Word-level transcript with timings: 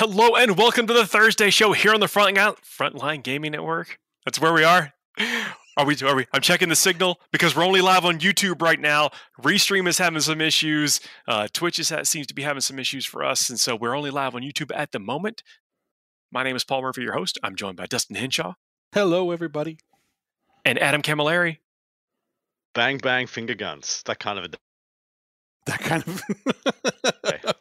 Hello 0.00 0.34
and 0.34 0.56
welcome 0.56 0.86
to 0.86 0.94
the 0.94 1.04
Thursday 1.04 1.50
show 1.50 1.72
here 1.74 1.92
on 1.92 2.00
the 2.00 2.06
Frontline 2.06 2.56
Frontline 2.62 3.22
Gaming 3.22 3.52
Network. 3.52 3.98
That's 4.24 4.40
where 4.40 4.54
we 4.54 4.64
are. 4.64 4.94
Are 5.76 5.84
we? 5.84 5.94
Are 6.02 6.16
we? 6.16 6.24
I'm 6.32 6.40
checking 6.40 6.70
the 6.70 6.74
signal 6.74 7.20
because 7.32 7.54
we're 7.54 7.66
only 7.66 7.82
live 7.82 8.06
on 8.06 8.18
YouTube 8.18 8.62
right 8.62 8.80
now. 8.80 9.10
Restream 9.42 9.86
is 9.86 9.98
having 9.98 10.20
some 10.20 10.40
issues. 10.40 11.02
Uh, 11.28 11.48
Twitch 11.52 11.78
is, 11.78 11.92
seems 12.04 12.26
to 12.28 12.34
be 12.34 12.40
having 12.40 12.62
some 12.62 12.78
issues 12.78 13.04
for 13.04 13.22
us, 13.22 13.50
and 13.50 13.60
so 13.60 13.76
we're 13.76 13.94
only 13.94 14.10
live 14.10 14.34
on 14.34 14.40
YouTube 14.40 14.74
at 14.74 14.92
the 14.92 14.98
moment. 14.98 15.42
My 16.32 16.44
name 16.44 16.56
is 16.56 16.64
Paul 16.64 16.80
Murphy, 16.80 17.02
your 17.02 17.12
host. 17.12 17.38
I'm 17.42 17.54
joined 17.54 17.76
by 17.76 17.84
Dustin 17.84 18.16
Hinshaw. 18.16 18.54
Hello, 18.94 19.32
everybody. 19.32 19.80
And 20.64 20.78
Adam 20.78 21.02
Camilleri. 21.02 21.58
Bang 22.74 22.96
bang 22.96 23.26
finger 23.26 23.54
guns. 23.54 24.02
That 24.06 24.18
kind 24.18 24.38
of 24.38 24.46
a. 24.46 24.48
That 25.66 25.80
kind 25.80 26.02
of. 26.06 26.22
okay. 27.26 27.52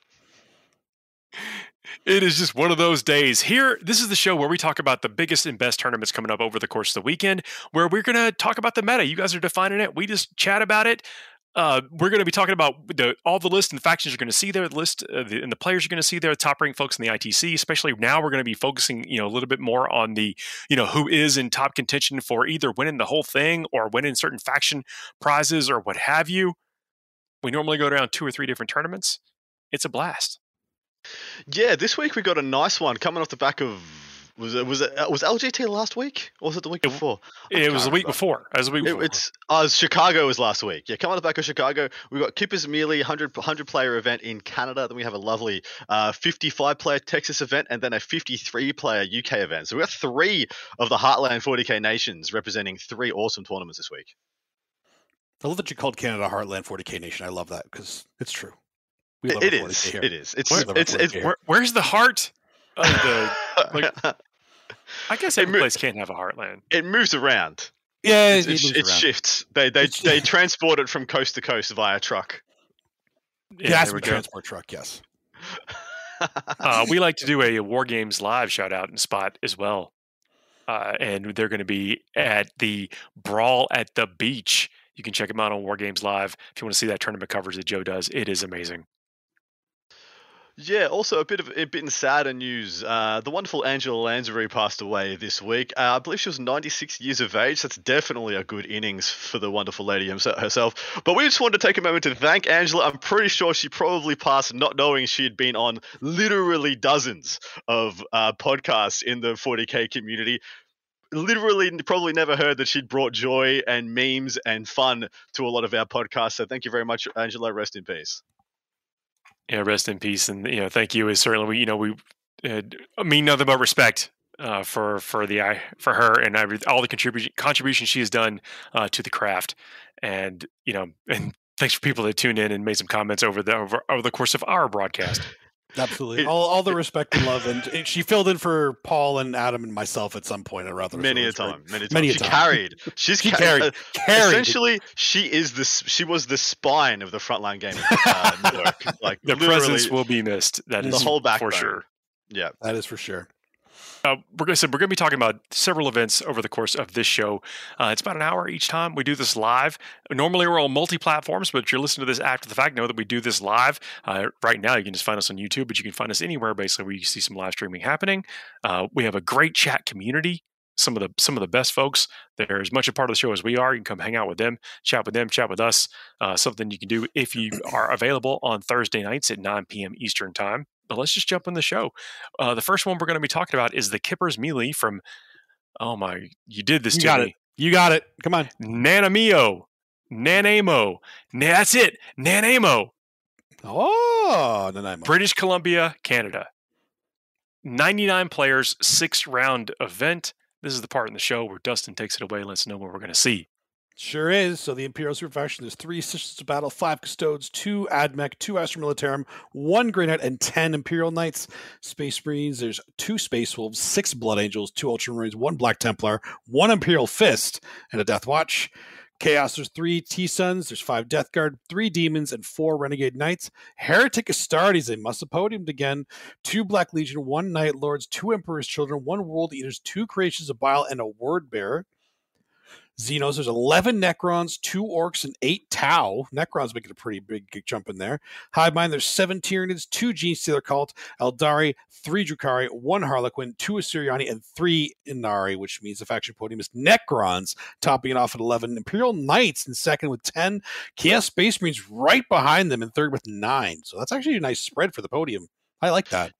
It 2.05 2.23
is 2.23 2.37
just 2.37 2.55
one 2.55 2.71
of 2.71 2.77
those 2.77 3.03
days. 3.03 3.41
Here, 3.41 3.79
this 3.81 4.01
is 4.01 4.09
the 4.09 4.15
show 4.15 4.35
where 4.35 4.49
we 4.49 4.57
talk 4.57 4.79
about 4.79 5.01
the 5.01 5.09
biggest 5.09 5.45
and 5.45 5.57
best 5.57 5.79
tournaments 5.79 6.11
coming 6.11 6.31
up 6.31 6.41
over 6.41 6.59
the 6.59 6.67
course 6.67 6.95
of 6.95 7.03
the 7.03 7.05
weekend, 7.05 7.43
where 7.71 7.87
we're 7.87 8.01
going 8.01 8.15
to 8.15 8.31
talk 8.31 8.57
about 8.57 8.75
the 8.75 8.81
meta. 8.81 9.05
You 9.05 9.15
guys 9.15 9.35
are 9.35 9.39
defining 9.39 9.79
it. 9.79 9.95
We 9.95 10.05
just 10.05 10.35
chat 10.37 10.61
about 10.61 10.87
it. 10.87 11.03
Uh, 11.55 11.81
we're 11.91 12.09
going 12.09 12.19
to 12.19 12.25
be 12.25 12.31
talking 12.31 12.53
about 12.53 12.87
the, 12.95 13.15
all 13.25 13.39
the 13.39 13.49
lists 13.49 13.71
and 13.71 13.81
factions 13.81 14.13
you're 14.13 14.17
going 14.17 14.29
to 14.29 14.33
see 14.33 14.51
there, 14.51 14.69
the 14.69 14.75
list 14.75 15.03
uh, 15.13 15.23
the, 15.23 15.41
and 15.41 15.51
the 15.51 15.55
players 15.55 15.83
you're 15.83 15.89
going 15.89 15.97
to 15.97 16.07
see 16.07 16.19
there, 16.19 16.33
top 16.35 16.61
ranked 16.61 16.77
folks 16.77 16.97
in 16.97 17.03
the 17.03 17.11
ITC. 17.11 17.53
Especially 17.53 17.91
now, 17.97 18.21
we're 18.21 18.29
going 18.29 18.39
to 18.39 18.45
be 18.45 18.53
focusing, 18.53 19.03
you 19.09 19.17
know, 19.17 19.25
a 19.25 19.29
little 19.29 19.47
bit 19.47 19.59
more 19.59 19.91
on 19.91 20.13
the, 20.13 20.37
you 20.69 20.77
know, 20.77 20.85
who 20.85 21.07
is 21.07 21.37
in 21.37 21.49
top 21.49 21.73
contention 21.75 22.21
for 22.21 22.45
either 22.45 22.71
winning 22.71 22.97
the 22.97 23.05
whole 23.05 23.23
thing 23.23 23.65
or 23.73 23.89
winning 23.89 24.15
certain 24.15 24.39
faction 24.39 24.83
prizes 25.19 25.69
or 25.69 25.79
what 25.79 25.97
have 25.97 26.29
you. 26.29 26.53
We 27.41 27.51
normally 27.51 27.77
go 27.77 27.87
around 27.87 28.11
two 28.11 28.25
or 28.25 28.31
three 28.31 28.45
different 28.45 28.69
tournaments. 28.69 29.19
It's 29.71 29.85
a 29.85 29.89
blast. 29.89 30.39
Yeah, 31.47 31.75
this 31.75 31.97
week 31.97 32.15
we 32.15 32.21
got 32.21 32.37
a 32.37 32.41
nice 32.41 32.79
one 32.79 32.97
coming 32.97 33.21
off 33.21 33.29
the 33.29 33.37
back 33.37 33.61
of 33.61 33.81
was 34.39 34.55
it 34.55 34.65
was 34.65 34.79
it 34.79 34.97
uh, 34.97 35.07
was 35.09 35.21
LGT 35.21 35.67
last 35.67 35.97
week 35.97 36.31
or 36.39 36.47
was 36.47 36.57
it 36.57 36.63
the 36.63 36.69
week 36.69 36.81
before? 36.81 37.19
It 37.51 37.71
was 37.73 37.83
the 37.83 37.89
week 37.89 38.05
before. 38.05 38.47
As 38.53 38.59
was 38.59 38.67
the 38.67 38.71
week 38.71 38.83
before. 38.85 39.03
It, 39.03 39.07
it's 39.07 39.31
uh, 39.49 39.67
Chicago 39.67 40.25
was 40.27 40.39
last 40.39 40.63
week. 40.63 40.87
Yeah, 40.87 40.95
coming 40.95 41.15
off 41.15 41.21
the 41.21 41.27
back 41.27 41.37
of 41.37 41.43
Chicago, 41.43 41.89
we 42.09 42.19
got 42.19 42.35
Kipper's 42.35 42.65
Melee 42.65 42.99
100 42.99 43.35
100 43.35 43.67
player 43.67 43.97
event 43.97 44.21
in 44.21 44.39
Canada. 44.39 44.87
Then 44.87 44.95
we 44.95 45.03
have 45.03 45.13
a 45.13 45.17
lovely 45.17 45.63
uh, 45.89 46.13
55 46.13 46.79
player 46.79 46.99
Texas 46.99 47.41
event, 47.41 47.67
and 47.69 47.81
then 47.81 47.91
a 47.91 47.99
53 47.99 48.73
player 48.73 49.01
UK 49.01 49.33
event. 49.39 49.67
So 49.67 49.75
we 49.75 49.81
got 49.81 49.89
three 49.89 50.47
of 50.79 50.87
the 50.87 50.97
Heartland 50.97 51.43
40k 51.43 51.81
nations 51.81 52.31
representing 52.31 52.77
three 52.77 53.11
awesome 53.11 53.43
tournaments 53.43 53.77
this 53.77 53.91
week. 53.91 54.15
I 55.43 55.47
love 55.47 55.57
that 55.57 55.69
you 55.69 55.75
called 55.75 55.97
Canada 55.97 56.29
Heartland 56.29 56.65
40k 56.65 57.01
nation. 57.01 57.25
I 57.25 57.29
love 57.29 57.49
that 57.49 57.65
because 57.69 58.07
it's 58.19 58.31
true. 58.31 58.53
It, 59.23 59.43
it 59.43 59.53
is. 59.53 59.93
It 59.93 60.13
is. 60.13 60.33
It's. 60.35 60.51
Where, 60.51 60.63
it's, 60.77 60.93
it's 60.93 61.13
where, 61.15 61.35
where's 61.45 61.73
the 61.73 61.81
heart 61.81 62.31
of 62.77 62.85
the? 62.85 63.29
Like, 63.73 63.93
I 65.09 65.17
guess 65.17 65.37
every 65.37 65.53
mo- 65.53 65.59
place 65.59 65.75
can't 65.77 65.97
have 65.97 66.09
a 66.09 66.13
heartland. 66.13 66.61
It 66.71 66.85
moves 66.85 67.13
around. 67.13 67.69
Yeah, 68.03 68.35
it, 68.35 68.47
it, 68.47 68.77
it 68.77 68.87
shifts. 68.87 69.45
They 69.53 69.69
they 69.69 69.87
they 70.03 70.19
transport 70.21 70.79
it 70.79 70.87
from 70.89 71.05
coast 71.05 71.35
to 71.35 71.41
coast 71.41 71.73
via 71.73 71.99
truck. 71.99 72.41
Yeah, 73.57 73.85
yeah 73.85 73.97
a 73.97 74.01
transport 74.01 74.45
truck. 74.45 74.71
Yes. 74.71 75.01
uh, 76.59 76.85
we 76.89 76.99
like 76.99 77.17
to 77.17 77.25
do 77.25 77.41
a, 77.41 77.57
a 77.57 77.63
War 77.63 77.85
Games 77.85 78.21
live 78.21 78.51
shout 78.51 78.71
out 78.71 78.89
and 78.89 78.99
spot 78.99 79.37
as 79.43 79.57
well, 79.57 79.93
uh, 80.67 80.93
and 80.99 81.35
they're 81.35 81.49
going 81.49 81.59
to 81.59 81.65
be 81.65 82.01
at 82.15 82.51
the 82.59 82.89
Brawl 83.21 83.67
at 83.71 83.93
the 83.95 84.07
Beach. 84.07 84.69
You 84.95 85.03
can 85.03 85.13
check 85.13 85.29
them 85.29 85.39
out 85.39 85.51
on 85.51 85.63
War 85.63 85.77
Games 85.77 86.03
Live 86.03 86.35
if 86.55 86.61
you 86.61 86.65
want 86.65 86.73
to 86.73 86.77
see 86.77 86.87
that 86.87 86.99
tournament 86.99 87.29
coverage 87.29 87.55
that 87.55 87.65
Joe 87.65 87.83
does. 87.83 88.09
It 88.09 88.27
is 88.27 88.43
amazing. 88.43 88.85
Yeah, 90.61 90.87
also 90.87 91.21
a 91.21 91.25
bit 91.25 91.39
of 91.39 91.49
a 91.55 91.63
bit 91.63 91.83
in 91.83 91.89
sadder 91.89 92.33
news. 92.33 92.83
Uh, 92.83 93.21
the 93.23 93.31
wonderful 93.31 93.65
Angela 93.65 93.95
Lansbury 93.95 94.49
passed 94.49 94.81
away 94.81 95.15
this 95.15 95.41
week. 95.41 95.71
Uh, 95.77 95.95
I 95.95 95.99
believe 95.99 96.19
she 96.19 96.27
was 96.27 96.37
96 96.37 96.99
years 96.99 97.21
of 97.21 97.33
age. 97.33 97.61
That's 97.61 97.77
definitely 97.77 98.35
a 98.35 98.43
good 98.43 98.65
innings 98.65 99.09
for 99.09 99.39
the 99.39 99.49
wonderful 99.49 99.85
lady 99.85 100.09
herself. 100.09 101.01
But 101.05 101.15
we 101.15 101.23
just 101.23 101.39
wanted 101.39 101.61
to 101.61 101.65
take 101.65 101.77
a 101.77 101.81
moment 101.81 102.03
to 102.03 102.13
thank 102.13 102.49
Angela. 102.49 102.87
I'm 102.87 102.97
pretty 102.97 103.29
sure 103.29 103.53
she 103.53 103.69
probably 103.69 104.17
passed 104.17 104.53
not 104.53 104.75
knowing 104.75 105.05
she 105.05 105.23
had 105.23 105.37
been 105.37 105.55
on 105.55 105.79
literally 106.01 106.75
dozens 106.75 107.39
of 107.69 108.03
uh, 108.11 108.33
podcasts 108.33 109.01
in 109.01 109.21
the 109.21 109.35
40k 109.35 109.89
community 109.89 110.41
literally 111.13 111.71
probably 111.83 112.11
never 112.11 112.35
heard 112.35 112.57
that 112.57 112.67
she'd 112.67 112.89
brought 112.89 113.13
joy 113.13 113.61
and 113.65 113.95
memes 113.95 114.37
and 114.45 114.67
fun 114.67 115.07
to 115.33 115.47
a 115.47 115.49
lot 115.49 115.63
of 115.63 115.73
our 115.73 115.85
podcasts. 115.85 116.33
So 116.33 116.45
thank 116.45 116.65
you 116.65 116.71
very 116.71 116.85
much, 116.85 117.07
Angela. 117.15 117.53
Rest 117.53 117.77
in 117.77 117.85
peace 117.85 118.21
yeah, 119.49 119.63
rest 119.65 119.89
in 119.89 119.99
peace, 119.99 120.29
and 120.29 120.47
you 120.47 120.59
know, 120.59 120.69
thank 120.69 120.93
you. 120.93 121.09
Is 121.09 121.19
certainly 121.19 121.47
we, 121.47 121.57
you 121.57 121.65
know 121.65 121.77
we 121.77 121.95
uh, 122.43 122.61
mean 123.03 123.25
nothing 123.25 123.47
but 123.47 123.59
respect 123.59 124.11
uh, 124.37 124.63
for 124.63 124.99
for 124.99 125.25
the 125.25 125.57
for 125.77 125.93
her 125.93 126.19
and 126.19 126.35
all 126.65 126.81
the 126.81 126.87
contribution 126.87 127.31
contribution 127.35 127.85
she 127.85 127.99
has 127.99 128.09
done 128.09 128.41
uh, 128.73 128.87
to 128.89 129.03
the 129.03 129.09
craft, 129.09 129.55
and 130.01 130.45
you 130.65 130.73
know, 130.73 130.87
and 131.07 131.33
thanks 131.57 131.73
for 131.73 131.81
people 131.81 132.03
that 132.05 132.17
tuned 132.17 132.39
in 132.39 132.51
and 132.51 132.63
made 132.63 132.77
some 132.77 132.87
comments 132.87 133.23
over 133.23 133.43
the 133.43 133.55
over, 133.55 133.83
over 133.89 134.01
the 134.01 134.11
course 134.11 134.35
of 134.35 134.43
our 134.47 134.69
broadcast. 134.69 135.21
Absolutely, 135.77 136.25
all, 136.25 136.49
all 136.49 136.63
the 136.63 136.73
respect 136.73 137.15
and 137.15 137.25
love, 137.25 137.45
and 137.45 137.87
she 137.87 138.01
filled 138.01 138.27
in 138.27 138.37
for 138.37 138.73
Paul 138.83 139.19
and 139.19 139.35
Adam 139.35 139.63
and 139.63 139.73
myself 139.73 140.15
at 140.15 140.25
some 140.25 140.43
point 140.43 140.67
or 140.67 140.73
rather. 140.73 140.97
Many 140.97 141.25
a 141.25 141.31
time, 141.31 141.63
many, 141.69 141.85
a 141.85 141.93
many 141.93 142.09
a 142.09 142.13
time. 142.13 142.25
She 142.25 142.31
carried. 142.31 142.75
She's 142.95 143.21
she 143.21 143.31
carried. 143.31 143.63
Uh, 143.63 143.71
carried. 143.93 144.27
Essentially, 144.29 144.79
she 144.95 145.31
is 145.31 145.53
the 145.53 145.65
she 145.65 146.03
was 146.03 146.27
the 146.27 146.37
spine 146.37 147.01
of 147.01 147.11
the 147.11 147.19
frontline 147.19 147.59
game 147.59 147.75
uh, 148.05 148.37
network. 148.43 149.01
Like 149.01 149.19
the 149.23 149.35
presence 149.35 149.89
will 149.89 150.05
be 150.05 150.21
missed. 150.21 150.61
That 150.67 150.85
is 150.85 150.97
the 150.97 151.03
whole 151.03 151.19
back 151.19 151.39
for 151.39 151.51
sure. 151.51 151.83
Yeah, 152.29 152.49
that 152.61 152.75
is 152.75 152.85
for 152.85 152.97
sure. 152.97 153.27
Uh, 154.03 154.15
we're 154.37 154.45
going 154.45 154.55
to 154.55 154.67
we're 154.67 154.79
going 154.79 154.81
to 154.81 154.87
be 154.87 154.95
talking 154.95 155.17
about 155.17 155.41
several 155.51 155.87
events 155.87 156.21
over 156.21 156.41
the 156.41 156.49
course 156.49 156.75
of 156.75 156.93
this 156.93 157.07
show. 157.07 157.41
Uh, 157.77 157.89
it's 157.91 158.01
about 158.01 158.15
an 158.15 158.21
hour 158.21 158.47
each 158.47 158.67
time. 158.67 158.95
We 158.95 159.03
do 159.03 159.15
this 159.15 159.35
live. 159.35 159.77
Normally 160.11 160.47
we're 160.47 160.61
on 160.61 160.71
multi 160.71 160.97
platforms, 160.97 161.51
but 161.51 161.63
if 161.63 161.71
you're 161.71 161.81
listening 161.81 162.07
to 162.07 162.11
this 162.11 162.19
after 162.19 162.47
the 162.47 162.55
fact, 162.55 162.75
know 162.75 162.87
that 162.87 162.95
we 162.95 163.03
do 163.03 163.19
this 163.19 163.41
live. 163.41 163.79
Uh, 164.05 164.27
right 164.41 164.61
now, 164.61 164.77
you 164.77 164.83
can 164.83 164.93
just 164.93 165.05
find 165.05 165.17
us 165.17 165.29
on 165.29 165.37
YouTube, 165.37 165.67
but 165.67 165.77
you 165.77 165.83
can 165.83 165.91
find 165.91 166.11
us 166.11 166.21
anywhere 166.21 166.53
basically 166.53 166.85
where 166.85 166.95
you 166.95 167.03
see 167.03 167.19
some 167.19 167.35
live 167.35 167.53
streaming 167.53 167.81
happening. 167.81 168.23
Uh, 168.63 168.87
we 168.93 169.03
have 169.03 169.15
a 169.15 169.21
great 169.21 169.53
chat 169.53 169.85
community. 169.85 170.43
Some 170.77 170.95
of 170.95 171.01
the 171.01 171.09
some 171.17 171.35
of 171.35 171.41
the 171.41 171.47
best 171.47 171.73
folks. 171.73 172.07
They're 172.37 172.61
as 172.61 172.71
much 172.71 172.87
a 172.87 172.93
part 172.93 173.09
of 173.09 173.15
the 173.15 173.19
show 173.19 173.33
as 173.33 173.43
we 173.43 173.57
are. 173.57 173.73
You 173.73 173.79
can 173.79 173.97
come 173.97 173.99
hang 173.99 174.15
out 174.15 174.29
with 174.29 174.37
them, 174.37 174.59
chat 174.83 175.05
with 175.05 175.13
them, 175.13 175.29
chat 175.29 175.49
with 175.49 175.59
us. 175.59 175.89
Uh, 176.21 176.37
something 176.37 176.71
you 176.71 176.79
can 176.79 176.87
do 176.87 177.05
if 177.13 177.35
you 177.35 177.51
are 177.73 177.91
available 177.91 178.39
on 178.41 178.61
Thursday 178.61 179.03
nights 179.03 179.29
at 179.29 179.39
9 179.39 179.65
p.m. 179.65 179.93
Eastern 179.97 180.31
time 180.33 180.67
but 180.89 180.97
let's 180.97 181.13
just 181.13 181.29
jump 181.29 181.47
in 181.47 181.53
the 181.53 181.61
show. 181.61 181.91
Uh, 182.39 182.53
the 182.53 182.61
first 182.61 182.85
one 182.85 182.97
we're 182.97 183.07
going 183.07 183.15
to 183.15 183.21
be 183.21 183.27
talking 183.27 183.57
about 183.57 183.73
is 183.73 183.91
the 183.91 183.99
Kippers 183.99 184.37
Melee 184.37 184.71
from. 184.71 185.01
Oh 185.79 185.95
my! 185.95 186.29
You 186.47 186.63
did 186.63 186.83
this 186.83 186.97
you 186.97 187.03
got 187.03 187.21
me. 187.21 187.27
It. 187.27 187.33
You 187.57 187.71
got 187.71 187.91
it. 187.91 188.03
Come 188.23 188.33
on. 188.33 188.49
Nanamio, 188.61 189.63
Nanamo. 190.11 190.97
That's 191.33 191.75
it. 191.75 191.97
Nanamo. 192.17 192.89
Oh, 193.63 194.71
Nanaimo. 194.73 195.05
British 195.05 195.33
Columbia, 195.33 195.95
Canada. 196.03 196.47
99 197.65 198.29
players, 198.29 198.75
six 198.81 199.27
round 199.27 199.71
event. 199.81 200.33
This 200.63 200.73
is 200.73 200.81
the 200.81 200.87
part 200.87 201.09
in 201.09 201.13
the 201.13 201.19
show 201.19 201.43
where 201.43 201.59
Dustin 201.61 201.95
takes 201.95 202.15
it 202.15 202.21
away 202.21 202.39
and 202.39 202.47
lets 202.47 202.61
us 202.61 202.67
know 202.67 202.77
what 202.77 202.91
we're 202.91 202.99
going 202.99 203.09
to 203.09 203.15
see. 203.15 203.48
Sure 204.01 204.29
is. 204.29 204.61
So 204.61 204.73
the 204.73 204.85
Imperial 204.85 205.13
Super 205.13 205.33
Faction, 205.33 205.65
there's 205.65 205.75
three 205.75 205.99
Sisters 205.99 206.39
of 206.39 206.47
Battle, 206.47 206.69
five 206.69 207.01
Custodes, 207.01 207.49
two 207.49 207.85
Admech, 207.91 208.39
two 208.39 208.57
Astra 208.57 208.81
Militarum, 208.81 209.25
one 209.51 209.89
Grey 209.91 210.05
Knight, 210.05 210.21
and 210.21 210.39
ten 210.39 210.73
Imperial 210.73 211.11
Knights. 211.11 211.49
Space 211.81 212.25
Marines, 212.25 212.59
there's 212.59 212.79
two 212.97 213.17
Space 213.17 213.57
Wolves, 213.57 213.77
six 213.77 214.13
Blood 214.13 214.39
Angels, 214.39 214.71
two 214.71 214.87
Ultramarines, 214.87 215.35
one 215.35 215.57
Black 215.57 215.79
Templar, 215.79 216.21
one 216.47 216.71
Imperial 216.71 217.07
Fist, 217.07 217.61
and 217.91 217.99
a 217.99 218.05
Death 218.05 218.25
Watch. 218.25 218.71
Chaos, 219.19 219.57
there's 219.57 219.67
three 219.67 219.99
T 219.99 220.27
Sons, 220.27 220.69
there's 220.69 220.79
five 220.79 221.09
Death 221.09 221.33
Guard, 221.33 221.59
three 221.67 221.89
Demons, 221.89 222.31
and 222.31 222.45
four 222.45 222.77
Renegade 222.77 223.17
Knights. 223.17 223.51
Heretic 223.75 224.27
Astartes, 224.27 224.87
they 224.87 224.95
must 224.95 225.19
have 225.19 225.29
podiumed 225.29 225.67
again. 225.67 226.05
Two 226.41 226.63
Black 226.63 226.93
Legion, 226.93 227.25
one 227.25 227.51
Night 227.51 227.75
Lords, 227.75 228.07
two 228.07 228.31
Emperor's 228.31 228.65
Children, 228.65 229.01
one 229.03 229.27
World 229.27 229.53
Eaters, 229.53 229.77
two 229.77 230.07
Creations 230.07 230.49
of 230.49 230.57
Bile, 230.57 230.87
and 230.89 231.01
a 231.01 231.05
Word 231.05 231.51
Bearer. 231.51 231.85
Xenos, 232.99 233.35
there's 233.35 233.47
11 233.47 234.01
Necrons, 234.01 234.59
two 234.59 234.83
Orks, 234.83 235.23
and 235.23 235.33
eight 235.41 235.69
Tau. 235.69 236.25
Necrons 236.33 236.75
making 236.75 236.91
a 236.91 236.95
pretty 236.95 237.19
big 237.19 237.47
jump 237.65 237.89
in 237.89 237.97
there. 237.97 238.19
Hive 238.53 238.73
Mind, 238.73 238.91
there's 238.91 239.05
seven 239.05 239.39
Tyranids, 239.39 239.89
two 239.89 240.11
Genestealer 240.11 240.61
Cult, 240.61 240.93
Eldari, 241.21 241.75
three 241.89 242.25
Drukhari, 242.25 242.67
one 242.69 243.01
Harlequin, 243.01 243.55
two 243.57 243.73
Asuryani, 243.73 244.29
and 244.29 244.43
three 244.43 244.93
Ynnari, 245.07 245.55
which 245.55 245.81
means 245.81 245.99
the 245.99 246.05
faction 246.05 246.35
podium 246.37 246.59
is 246.59 246.69
Necrons, 246.69 247.55
topping 247.81 248.11
it 248.11 248.17
off 248.17 248.35
at 248.35 248.41
11. 248.41 248.75
Imperial 248.75 249.13
Knights 249.13 249.65
in 249.65 249.73
second 249.73 250.09
with 250.09 250.21
10. 250.23 250.61
Chaos 250.97 251.25
Space 251.25 251.61
Marines 251.61 251.89
right 251.89 252.27
behind 252.29 252.69
them 252.69 252.83
in 252.83 252.89
third 252.89 253.13
with 253.13 253.25
nine. 253.25 253.77
So 253.85 253.97
that's 253.97 254.11
actually 254.11 254.35
a 254.35 254.41
nice 254.41 254.59
spread 254.59 254.93
for 254.93 255.01
the 255.01 255.09
podium. 255.09 255.47
I 255.81 255.91
like 255.91 256.09
that. 256.09 256.33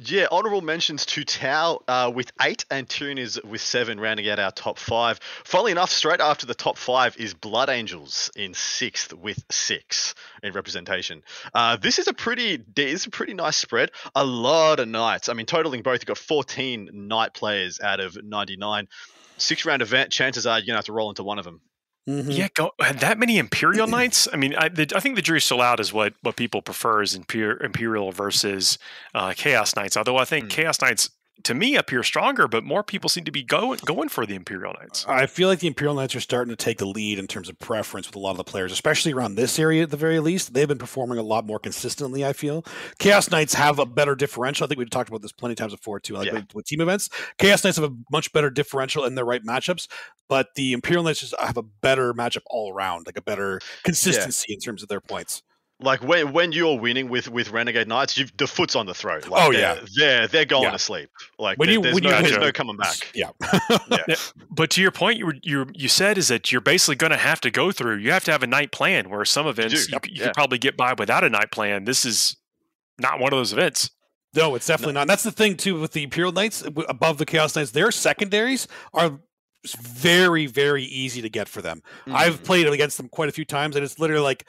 Yeah, 0.00 0.26
honourable 0.32 0.60
mentions 0.60 1.06
to 1.06 1.24
Tau 1.24 1.80
uh, 1.86 2.10
with 2.12 2.32
eight 2.42 2.64
and 2.68 2.88
Tyranids 2.88 3.42
with 3.44 3.60
seven, 3.60 4.00
rounding 4.00 4.28
out 4.28 4.40
our 4.40 4.50
top 4.50 4.76
five. 4.76 5.20
Funnily 5.44 5.70
enough, 5.70 5.90
straight 5.90 6.20
after 6.20 6.46
the 6.46 6.54
top 6.54 6.78
five 6.78 7.16
is 7.16 7.32
Blood 7.32 7.68
Angels 7.68 8.28
in 8.34 8.54
sixth 8.54 9.12
with 9.12 9.44
six 9.52 10.16
in 10.42 10.52
representation. 10.52 11.22
Uh, 11.54 11.76
this 11.76 12.00
is 12.00 12.08
a 12.08 12.12
pretty, 12.12 12.56
this 12.74 13.02
is 13.02 13.06
a 13.06 13.10
pretty 13.10 13.34
nice 13.34 13.56
spread. 13.56 13.92
A 14.16 14.24
lot 14.24 14.80
of 14.80 14.88
knights. 14.88 15.28
I 15.28 15.34
mean, 15.34 15.46
totaling 15.46 15.82
both, 15.82 16.00
you've 16.00 16.06
got 16.06 16.18
14 16.18 16.90
knight 16.92 17.32
players 17.32 17.78
out 17.78 18.00
of 18.00 18.18
99. 18.20 18.88
Six 19.36 19.64
round 19.64 19.80
event. 19.80 20.10
Chances 20.10 20.44
are 20.44 20.58
you're 20.58 20.66
gonna 20.66 20.78
have 20.78 20.86
to 20.86 20.92
roll 20.92 21.10
into 21.10 21.22
one 21.22 21.38
of 21.38 21.44
them. 21.44 21.60
Mm-hmm. 22.08 22.30
Yeah, 22.30 22.48
go, 22.52 22.72
that 22.78 23.18
many 23.18 23.38
Imperial 23.38 23.86
Knights. 23.86 24.28
I 24.30 24.36
mean, 24.36 24.54
I, 24.56 24.68
the, 24.68 24.92
I, 24.94 25.00
think 25.00 25.16
the 25.16 25.22
jury's 25.22 25.44
still 25.44 25.62
out 25.62 25.80
is 25.80 25.90
what 25.90 26.12
what 26.20 26.36
people 26.36 26.60
prefer 26.60 27.00
is 27.00 27.14
Imperial 27.14 28.12
versus 28.12 28.78
uh, 29.14 29.32
Chaos 29.34 29.74
Knights. 29.74 29.96
Although 29.96 30.18
I 30.18 30.26
think 30.26 30.46
mm. 30.46 30.50
Chaos 30.50 30.82
Knights 30.82 31.08
to 31.42 31.54
me 31.54 31.76
appear 31.76 32.02
stronger, 32.02 32.46
but 32.48 32.64
more 32.64 32.82
people 32.82 33.10
seem 33.10 33.24
to 33.24 33.30
be 33.32 33.42
going 33.42 33.78
going 33.84 34.08
for 34.08 34.24
the 34.24 34.34
Imperial 34.34 34.74
Knights. 34.80 35.04
I 35.08 35.26
feel 35.26 35.48
like 35.48 35.58
the 35.58 35.66
Imperial 35.66 35.94
Knights 35.94 36.14
are 36.14 36.20
starting 36.20 36.50
to 36.50 36.56
take 36.56 36.78
the 36.78 36.86
lead 36.86 37.18
in 37.18 37.26
terms 37.26 37.48
of 37.48 37.58
preference 37.58 38.06
with 38.06 38.16
a 38.16 38.18
lot 38.18 38.32
of 38.32 38.36
the 38.36 38.44
players, 38.44 38.72
especially 38.72 39.12
around 39.12 39.34
this 39.34 39.58
area 39.58 39.82
at 39.82 39.90
the 39.90 39.96
very 39.96 40.20
least. 40.20 40.54
They've 40.54 40.68
been 40.68 40.78
performing 40.78 41.18
a 41.18 41.22
lot 41.22 41.44
more 41.44 41.58
consistently, 41.58 42.24
I 42.24 42.32
feel. 42.32 42.64
Chaos 42.98 43.30
Knights 43.30 43.54
have 43.54 43.78
a 43.78 43.86
better 43.86 44.14
differential. 44.14 44.64
I 44.64 44.68
think 44.68 44.78
we've 44.78 44.90
talked 44.90 45.08
about 45.08 45.22
this 45.22 45.32
plenty 45.32 45.52
of 45.52 45.58
times 45.58 45.74
before 45.74 46.00
too, 46.00 46.14
like 46.14 46.32
yeah. 46.32 46.42
with, 46.54 46.66
team 46.66 46.80
events. 46.80 47.10
Chaos 47.38 47.64
Knights 47.64 47.76
have 47.76 47.90
a 47.90 47.96
much 48.10 48.32
better 48.32 48.50
differential 48.50 49.04
in 49.04 49.14
their 49.14 49.24
right 49.24 49.44
matchups, 49.44 49.88
but 50.28 50.54
the 50.54 50.72
Imperial 50.72 51.02
Knights 51.02 51.20
just 51.20 51.34
have 51.38 51.56
a 51.56 51.62
better 51.62 52.14
matchup 52.14 52.42
all 52.46 52.72
around, 52.72 53.06
like 53.06 53.18
a 53.18 53.22
better 53.22 53.60
consistency 53.82 54.46
yeah. 54.48 54.54
in 54.54 54.60
terms 54.60 54.82
of 54.82 54.88
their 54.88 55.00
points 55.00 55.42
like 55.80 56.02
when 56.02 56.32
when 56.32 56.52
you're 56.52 56.78
winning 56.78 57.08
with 57.08 57.28
with 57.28 57.50
Renegade 57.50 57.88
Knights, 57.88 58.16
you 58.16 58.26
the 58.36 58.46
foot's 58.46 58.76
on 58.76 58.86
the 58.86 58.94
throat. 58.94 59.28
Like 59.28 59.42
oh 59.42 59.52
they're, 59.52 59.60
yeah, 59.60 59.86
they're 59.96 60.28
they're 60.28 60.44
going 60.44 60.64
yeah. 60.64 60.70
to 60.70 60.78
sleep. 60.78 61.10
Like 61.38 61.58
when 61.58 61.68
you, 61.68 61.82
there's, 61.82 61.94
when 61.94 62.04
no, 62.04 62.16
you 62.16 62.22
there's 62.22 62.38
no 62.38 62.52
coming 62.52 62.76
back. 62.76 62.96
Yeah. 63.14 63.30
yeah. 64.08 64.16
But 64.50 64.70
to 64.70 64.82
your 64.82 64.90
point, 64.90 65.18
you 65.18 65.32
you 65.42 65.66
you 65.74 65.88
said 65.88 66.16
is 66.18 66.28
that 66.28 66.52
you're 66.52 66.60
basically 66.60 66.96
going 66.96 67.10
to 67.10 67.16
have 67.16 67.40
to 67.42 67.50
go 67.50 67.72
through. 67.72 67.96
You 67.96 68.12
have 68.12 68.24
to 68.24 68.32
have 68.32 68.42
a 68.42 68.46
knight 68.46 68.72
plan. 68.72 69.10
Where 69.10 69.24
some 69.24 69.46
events 69.46 69.88
you, 69.88 69.98
you, 70.04 70.14
you 70.14 70.22
could 70.22 70.34
probably 70.34 70.58
get 70.58 70.76
by 70.76 70.94
without 70.96 71.24
a 71.24 71.28
knight 71.28 71.50
plan. 71.50 71.84
This 71.84 72.04
is 72.04 72.36
not 72.98 73.18
one 73.18 73.32
of 73.32 73.38
those 73.38 73.52
events. 73.52 73.90
No, 74.34 74.54
it's 74.54 74.66
definitely 74.66 74.94
no. 74.94 75.00
not. 75.00 75.02
And 75.02 75.10
that's 75.10 75.22
the 75.22 75.32
thing 75.32 75.56
too 75.56 75.80
with 75.80 75.92
the 75.92 76.02
Imperial 76.02 76.32
Knights 76.32 76.62
above 76.88 77.18
the 77.18 77.26
Chaos 77.26 77.54
Knights. 77.54 77.72
Their 77.72 77.90
secondaries 77.90 78.66
are 78.92 79.18
very 79.80 80.46
very 80.46 80.84
easy 80.84 81.22
to 81.22 81.28
get 81.28 81.48
for 81.48 81.62
them. 81.62 81.82
Mm-hmm. 82.00 82.16
I've 82.16 82.42
played 82.42 82.66
against 82.66 82.96
them 82.96 83.08
quite 83.08 83.28
a 83.28 83.32
few 83.32 83.44
times, 83.44 83.76
and 83.76 83.84
it's 83.84 83.98
literally 83.98 84.22
like 84.22 84.46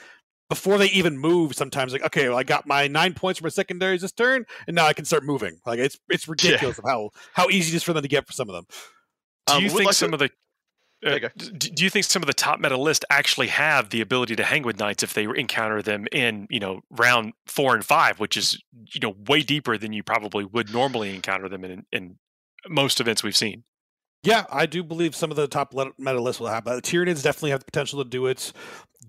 before 0.50 0.78
they 0.78 0.88
even 0.88 1.18
move 1.18 1.56
sometimes 1.56 1.92
like 1.92 2.04
okay 2.04 2.30
well, 2.30 2.38
i 2.38 2.44
got 2.44 2.68
my 2.68 2.88
nine 2.88 3.14
points 3.14 3.40
for 3.40 3.46
my 3.46 3.50
secondaries 3.50 4.02
this 4.02 4.12
turn 4.12 4.46
and 4.68 4.76
now 4.76 4.86
i 4.86 4.94
can 4.94 5.06
start 5.06 5.24
moving. 5.24 5.60
Like 5.66 5.80
it's 5.80 5.98
it's 6.10 6.28
ridiculous 6.28 6.78
yeah. 6.78 6.84
of 6.84 6.90
how 6.90 7.10
how 7.34 7.50
easy 7.50 7.74
it 7.74 7.78
is 7.78 7.84
for 7.84 7.94
them 7.94 8.02
to 8.02 8.08
get 8.08 8.28
for 8.28 8.34
some 8.34 8.50
of 8.50 8.56
them. 8.56 8.66
Do 9.48 9.54
um, 9.54 9.64
you 9.64 9.70
think 9.70 9.86
like 9.86 9.94
some 9.94 10.12
to, 10.12 10.16
of 10.16 10.20
the 10.20 10.30
uh, 11.06 11.30
do 11.58 11.84
you 11.84 11.90
think 11.90 12.06
some 12.06 12.24
of 12.24 12.28
the 12.28 12.34
top 12.34 12.60
meta 12.60 12.78
list 12.78 13.06
actually 13.10 13.48
have 13.48 13.90
the 13.90 14.02
ability 14.02 14.36
to 14.36 14.44
hang 14.44 14.64
with 14.64 14.80
knights 14.80 15.04
if 15.04 15.14
they 15.14 15.24
encounter 15.24 15.82
them 15.82 16.08
in 16.12 16.48
you 16.50 16.60
know 16.60 16.82
round 16.90 17.34
four 17.46 17.76
and 17.76 17.86
five 17.86 18.20
which 18.20 18.38
is 18.38 18.62
you 18.94 19.00
know 19.02 19.16
way 19.28 19.42
deeper 19.42 19.78
than 19.78 19.94
you 19.94 20.04
probably 20.04 20.46
would 20.46 20.72
normally 20.74 21.14
encounter 21.14 21.48
them 21.48 21.64
in, 21.64 21.86
in 21.92 22.18
most 22.68 23.00
events 23.00 23.24
we've 23.24 23.38
seen 23.38 23.64
yeah, 24.26 24.46
I 24.52 24.66
do 24.66 24.84
believe 24.84 25.16
some 25.16 25.32
of 25.32 25.38
the 25.38 25.48
top 25.48 25.74
meta 25.74 26.22
lists 26.22 26.40
will 26.40 26.48
have. 26.48 26.66
But 26.66 26.84
Tyranids 26.84 27.24
definitely 27.24 27.52
have 27.52 27.60
the 27.60 27.66
potential 27.66 28.04
to 28.04 28.10
do 28.10 28.26
it. 28.26 28.52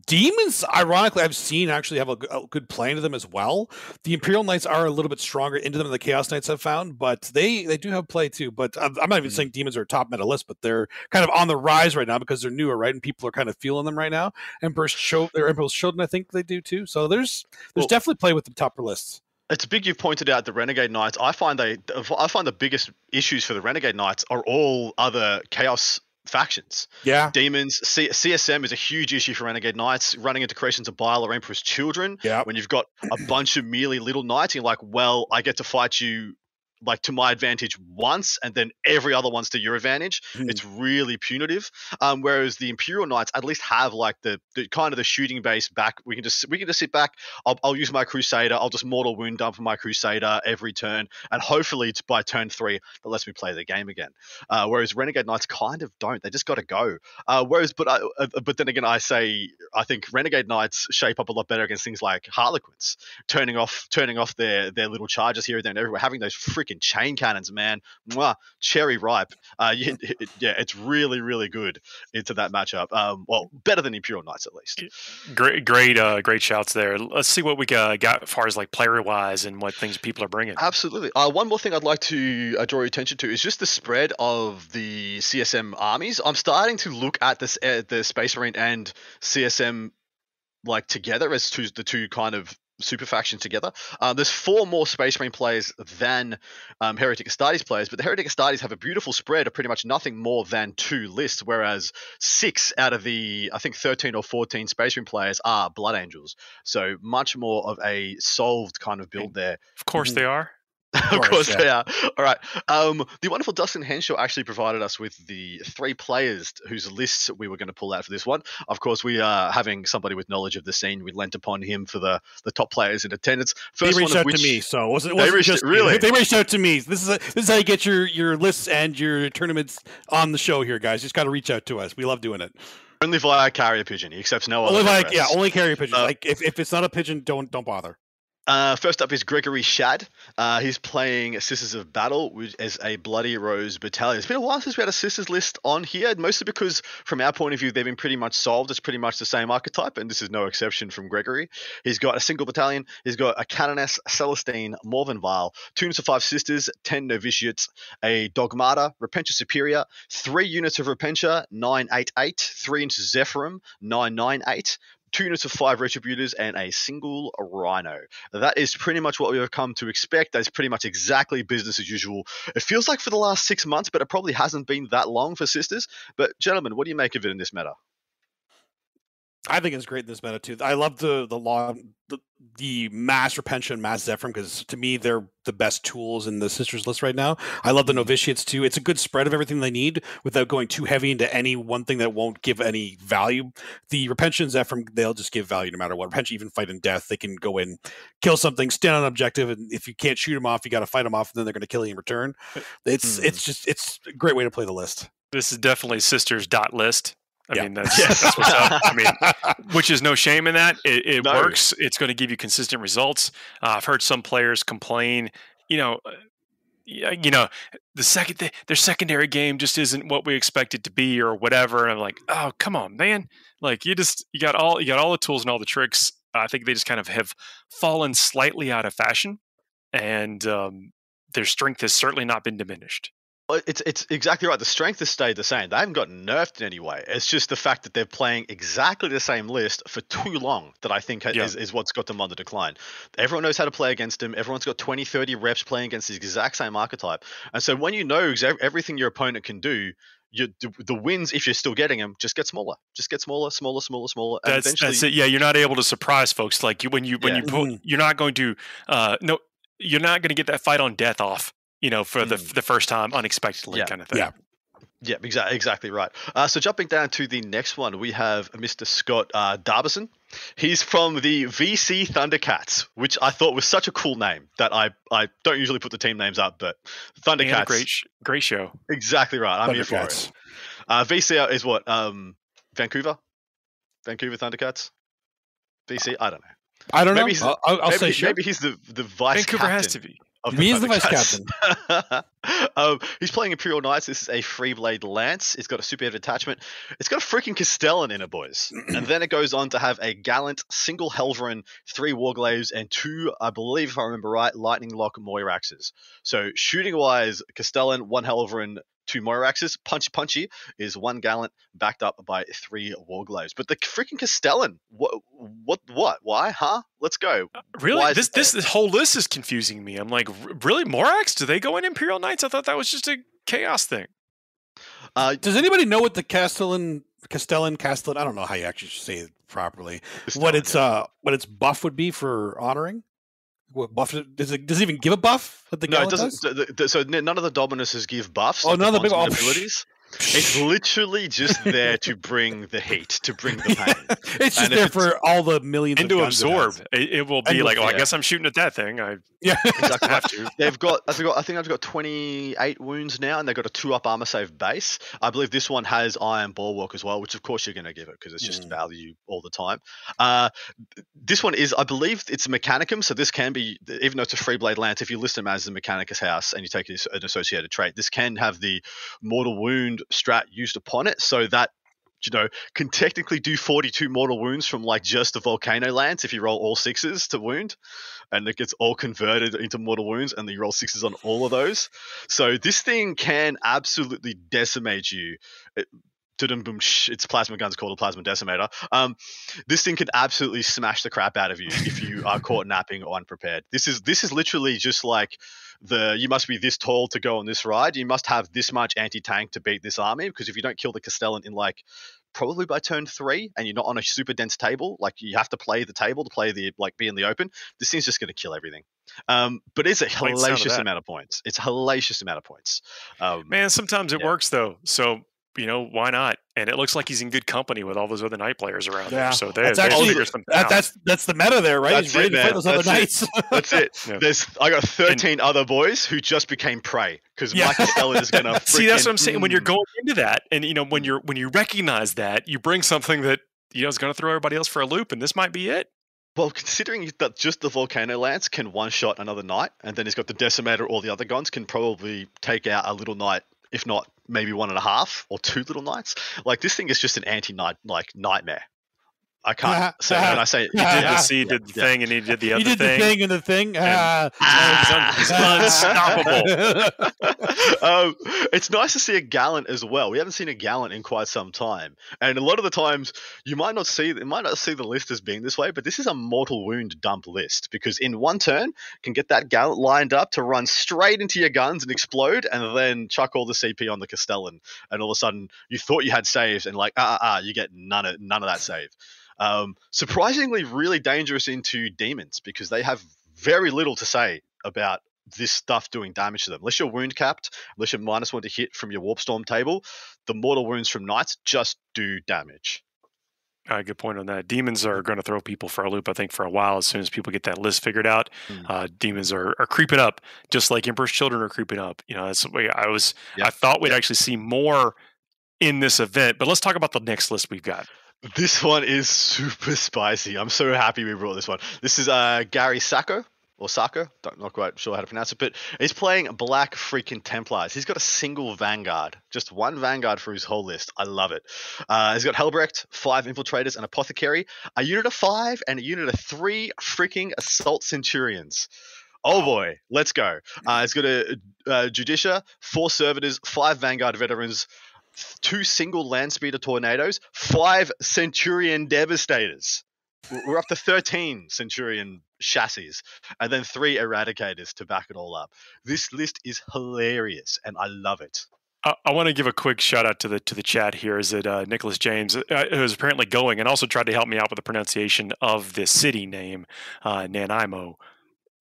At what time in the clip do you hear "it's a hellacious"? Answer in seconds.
411.47-412.21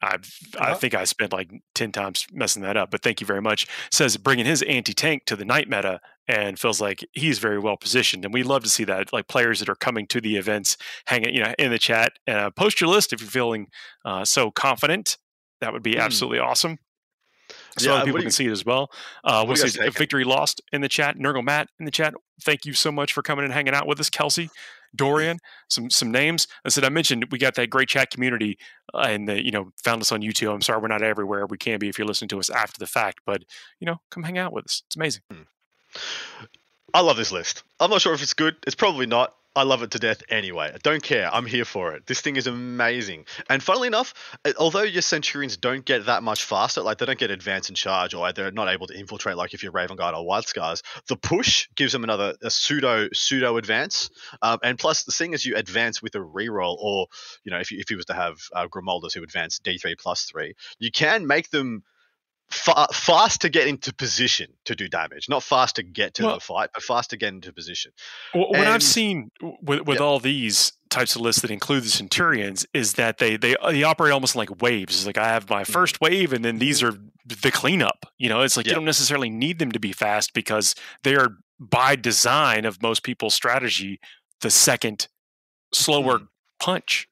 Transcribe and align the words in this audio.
I 0.05 0.17
I 0.59 0.73
think 0.75 0.93
I 0.93 1.03
spent 1.03 1.33
like 1.33 1.49
ten 1.73 1.91
times 1.91 2.27
messing 2.31 2.61
that 2.61 2.77
up, 2.77 2.91
but 2.91 3.01
thank 3.01 3.19
you 3.21 3.27
very 3.27 3.41
much. 3.41 3.67
Says 3.91 4.17
bringing 4.17 4.45
his 4.45 4.61
anti 4.63 4.93
tank 4.93 5.25
to 5.25 5.35
the 5.35 5.45
knight 5.45 5.67
meta 5.69 5.99
and 6.27 6.59
feels 6.59 6.79
like 6.81 7.05
he's 7.13 7.39
very 7.39 7.59
well 7.59 7.77
positioned, 7.77 8.25
and 8.25 8.33
we 8.33 8.43
love 8.43 8.63
to 8.63 8.69
see 8.69 8.83
that. 8.85 9.11
Like 9.11 9.27
players 9.27 9.59
that 9.59 9.69
are 9.69 9.75
coming 9.75 10.07
to 10.07 10.21
the 10.21 10.37
events, 10.37 10.77
hanging 11.07 11.33
you 11.33 11.43
know 11.43 11.53
in 11.57 11.71
the 11.71 11.79
chat. 11.79 12.13
Uh, 12.27 12.49
post 12.51 12.79
your 12.79 12.89
list 12.89 13.13
if 13.13 13.21
you're 13.21 13.29
feeling 13.29 13.67
uh, 14.05 14.25
so 14.25 14.51
confident. 14.51 15.17
That 15.61 15.73
would 15.73 15.83
be 15.83 15.93
Hmm. 15.95 16.01
absolutely 16.01 16.39
awesome. 16.39 16.79
So 17.77 17.89
Yeah, 17.89 17.95
other 17.95 18.05
people 18.05 18.19
do 18.19 18.23
can 18.23 18.31
see 18.31 18.45
it 18.47 18.51
as 18.51 18.65
well. 18.65 18.89
Uh, 19.23 19.43
we'll 19.45 19.55
see 19.57 19.79
victory 19.89 20.23
lost 20.23 20.61
in 20.71 20.81
the 20.81 20.89
chat. 20.89 21.17
Nurgle 21.17 21.43
Matt 21.43 21.69
in 21.79 21.85
the 21.85 21.91
chat. 21.91 22.13
Thank 22.41 22.65
you 22.65 22.73
so 22.73 22.91
much 22.91 23.13
for 23.13 23.21
coming 23.21 23.43
and 23.45 23.53
hanging 23.53 23.73
out 23.73 23.87
with 23.87 23.99
us, 23.99 24.09
Kelsey, 24.09 24.49
Dorian. 24.95 25.39
Some 25.69 25.89
some 25.89 26.11
names. 26.11 26.47
I 26.65 26.69
said 26.69 26.83
I 26.83 26.89
mentioned 26.89 27.25
we 27.31 27.37
got 27.37 27.55
that 27.55 27.69
great 27.69 27.89
chat 27.89 28.11
community, 28.11 28.57
uh, 28.93 29.07
and 29.09 29.27
the, 29.27 29.43
you 29.43 29.51
know 29.51 29.71
found 29.83 30.01
us 30.01 30.11
on 30.11 30.21
YouTube. 30.21 30.53
I'm 30.53 30.61
sorry 30.61 30.81
we're 30.81 30.87
not 30.87 31.01
everywhere. 31.01 31.45
We 31.45 31.57
can 31.57 31.79
be 31.79 31.89
if 31.89 31.97
you're 31.97 32.07
listening 32.07 32.29
to 32.29 32.39
us 32.39 32.49
after 32.49 32.79
the 32.79 32.87
fact, 32.87 33.19
but 33.25 33.43
you 33.79 33.85
know 33.85 33.97
come 34.11 34.23
hang 34.23 34.37
out 34.37 34.53
with 34.53 34.65
us. 34.65 34.83
It's 34.87 34.95
amazing. 34.95 35.21
I 36.93 37.01
love 37.01 37.17
this 37.17 37.31
list. 37.31 37.63
I'm 37.79 37.89
not 37.89 38.01
sure 38.01 38.13
if 38.13 38.21
it's 38.21 38.33
good. 38.33 38.55
It's 38.65 38.75
probably 38.75 39.05
not. 39.05 39.33
I 39.55 39.63
love 39.63 39.83
it 39.83 39.91
to 39.91 39.99
death 39.99 40.21
anyway. 40.27 40.71
I 40.73 40.77
don't 40.83 41.01
care. 41.01 41.33
I'm 41.33 41.45
here 41.45 41.63
for 41.63 41.93
it. 41.93 42.05
This 42.07 42.19
thing 42.19 42.35
is 42.35 42.45
amazing. 42.45 43.25
And 43.49 43.63
funnily 43.63 43.87
enough, 43.87 44.13
uh, 44.43 44.51
although 44.59 44.81
your 44.81 45.01
Centurions 45.01 45.55
don't 45.55 45.85
get 45.85 46.07
that 46.07 46.23
much 46.23 46.43
faster, 46.43 46.81
like 46.81 46.97
they 46.97 47.05
don't 47.05 47.17
get 47.17 47.31
advance 47.31 47.69
and 47.69 47.77
charge, 47.77 48.13
or 48.13 48.31
they're 48.33 48.51
not 48.51 48.67
able 48.67 48.87
to 48.87 48.99
infiltrate 48.99 49.37
like 49.37 49.53
if 49.53 49.63
you're 49.63 49.71
Raven 49.71 49.95
Guard 49.95 50.13
or 50.13 50.25
White 50.25 50.43
Scars, 50.43 50.83
the 51.07 51.15
push 51.15 51.69
gives 51.75 51.93
them 51.93 52.03
another 52.03 52.35
a 52.41 52.51
pseudo 52.51 53.07
pseudo 53.13 53.55
advance. 53.55 54.09
Um, 54.41 54.59
and 54.61 54.77
plus, 54.77 55.03
the 55.03 55.13
thing 55.13 55.33
is, 55.33 55.45
you 55.45 55.55
advance 55.55 56.01
with 56.01 56.15
a 56.15 56.19
reroll, 56.19 56.75
or 56.77 57.07
you 57.45 57.51
know, 57.51 57.59
if 57.59 57.71
you, 57.71 57.79
if 57.79 57.87
he 57.87 57.95
was 57.95 58.05
to 58.05 58.13
have 58.13 58.37
uh, 58.53 58.67
who 58.73 59.23
advance 59.23 59.59
D3 59.59 59.97
plus 59.97 60.23
three, 60.23 60.55
you 60.79 60.91
can 60.91 61.27
make 61.27 61.49
them 61.49 61.83
fa- 62.49 62.87
fast 62.93 63.41
to 63.41 63.49
get 63.49 63.67
into 63.67 63.93
position 63.93 64.47
to 64.65 64.75
do 64.75 64.87
damage. 64.87 65.27
Not 65.29 65.43
fast 65.43 65.75
to 65.77 65.83
get 65.83 66.13
to 66.15 66.23
Well- 66.25 66.35
the 66.35 66.39
fight, 66.39 66.69
but 66.73 66.83
fast 66.83 67.09
to 67.11 67.17
get 67.17 67.29
into 67.29 67.51
position. 67.53 67.91
Wh- 68.33 68.51
What 68.51 68.67
I've 68.67 68.83
seen 68.83 69.31
with 69.61 69.81
with 69.81 69.99
Yeah. 69.99 70.05
all 70.05 70.19
these 70.19 70.73
types 70.89 71.15
of 71.15 71.21
lists 71.21 71.41
that 71.41 71.51
include 71.51 71.83
the 71.83 71.89
Centurions 71.89 72.65
is 72.73 72.93
that 72.93 73.17
they 73.17 73.37
they 73.37 73.55
they 73.69 73.83
operate 73.83 74.13
almost 74.13 74.35
like 74.35 74.61
waves. 74.61 74.95
It's 74.95 75.05
like 75.05 75.17
I 75.17 75.27
have 75.27 75.49
my 75.49 75.63
mm-hmm. 75.63 75.71
first 75.71 76.01
wave, 76.01 76.33
and 76.33 76.45
then 76.45 76.59
these 76.59 76.81
mm-hmm. 76.81 76.95
are 76.95 77.11
the 77.25 77.51
cleanup. 77.51 78.05
You 78.17 78.29
know, 78.29 78.41
it's 78.41 78.55
like 78.55 78.65
Yeah. 78.65 78.71
you 78.71 78.75
don't 78.75 78.85
necessarily 78.85 79.29
need 79.29 79.59
them 79.59 79.71
to 79.71 79.79
be 79.79 79.91
fast 79.91 80.33
because 80.33 80.75
they 81.03 81.15
are 81.15 81.37
by 81.59 81.95
design 81.95 82.65
of 82.65 82.81
most 82.81 83.03
people's 83.03 83.33
strategy 83.33 83.99
the 84.41 84.51
second 84.51 85.07
slower 85.73 86.19
mm. 86.19 86.27
punch. 86.59 87.07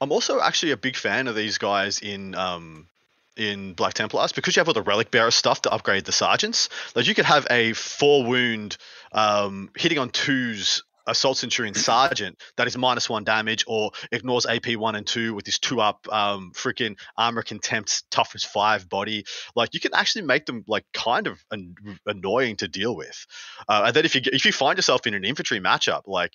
I'm 0.00 0.12
also 0.12 0.40
actually 0.40 0.72
a 0.72 0.76
big 0.76 0.96
fan 0.96 1.28
of 1.28 1.34
these 1.34 1.58
guys 1.58 2.00
in 2.00 2.34
um 2.34 2.88
in 3.36 3.74
Black 3.74 3.94
Templars 3.94 4.32
because 4.32 4.56
you 4.56 4.60
have 4.60 4.68
all 4.68 4.74
the 4.74 4.82
relic 4.82 5.10
bearer 5.10 5.30
stuff 5.30 5.62
to 5.62 5.72
upgrade 5.72 6.04
the 6.04 6.12
sergeants. 6.12 6.68
Like 6.94 7.06
you 7.06 7.14
could 7.14 7.24
have 7.24 7.46
a 7.50 7.72
four 7.72 8.24
wound 8.24 8.76
um, 9.12 9.70
hitting 9.76 9.98
on 9.98 10.10
twos 10.10 10.82
assault 11.06 11.36
centurion 11.36 11.74
sergeant 11.74 12.40
that 12.56 12.66
is 12.66 12.76
minus 12.76 13.08
one 13.08 13.24
damage 13.24 13.64
or 13.66 13.90
ignores 14.10 14.46
AP 14.46 14.76
one 14.76 14.94
and 14.94 15.06
two 15.06 15.34
with 15.34 15.44
this 15.44 15.58
two 15.58 15.80
up 15.80 16.06
um 16.10 16.52
freaking 16.54 16.96
armor 17.16 17.42
contempt 17.42 18.10
toughness 18.10 18.44
five 18.44 18.88
body. 18.88 19.24
Like 19.54 19.74
you 19.74 19.80
can 19.80 19.94
actually 19.94 20.22
make 20.22 20.46
them 20.46 20.64
like 20.66 20.84
kind 20.92 21.26
of 21.26 21.44
an- 21.50 21.74
annoying 22.06 22.56
to 22.56 22.68
deal 22.68 22.96
with. 22.96 23.26
Uh, 23.68 23.84
and 23.86 23.96
then 23.96 24.04
if 24.04 24.14
you 24.14 24.22
if 24.24 24.44
you 24.44 24.52
find 24.52 24.78
yourself 24.78 25.06
in 25.06 25.14
an 25.14 25.24
infantry 25.24 25.60
matchup, 25.60 26.02
like 26.06 26.34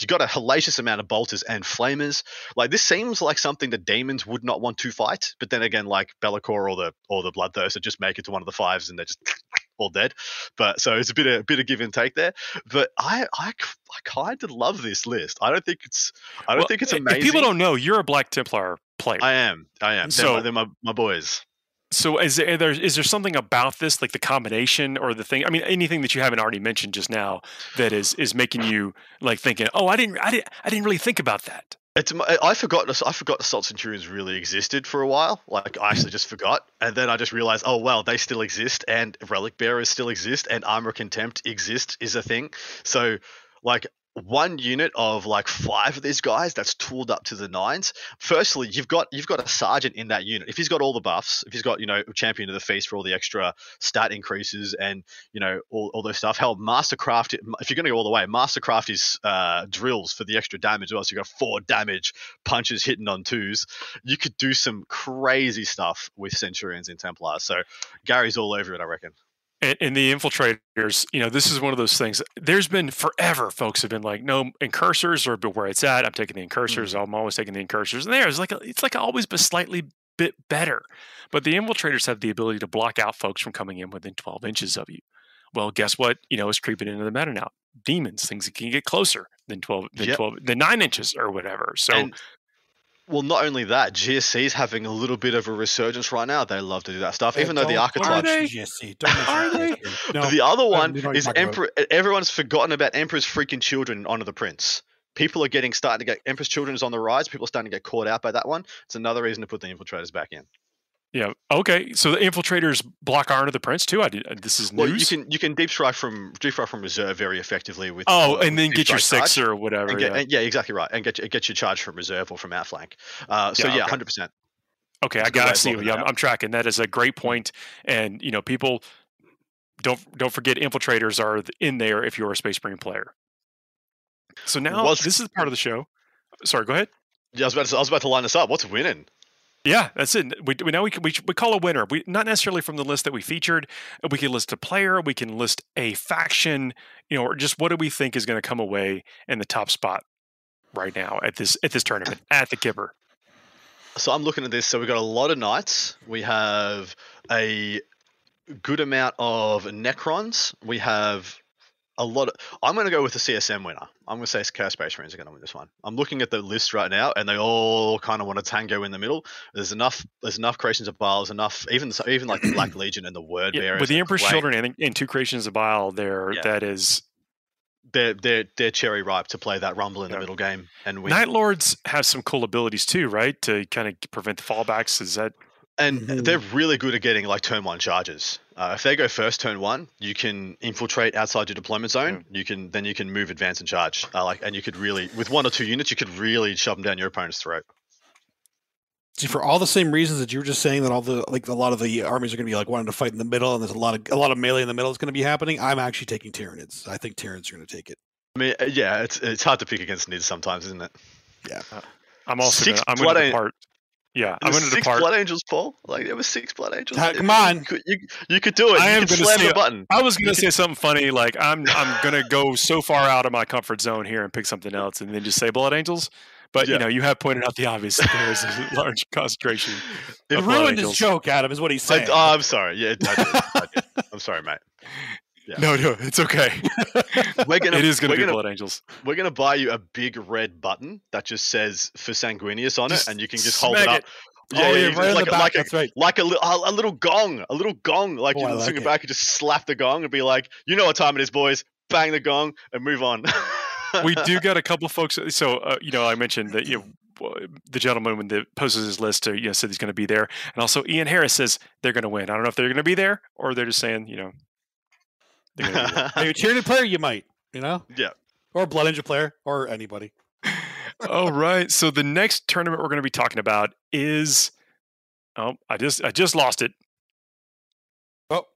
you 0.00 0.06
got 0.06 0.22
a 0.22 0.26
hellacious 0.26 0.78
amount 0.78 1.00
of 1.00 1.08
bolters 1.08 1.42
and 1.42 1.64
flamers. 1.64 2.22
Like 2.56 2.70
this 2.70 2.82
seems 2.82 3.20
like 3.22 3.38
something 3.38 3.70
that 3.70 3.84
demons 3.84 4.26
would 4.26 4.44
not 4.44 4.60
want 4.60 4.78
to 4.78 4.90
fight, 4.92 5.34
but 5.40 5.50
then 5.50 5.62
again, 5.62 5.86
like 5.86 6.10
Be'lakor 6.20 6.70
or 6.70 6.76
the 6.76 6.92
or 7.08 7.22
the 7.22 7.32
Bloodthirster 7.32 7.80
just 7.80 8.00
make 8.00 8.18
it 8.18 8.24
to 8.26 8.30
one 8.30 8.42
of 8.42 8.46
the 8.46 8.52
fives 8.52 8.90
and 8.90 8.98
they're 8.98 9.06
just 9.06 9.18
all 9.78 9.90
dead. 9.90 10.12
But 10.56 10.80
so 10.80 10.96
it's 10.96 11.10
a 11.10 11.14
bit 11.14 11.26
of 11.26 11.40
a 11.40 11.44
bit 11.44 11.58
of 11.60 11.66
give 11.66 11.80
and 11.80 11.92
take 11.92 12.14
there. 12.14 12.32
But 12.70 12.90
I 12.98 13.26
I, 13.38 13.48
I 13.48 13.98
kind 14.04 14.42
of 14.42 14.50
love 14.50 14.82
this 14.82 15.06
list. 15.06 15.38
I 15.40 15.50
don't 15.50 15.64
think 15.64 15.80
it's 15.84 16.12
I 16.46 16.52
don't 16.52 16.60
Well, 16.60 16.68
think 16.68 16.82
it's 16.82 16.92
amazing. 16.92 17.20
If 17.20 17.24
people 17.24 17.40
don't 17.42 17.58
know, 17.58 17.74
you're 17.74 18.00
a 18.00 18.04
Black 18.04 18.30
Templar 18.30 18.78
player. 18.98 19.18
I 19.22 19.32
am 19.32 19.66
I 19.80 19.94
am. 19.94 20.04
They're, 20.10 20.10
So- 20.10 20.34
my, 20.34 20.40
they're 20.40 20.52
my, 20.52 20.66
my 20.82 20.92
boys. 20.92 21.42
So 21.92 22.18
is 22.18 22.36
there, 22.36 22.56
there 22.56 22.70
is 22.70 22.94
there 22.94 23.04
something 23.04 23.34
about 23.34 23.80
this, 23.80 24.00
like 24.00 24.12
the 24.12 24.18
combination 24.18 24.96
or 24.96 25.12
the 25.12 25.24
thing? 25.24 25.44
I 25.44 25.50
mean, 25.50 25.62
anything 25.62 26.02
that 26.02 26.14
you 26.14 26.20
haven't 26.20 26.38
already 26.38 26.60
mentioned 26.60 26.94
just 26.94 27.10
now 27.10 27.42
that 27.76 27.92
is 27.92 28.14
is 28.14 28.34
making 28.34 28.62
you 28.62 28.94
like 29.20 29.40
thinking, 29.40 29.66
oh, 29.74 29.88
I 29.88 29.96
didn't, 29.96 30.18
I 30.18 30.30
didn't, 30.30 30.48
I 30.62 30.70
didn't 30.70 30.84
really 30.84 30.98
think 30.98 31.18
about 31.18 31.42
that. 31.42 31.76
It's 31.96 32.12
I 32.40 32.54
forgot 32.54 32.88
I 33.04 33.10
forgot 33.10 33.38
the 33.38 33.44
salt 33.44 33.64
Centurions 33.64 34.06
really 34.06 34.36
existed 34.36 34.86
for 34.86 35.02
a 35.02 35.08
while. 35.08 35.42
Like 35.48 35.76
I 35.80 35.90
actually 35.90 36.12
just 36.12 36.28
forgot, 36.28 36.64
and 36.80 36.94
then 36.94 37.10
I 37.10 37.16
just 37.16 37.32
realized, 37.32 37.64
oh 37.66 37.78
well, 37.78 38.04
they 38.04 38.16
still 38.16 38.42
exist, 38.42 38.84
and 38.86 39.16
Relic 39.28 39.58
Bearers 39.58 39.88
still 39.88 40.08
exist, 40.08 40.46
and 40.48 40.64
Armor 40.64 40.92
Contempt 40.92 41.42
exist 41.44 41.96
is 42.00 42.14
a 42.14 42.22
thing. 42.22 42.50
So 42.84 43.18
like 43.64 43.88
one 44.14 44.58
unit 44.58 44.92
of 44.94 45.26
like 45.26 45.48
five 45.48 45.96
of 45.96 46.02
these 46.02 46.20
guys 46.20 46.54
that's 46.54 46.74
tooled 46.74 47.10
up 47.10 47.24
to 47.24 47.34
the 47.36 47.48
nines. 47.48 47.92
Firstly, 48.18 48.68
you've 48.68 48.88
got 48.88 49.06
you've 49.12 49.26
got 49.26 49.44
a 49.44 49.48
sergeant 49.48 49.94
in 49.94 50.08
that 50.08 50.24
unit. 50.24 50.48
If 50.48 50.56
he's 50.56 50.68
got 50.68 50.82
all 50.82 50.92
the 50.92 51.00
buffs, 51.00 51.44
if 51.46 51.52
he's 51.52 51.62
got 51.62 51.80
you 51.80 51.86
know 51.86 52.02
champion 52.14 52.48
of 52.48 52.54
the 52.54 52.60
feast 52.60 52.88
for 52.88 52.96
all 52.96 53.02
the 53.02 53.14
extra 53.14 53.54
stat 53.80 54.12
increases 54.12 54.74
and 54.74 55.04
you 55.32 55.40
know 55.40 55.60
all, 55.70 55.90
all 55.94 56.02
those 56.02 56.18
stuff. 56.18 56.36
Hell, 56.36 56.56
Mastercraft. 56.56 57.34
If 57.60 57.70
you're 57.70 57.76
going 57.76 57.84
to 57.84 57.90
go 57.90 57.96
all 57.96 58.04
the 58.04 58.10
way, 58.10 58.24
Mastercraft 58.26 58.90
is 58.90 59.18
uh, 59.22 59.66
drills 59.68 60.12
for 60.12 60.24
the 60.24 60.36
extra 60.36 60.58
damage. 60.58 60.92
Well, 60.92 61.04
so 61.04 61.14
you 61.14 61.16
got 61.18 61.26
four 61.26 61.60
damage 61.60 62.12
punches 62.44 62.84
hitting 62.84 63.08
on 63.08 63.24
twos. 63.24 63.66
You 64.04 64.16
could 64.16 64.36
do 64.36 64.54
some 64.54 64.84
crazy 64.88 65.64
stuff 65.64 66.10
with 66.16 66.32
Centurions 66.32 66.88
in 66.88 66.96
Templars. 66.96 67.44
So 67.44 67.62
Gary's 68.04 68.36
all 68.36 68.54
over 68.54 68.74
it, 68.74 68.80
I 68.80 68.84
reckon. 68.84 69.12
And, 69.62 69.76
and 69.80 69.96
the 69.96 70.12
infiltrators, 70.12 71.06
you 71.12 71.20
know, 71.20 71.28
this 71.28 71.50
is 71.50 71.60
one 71.60 71.72
of 71.72 71.76
those 71.78 71.98
things. 71.98 72.22
There's 72.40 72.68
been 72.68 72.90
forever, 72.90 73.50
folks 73.50 73.82
have 73.82 73.90
been 73.90 74.02
like, 74.02 74.22
no, 74.22 74.52
incursors 74.60 75.26
or 75.26 75.36
where 75.36 75.66
it's 75.66 75.84
at. 75.84 76.06
I'm 76.06 76.12
taking 76.12 76.34
the 76.36 76.42
incursors. 76.42 76.94
Mm-hmm. 76.94 77.02
I'm 77.02 77.14
always 77.14 77.34
taking 77.34 77.52
the 77.54 77.60
incursors. 77.60 78.06
And 78.06 78.12
there's 78.14 78.38
like, 78.38 78.52
a, 78.52 78.58
it's 78.62 78.82
like 78.82 78.96
always 78.96 79.26
been 79.26 79.38
slightly 79.38 79.84
bit 80.16 80.34
better. 80.48 80.82
But 81.30 81.44
the 81.44 81.54
infiltrators 81.54 82.06
have 82.06 82.20
the 82.20 82.30
ability 82.30 82.58
to 82.60 82.66
block 82.66 82.98
out 82.98 83.16
folks 83.16 83.40
from 83.40 83.52
coming 83.52 83.78
in 83.78 83.90
within 83.90 84.14
12 84.14 84.44
inches 84.44 84.76
of 84.76 84.88
you. 84.88 84.98
Well, 85.54 85.70
guess 85.70 85.98
what? 85.98 86.18
You 86.28 86.36
know, 86.36 86.48
it's 86.48 86.60
creeping 86.60 86.88
into 86.88 87.04
the 87.04 87.10
meta 87.10 87.32
now. 87.32 87.50
Demons, 87.84 88.26
things 88.26 88.46
that 88.46 88.54
can 88.54 88.70
get 88.70 88.84
closer 88.84 89.26
than 89.48 89.60
12, 89.60 89.86
than 89.94 90.08
Yep. 90.08 90.16
12, 90.16 90.34
than 90.44 90.58
nine 90.58 90.82
inches 90.82 91.14
or 91.18 91.30
whatever. 91.30 91.74
So, 91.76 91.94
And- 91.94 92.14
well, 93.10 93.22
not 93.22 93.44
only 93.44 93.64
that, 93.64 93.92
GSC's 93.92 94.52
having 94.52 94.86
a 94.86 94.90
little 94.90 95.16
bit 95.16 95.34
of 95.34 95.48
a 95.48 95.52
resurgence 95.52 96.12
right 96.12 96.26
now. 96.26 96.44
They 96.44 96.60
love 96.60 96.84
to 96.84 96.92
do 96.92 97.00
that 97.00 97.14
stuff, 97.14 97.36
even 97.38 97.56
though 97.56 97.62
the 97.64 97.74
Don't- 97.74 97.78
archetypes. 97.82 98.28
they? 98.28 98.46
GSC. 98.46 98.98
Don't 98.98 99.28
Are 99.28 99.50
they? 99.50 99.68
No, 100.14 100.22
But 100.22 100.30
the 100.30 100.40
other 100.42 100.66
one 100.66 100.92
don't 100.92 101.02
know 101.02 101.08
what 101.10 101.16
is 101.16 101.26
you're 101.26 101.34
talking 101.34 101.48
about. 101.48 101.68
Emperor. 101.76 101.86
Everyone's 101.90 102.30
forgotten 102.30 102.72
about 102.72 102.94
Emperor's 102.94 103.24
freaking 103.26 103.60
children 103.60 103.98
in 104.00 104.06
Honor 104.06 104.24
the 104.24 104.32
Prince. 104.32 104.82
people 105.16 105.44
are 105.44 105.48
getting 105.48 105.72
starting 105.72 105.98
to 105.98 106.04
get 106.12 106.20
Emperor's 106.24 106.48
Children 106.48 106.74
is 106.74 106.82
on 106.82 106.92
the 106.92 106.98
rise. 107.00 107.28
People 107.28 107.44
are 107.44 107.48
starting 107.48 107.70
to 107.70 107.74
get 107.76 107.82
caught 107.82 108.06
out 108.06 108.22
by 108.22 108.30
that 108.30 108.46
one. 108.46 108.64
It's 108.86 108.94
another 108.94 109.22
reason 109.22 109.40
to 109.40 109.46
put 109.48 109.60
the 109.60 109.66
infiltrators 109.66 110.12
back 110.12 110.28
in. 110.30 110.44
Yeah. 111.12 111.32
Okay. 111.50 111.92
So 111.94 112.12
the 112.12 112.18
infiltrators 112.18 112.86
block 113.02 113.30
Honor 113.32 113.50
the 113.50 113.58
Prince 113.58 113.84
too. 113.84 114.00
I 114.00 114.08
did, 114.08 114.26
uh, 114.28 114.36
this 114.40 114.60
is 114.60 114.72
Well, 114.72 114.88
you 114.88 115.04
can 115.04 115.28
you 115.30 115.38
can 115.40 115.54
deep 115.54 115.68
strike 115.70 115.96
from 115.96 116.32
deep 116.38 116.52
strike 116.52 116.68
from 116.68 116.82
reserve 116.82 117.16
very 117.16 117.40
effectively 117.40 117.90
with 117.90 118.04
oh, 118.06 118.36
uh, 118.36 118.42
and 118.42 118.56
then 118.56 118.70
get 118.70 118.88
your 118.88 118.98
six 119.00 119.36
or 119.36 119.56
whatever. 119.56 119.88
get, 119.94 120.12
yeah. 120.12 120.18
and- 120.18 120.30
yeah, 120.30 120.38
exactly 120.40 120.72
right, 120.74 120.88
and 120.92 121.02
get 121.02 121.16
get 121.30 121.48
your 121.48 121.54
charge 121.54 121.82
from 121.82 121.96
reserve 121.96 122.30
or 122.30 122.38
from 122.38 122.52
outflank. 122.52 122.96
Uh, 123.28 123.52
so 123.54 123.66
Yeah, 123.66 123.74
yeah, 123.74 123.82
okay. 123.82 123.90
hundred 123.90 124.04
percent. 124.04 124.30
Okay, 125.02 125.18
It's 125.18 125.26
I 125.26 125.28
a 125.28 125.32
good 125.32 125.38
way 125.40 125.44
got 125.46 125.56
see. 125.56 125.70
Yeah, 125.82 125.94
I'm. 125.94 126.04
I'm 126.04 126.14
tracking. 126.14 126.52
That 126.52 126.66
is 126.66 126.78
a 126.78 126.86
great 126.86 127.16
point. 127.16 127.50
point, 127.50 127.52
and 127.86 128.22
you 128.22 128.30
know, 128.30 128.42
people 128.42 128.82
don't 129.82 130.16
don't 130.16 130.32
forget 130.32 130.58
infiltrators 130.58 131.22
are 131.22 131.42
in 131.58 131.78
there 131.78 132.04
if 132.04 132.18
you're 132.18 132.30
a 132.30 132.36
Space 132.36 132.62
Marine 132.62 132.78
player. 132.78 133.14
So 134.44 134.60
now 134.60 134.84
Was- 134.84 135.00
this 135.00 135.18
is 135.18 135.26
part 135.28 135.48
of 135.48 135.52
the 135.52 135.56
show. 135.56 135.86
Sorry, 136.44 136.64
go 136.64 136.72
ahead. 136.74 136.88
Yeah, 137.32 137.44
I 137.44 137.46
was 137.46 137.54
about 137.54 137.66
to, 137.66 137.76
I 137.76 137.78
was 137.80 137.88
about 137.88 138.00
to 138.02 138.08
line 138.08 138.22
this 138.22 138.36
up. 138.36 138.48
What's 138.48 138.64
winning? 138.64 139.06
Yeah, 139.64 139.90
that's 139.94 140.14
it. 140.14 140.44
We, 140.44 140.56
we 140.64 140.70
now 140.70 140.82
we 140.82 140.90
can 140.90 141.02
we, 141.02 141.12
we 141.26 141.34
call 141.34 141.52
a 141.52 141.58
winner. 141.58 141.84
We 141.90 142.02
not 142.06 142.24
necessarily 142.24 142.62
from 142.62 142.76
the 142.76 142.84
list 142.84 143.04
that 143.04 143.12
we 143.12 143.20
featured. 143.20 143.66
We 144.10 144.16
can 144.16 144.32
list 144.32 144.52
a 144.52 144.56
player. 144.56 145.00
We 145.00 145.12
can 145.12 145.36
list 145.36 145.62
a 145.76 145.92
faction. 145.94 146.72
You 147.10 147.18
know, 147.18 147.24
or 147.24 147.34
just 147.34 147.58
what 147.58 147.68
do 147.68 147.76
we 147.76 147.90
think 147.90 148.16
is 148.16 148.24
going 148.24 148.40
to 148.40 148.46
come 148.46 148.58
away 148.58 149.04
in 149.28 149.38
the 149.38 149.44
top 149.44 149.70
spot 149.70 150.04
right 150.74 150.94
now 150.94 151.18
at 151.22 151.36
this 151.36 151.58
at 151.62 151.72
this 151.72 151.84
tournament 151.84 152.20
at 152.30 152.48
the 152.48 152.56
Kipper. 152.56 152.94
So 153.96 154.12
I'm 154.12 154.22
looking 154.22 154.44
at 154.44 154.50
this. 154.50 154.66
So 154.66 154.78
we've 154.78 154.88
got 154.88 154.96
a 154.96 155.02
lot 155.02 155.30
of 155.30 155.36
knights. 155.36 155.96
We 156.06 156.22
have 156.22 156.94
a 157.30 157.80
good 158.62 158.80
amount 158.80 159.14
of 159.18 159.64
Necrons. 159.64 160.54
We 160.64 160.78
have 160.78 161.39
a 162.00 162.04
lot 162.04 162.28
of. 162.28 162.34
I'm 162.62 162.74
going 162.74 162.86
to 162.86 162.90
go 162.90 163.02
with 163.02 163.12
the 163.12 163.18
CSM 163.18 163.64
winner. 163.64 163.86
I'm 164.08 164.16
going 164.16 164.22
to 164.22 164.26
say 164.26 164.42
Chaos 164.52 164.72
Space 164.72 164.96
Marines 164.98 165.14
are 165.14 165.16
going 165.18 165.26
to 165.26 165.32
win 165.32 165.40
this 165.40 165.54
one. 165.54 165.68
I'm 165.84 165.94
looking 165.96 166.22
at 166.22 166.30
the 166.30 166.38
list 166.40 166.72
right 166.74 166.90
now, 166.90 167.12
and 167.16 167.28
they 167.28 167.36
all 167.36 167.98
kind 167.98 168.20
of 168.20 168.26
want 168.26 168.38
to 168.38 168.44
tango 168.44 168.82
in 168.84 168.90
the 168.90 168.98
middle. 168.98 169.24
There's 169.54 169.70
enough. 169.72 170.04
There's 170.22 170.38
enough 170.38 170.58
creations 170.58 170.88
of 170.88 170.98
Biles. 170.98 171.30
Enough. 171.30 171.66
Even 171.70 171.92
even 172.08 172.26
like 172.26 172.40
the 172.42 172.52
Black 172.52 172.74
Legion 172.82 173.06
and 173.06 173.14
the 173.14 173.20
Word 173.20 173.54
Yeah, 173.54 173.60
Bearers. 173.60 173.80
with 173.80 173.88
the 173.90 173.98
Emperor's 173.98 174.22
Quake, 174.22 174.30
Children 174.32 174.54
and, 174.64 174.74
and 174.80 174.96
two 174.96 175.06
creations 175.06 175.46
of 175.46 175.52
Bile, 175.52 175.92
there 175.92 176.32
Yeah. 176.32 176.40
that 176.42 176.62
is 176.62 177.02
They're 177.92 178.14
they're 178.14 178.44
they're 178.56 178.70
cherry 178.70 179.02
ripe 179.02 179.28
to 179.28 179.38
play 179.38 179.58
that 179.58 179.76
rumble 179.76 180.02
in 180.04 180.10
Yeah. 180.10 180.16
the 180.16 180.20
middle 180.20 180.36
game 180.36 180.68
and 180.86 181.02
win. 181.02 181.10
Night 181.10 181.28
Lords 181.28 181.76
have 181.86 182.06
some 182.06 182.22
cool 182.22 182.44
abilities 182.44 182.86
too, 182.86 183.08
right? 183.08 183.40
To 183.42 183.66
kind 183.66 183.88
of 183.88 183.94
prevent 184.10 184.38
the 184.38 184.44
fallbacks. 184.44 185.00
Is 185.00 185.16
that 185.16 185.32
And 185.80 186.00
Mhm. 186.02 186.24
they're 186.24 186.38
really 186.38 186.76
good 186.76 186.94
at 186.94 187.00
getting 187.00 187.24
like 187.24 187.40
turn 187.40 187.64
one 187.64 187.78
charges. 187.78 188.38
Uh, 188.56 188.72
if 188.74 188.82
they 188.82 188.94
go 188.96 189.08
first 189.08 189.40
turn 189.40 189.58
one, 189.60 189.88
you 189.98 190.12
can 190.14 190.56
infiltrate 190.60 191.14
outside 191.14 191.48
your 191.48 191.54
deployment 191.54 191.90
zone. 191.90 192.24
You 192.30 192.44
can 192.44 192.70
then 192.70 192.84
you 192.84 192.94
can 192.94 193.10
move, 193.10 193.30
advance, 193.30 193.60
and 193.60 193.68
charge. 193.68 194.06
Uh, 194.14 194.24
like, 194.24 194.40
and 194.42 194.54
you 194.54 194.60
could 194.62 194.76
really 194.76 195.08
with 195.16 195.30
one 195.30 195.46
or 195.46 195.50
two 195.50 195.64
units, 195.64 195.90
you 195.90 195.96
could 195.96 196.10
really 196.10 196.54
shove 196.56 196.76
them 196.76 196.84
down 196.84 196.98
your 196.98 197.08
opponent's 197.08 197.38
throat. 197.40 197.64
See, 199.16 199.26
for 199.26 199.42
all 199.42 199.58
the 199.58 199.66
same 199.66 199.90
reasons 199.92 200.18
that 200.20 200.32
you 200.32 200.38
were 200.38 200.44
just 200.44 200.62
saying 200.62 200.82
that 200.82 200.92
all 200.92 201.02
the 201.02 201.24
like 201.28 201.48
a 201.48 201.54
lot 201.54 201.72
of 201.72 201.78
the 201.78 202.02
armies 202.02 202.32
are 202.32 202.36
going 202.36 202.46
to 202.46 202.50
be 202.50 202.54
like 202.56 202.68
wanting 202.68 202.86
to 202.86 202.92
fight 202.92 203.12
in 203.12 203.18
the 203.18 203.24
middle, 203.24 203.54
and 203.54 203.62
there's 203.62 203.70
a 203.74 203.78
lot 203.78 203.94
of 203.94 204.02
a 204.12 204.16
lot 204.16 204.30
of 204.30 204.38
melee 204.38 204.62
in 204.62 204.68
the 204.68 204.74
middle 204.74 204.90
is 204.90 204.98
going 204.98 205.08
to 205.08 205.12
be 205.12 205.22
happening. 205.22 205.58
I'm 205.60 205.78
actually 205.78 206.06
taking 206.06 206.30
Tyranids. 206.32 206.86
I 206.88 206.96
think 206.98 207.16
Tyranids 207.16 207.50
are 207.52 207.56
going 207.56 207.66
to 207.66 207.76
take 207.76 207.90
it. 207.90 207.96
I 208.36 208.38
mean, 208.38 208.54
uh, 208.60 208.64
yeah, 208.66 209.02
it's 209.02 209.18
it's 209.18 209.42
hard 209.42 209.58
to 209.60 209.66
pick 209.66 209.80
against 209.80 210.08
Nids 210.08 210.22
sometimes, 210.22 210.66
isn't 210.66 210.82
it? 210.82 210.92
Yeah. 211.48 211.62
I'm 212.26 212.40
also 212.40 212.64
Six 212.64 212.80
gonna, 212.80 212.96
I'm 212.98 213.02
blood 213.02 213.14
going 213.14 213.16
to 213.16 213.22
an- 213.24 213.30
depart. 213.32 213.54
Yeah, 214.14 214.30
There 214.30 214.38
I'm 214.42 214.48
was 214.48 214.58
going 214.58 214.70
to 214.70 214.74
six 214.74 214.84
depart. 214.86 215.00
blood 215.00 215.14
angels, 215.14 215.42
Paul. 215.48 215.76
Like 215.86 216.06
there 216.06 216.16
was 216.16 216.26
six 216.26 216.52
blood 216.52 216.74
angels. 216.76 216.98
If 216.98 217.16
come 217.16 217.26
you 217.26 217.32
on. 217.32 217.64
could- 217.64 217.82
you, 217.86 217.98
you 218.28 218.40
could 218.40 218.54
do 218.56 218.74
it. 218.74 218.80
I 218.80 218.90
you 218.90 218.96
am 218.96 219.04
gonna 219.06 219.24
slam 219.24 219.38
say- 219.38 219.48
the 219.48 219.54
button. 219.54 219.86
I 219.90 220.02
was 220.02 220.16
going 220.16 220.34
to 220.34 220.40
say 220.40 220.50
something 220.50 220.74
funny, 220.74 221.10
like 221.12 221.36
I'm 221.38 221.64
I'm 221.68 222.02
going 222.02 222.20
to 222.20 222.28
go 222.28 222.54
so 222.56 222.82
far 222.82 223.08
out 223.08 223.24
of 223.26 223.30
my 223.32 223.44
comfort 223.44 223.80
zone 223.80 224.04
here 224.04 224.24
and 224.24 224.32
pick 224.32 224.46
something 224.46 224.74
else, 224.74 225.00
and 225.00 225.14
then 225.14 225.22
just 225.22 225.38
say 225.38 225.50
Blood 225.50 225.72
Angels. 225.72 226.10
But 226.52 226.66
Yeah. 226.66 226.72
you 226.74 226.78
know, 226.80 226.88
you 226.88 227.02
have 227.02 227.20
pointed 227.20 227.44
out 227.44 227.54
the 227.54 227.66
obvious. 227.66 227.98
that 227.98 228.10
There 228.12 228.32
is 228.32 228.42
a 228.42 228.74
large 228.80 229.04
concentration. 229.12 229.74
It 230.28 230.38
of 230.40 230.44
Blood 230.44 230.62
ruined 230.62 230.78
his 230.78 230.90
joke, 230.96 231.28
Adam. 231.28 231.52
Is 231.52 231.60
what 231.60 231.70
he's 231.70 231.88
I, 231.88 231.98
saying. 231.98 232.08
oh, 232.10 232.34
I'm 232.34 232.42
sorry. 232.42 232.76
Yeah, 232.78 232.90
I 232.90 232.94
did. 232.96 233.26
I 233.28 233.66
did. 233.72 233.84
I'm 234.12 234.18
sorry, 234.18 234.42
mate. 234.42 234.58
Yeah. 235.50 235.56
No, 235.58 235.74
no, 235.74 235.96
it's 235.98 236.20
okay. 236.20 236.52
We're 237.48 237.58
gonna. 237.58 237.76
it 237.76 237.84
is 237.84 237.98
going 237.98 238.12
to 238.12 238.16
be 238.16 238.20
gonna 238.22 238.32
Blood 238.32 238.46
Angels. 238.46 238.82
We're 239.04 239.16
gonna 239.16 239.32
buy 239.32 239.56
you 239.56 239.72
a 239.72 239.78
big 239.78 240.16
red 240.16 240.60
button 240.60 241.00
that 241.10 241.24
just 241.24 241.48
says 241.48 241.90
for 241.96 242.12
Sanguinius 242.12 242.80
on 242.80 242.88
Just 242.90 243.08
it, 243.08 243.10
and 243.10 243.20
you 243.20 243.26
can 243.26 243.40
just 243.40 243.60
hold 243.60 243.76
it 243.76 243.88
up. 243.88 244.04
oh, 244.54 244.58
yeah, 244.58 244.70
you 244.70 244.86
right 244.90 244.94
just 244.94 245.14
like, 245.16 245.26
a- 245.26 245.30
back. 245.30 245.40
like 245.40 245.56
a 245.56 245.76
right. 245.76 245.90
like 245.96 246.18
a, 246.20 246.22
a, 246.22 246.70
little 246.70 246.92
gong, 246.92 247.44
a 247.50 247.54
little 247.54 247.72
gong. 247.72 248.14
Like 248.14 248.36
Oh, 248.36 248.42
you 248.42 248.46
swing 248.46 248.58
like 248.60 248.68
it 248.68 248.76
it. 248.76 248.84
back 248.84 249.00
and 249.00 249.08
just 249.08 249.22
slap 249.22 249.66
the 249.66 249.74
gong 249.74 250.04
and 250.04 250.12
be 250.12 250.22
like, 250.22 250.48
you 250.66 250.76
know 250.76 250.86
what 250.86 250.94
time 250.94 251.16
it 251.16 251.20
is, 251.20 251.30
boys. 251.30 251.64
Bang 251.88 252.12
the 252.12 252.20
gong 252.20 252.52
and 252.72 252.84
move 252.84 253.02
on. 253.02 253.24
we 254.04 254.14
do 254.14 254.38
got 254.38 254.56
a 254.56 254.62
couple 254.62 254.86
of 254.86 254.92
folks. 255.00 255.18
So 255.30 255.56
uh, 255.56 255.78
you 255.80 255.90
know, 255.90 256.06
I 256.06 256.14
mentioned 256.14 256.50
that 256.52 256.66
you 256.68 256.84
know, 257.20 257.34
the 257.68 257.80
gentleman 257.80 258.16
when 258.16 258.28
the 258.28 258.46
posted 258.54 258.84
his 258.84 259.00
list, 259.00 259.24
to 259.24 259.34
you 259.34 259.46
know, 259.46 259.52
said 259.52 259.68
he's 259.70 259.78
going 259.78 259.88
to 259.88 259.94
be 259.94 260.06
there, 260.06 260.28
and 260.54 260.60
also 260.60 260.84
Ian 260.88 261.08
Harris 261.08 261.32
says 261.32 261.58
they're 261.82 261.92
going 261.92 262.02
to 262.02 262.08
win. 262.08 262.30
I 262.30 262.34
don't 262.34 262.44
know 262.44 262.48
if 262.48 262.54
they're 262.54 262.68
going 262.68 262.76
to 262.76 262.84
be 262.84 262.94
there 262.94 263.20
or 263.34 263.52
they're 263.52 263.66
just 263.66 263.80
saying, 263.80 264.06
you 264.06 264.16
know, 264.16 264.32
they're 265.56 265.72
going 265.72 265.86
to 265.86 265.92
be 265.92 265.94
there. 265.94 266.12
Maybe 266.16 266.30
a 266.30 266.34
Tyranid 266.34 266.64
player, 266.64 266.84
you 266.84 266.98
might, 266.98 267.24
you 267.52 267.60
know, 267.60 267.84
yeah. 267.96 268.10
or 268.54 268.62
a 268.62 268.66
Blood 268.66 268.88
Angel 268.88 269.02
player, 269.02 269.34
or 269.44 269.68
anybody. 269.68 270.12
All 271.08 271.32
right. 271.32 271.70
So 271.70 271.90
the 271.90 272.02
next 272.02 272.48
tournament 272.48 272.82
we're 272.82 272.88
going 272.88 272.96
to 272.96 273.02
be 273.02 273.10
talking 273.10 273.38
about 273.38 273.74
is 273.92 274.50
oh, 275.36 275.54
I 275.68 275.76
just 275.76 276.04
I 276.04 276.10
just 276.10 276.34
lost 276.34 276.62
it. 276.62 276.72
Oh, 278.28 278.46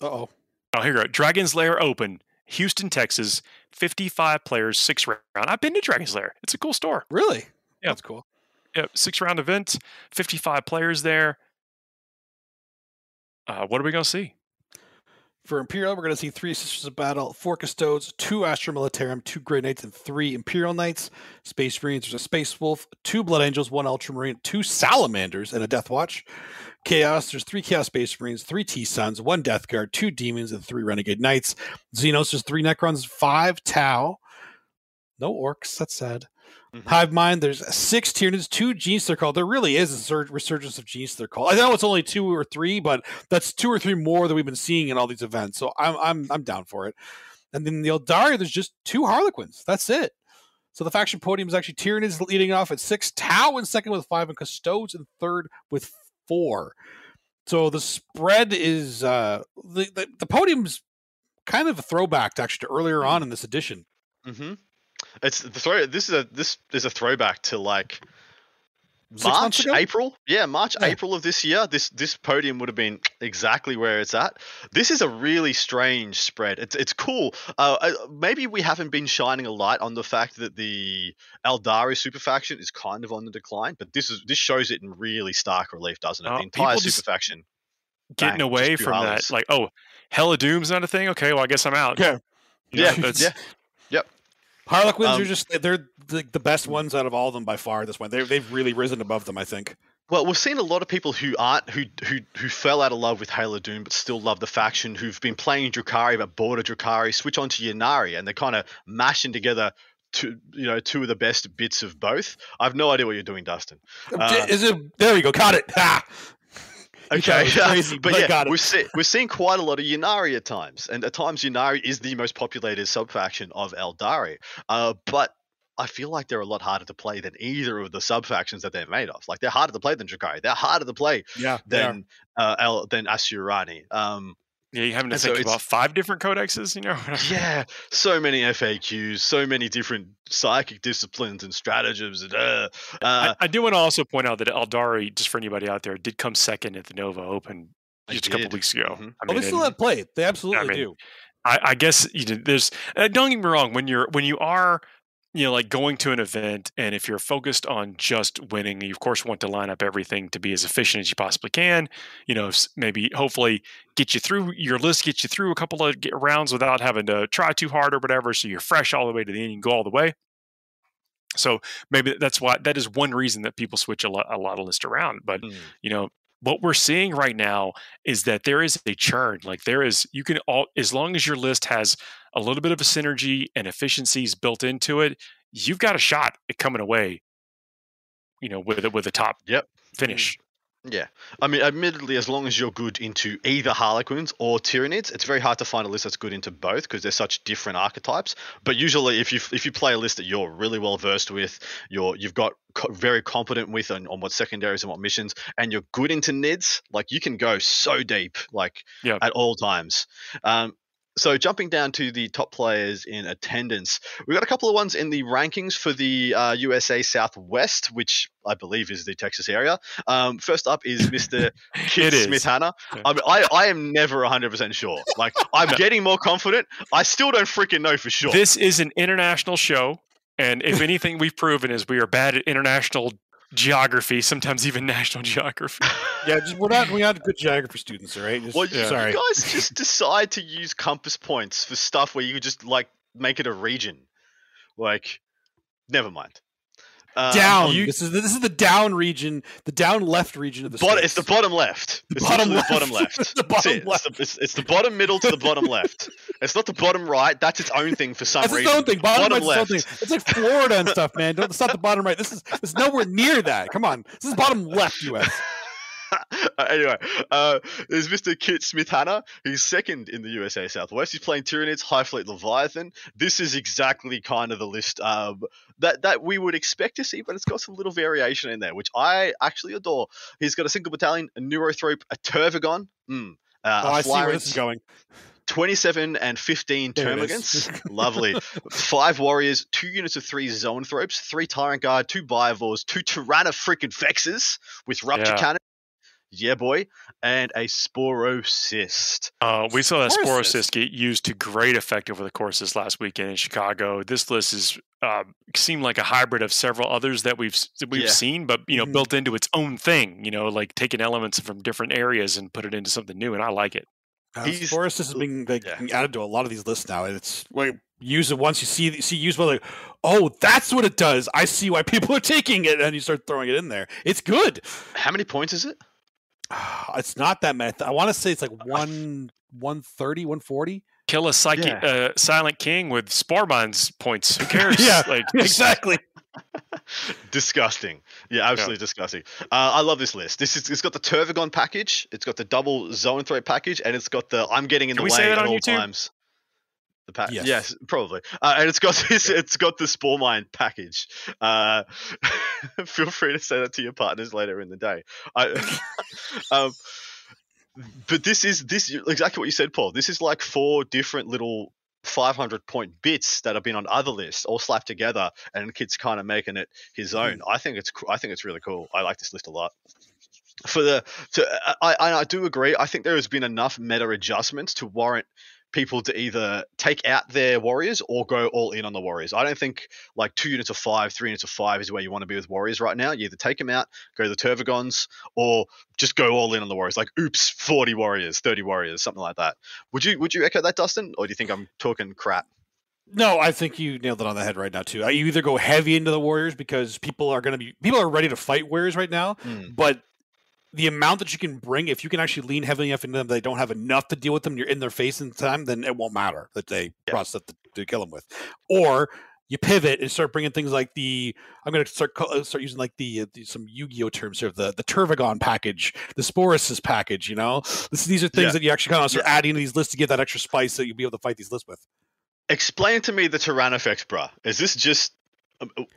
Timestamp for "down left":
249.72-250.36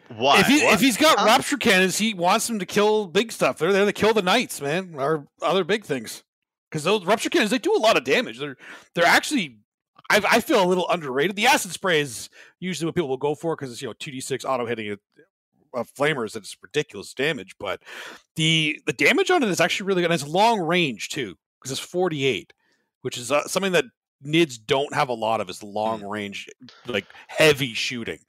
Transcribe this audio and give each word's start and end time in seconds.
Why? 0.10 0.41
if, 0.41 0.47
he, 0.47 0.63
What? 0.63 0.73
if 0.76 0.82
he's 0.82 0.97
got 0.97 1.19
Huh? 1.19 1.26
rupture 1.26 1.58
cannons, 1.58 1.97
he 1.97 2.13
wants 2.13 2.47
them 2.47 2.60
to 2.60 2.65
kill 2.65 3.08
big 3.08 3.32
stuff. 3.32 3.58
They're 3.58 3.71
there 3.73 3.86
to 3.86 3.93
kill 3.93 4.13
the 4.13 4.21
knights, 4.21 4.62
man, 4.62 4.95
or 4.97 5.28
other 5.41 5.63
big 5.63 5.86
things. 5.86 6.23
Because 6.69 6.84
those 6.84 7.06
rupture 7.06 7.30
cannons, 7.30 7.52
they 7.52 7.60
do 7.60 7.76
a 7.76 7.78
lot 7.80 7.97
of 7.97 8.04
damage. 8.04 8.39
They're 8.39 8.58
they're 8.95 9.06
actually, 9.06 9.60
I, 10.10 10.21
I 10.30 10.39
feel 10.41 10.63
a 10.63 10.65
little 10.67 10.89
underrated. 10.89 11.36
The 11.36 11.45
acid 11.47 11.71
spray 11.71 12.02
is 12.02 12.30
usually 12.60 12.88
what 12.88 12.95
people 12.95 13.10
will 13.10 13.17
go 13.17 13.36
for 13.36 13.56
because 13.56 13.71
it's 13.71 13.82
you 13.82 13.88
know 13.88 13.93
two 13.93 14.12
d 14.12 14.19
six 14.21 14.43
auto 14.43 14.65
hitting 14.65 14.88
it. 14.88 14.99
Uh, 15.76 15.84
flamers 15.97 16.34
that's 16.34 16.56
ridiculous 16.62 17.15
damage, 17.15 17.56
but 17.60 17.82
the 18.36 18.80
the 18.86 18.93
damage 18.93 19.32
on 19.32 19.41
it 19.41 19.49
is 19.49 19.60
actually 19.60 19.88
really 19.88 20.02
good. 20.04 20.12
And 20.12 20.13
it's 20.21 20.28
long 20.30 20.60
range 20.60 21.10
too 21.10 21.36
because 21.60 21.71
it's 21.71 21.80
forty 21.80 22.26
eight, 22.26 22.54
which 23.02 23.17
is 23.17 23.32
uh, 23.32 23.47
something 23.47 23.71
that 23.71 23.86
nids 24.23 24.60
don't 24.63 24.93
have 24.93 25.10
a 25.10 25.13
lot 25.13 25.41
of. 25.41 25.49
Is 25.49 25.63
long 25.63 26.04
range, 26.04 26.47
like 26.86 27.06
heavy 27.28 27.73
shooting. 27.73 28.19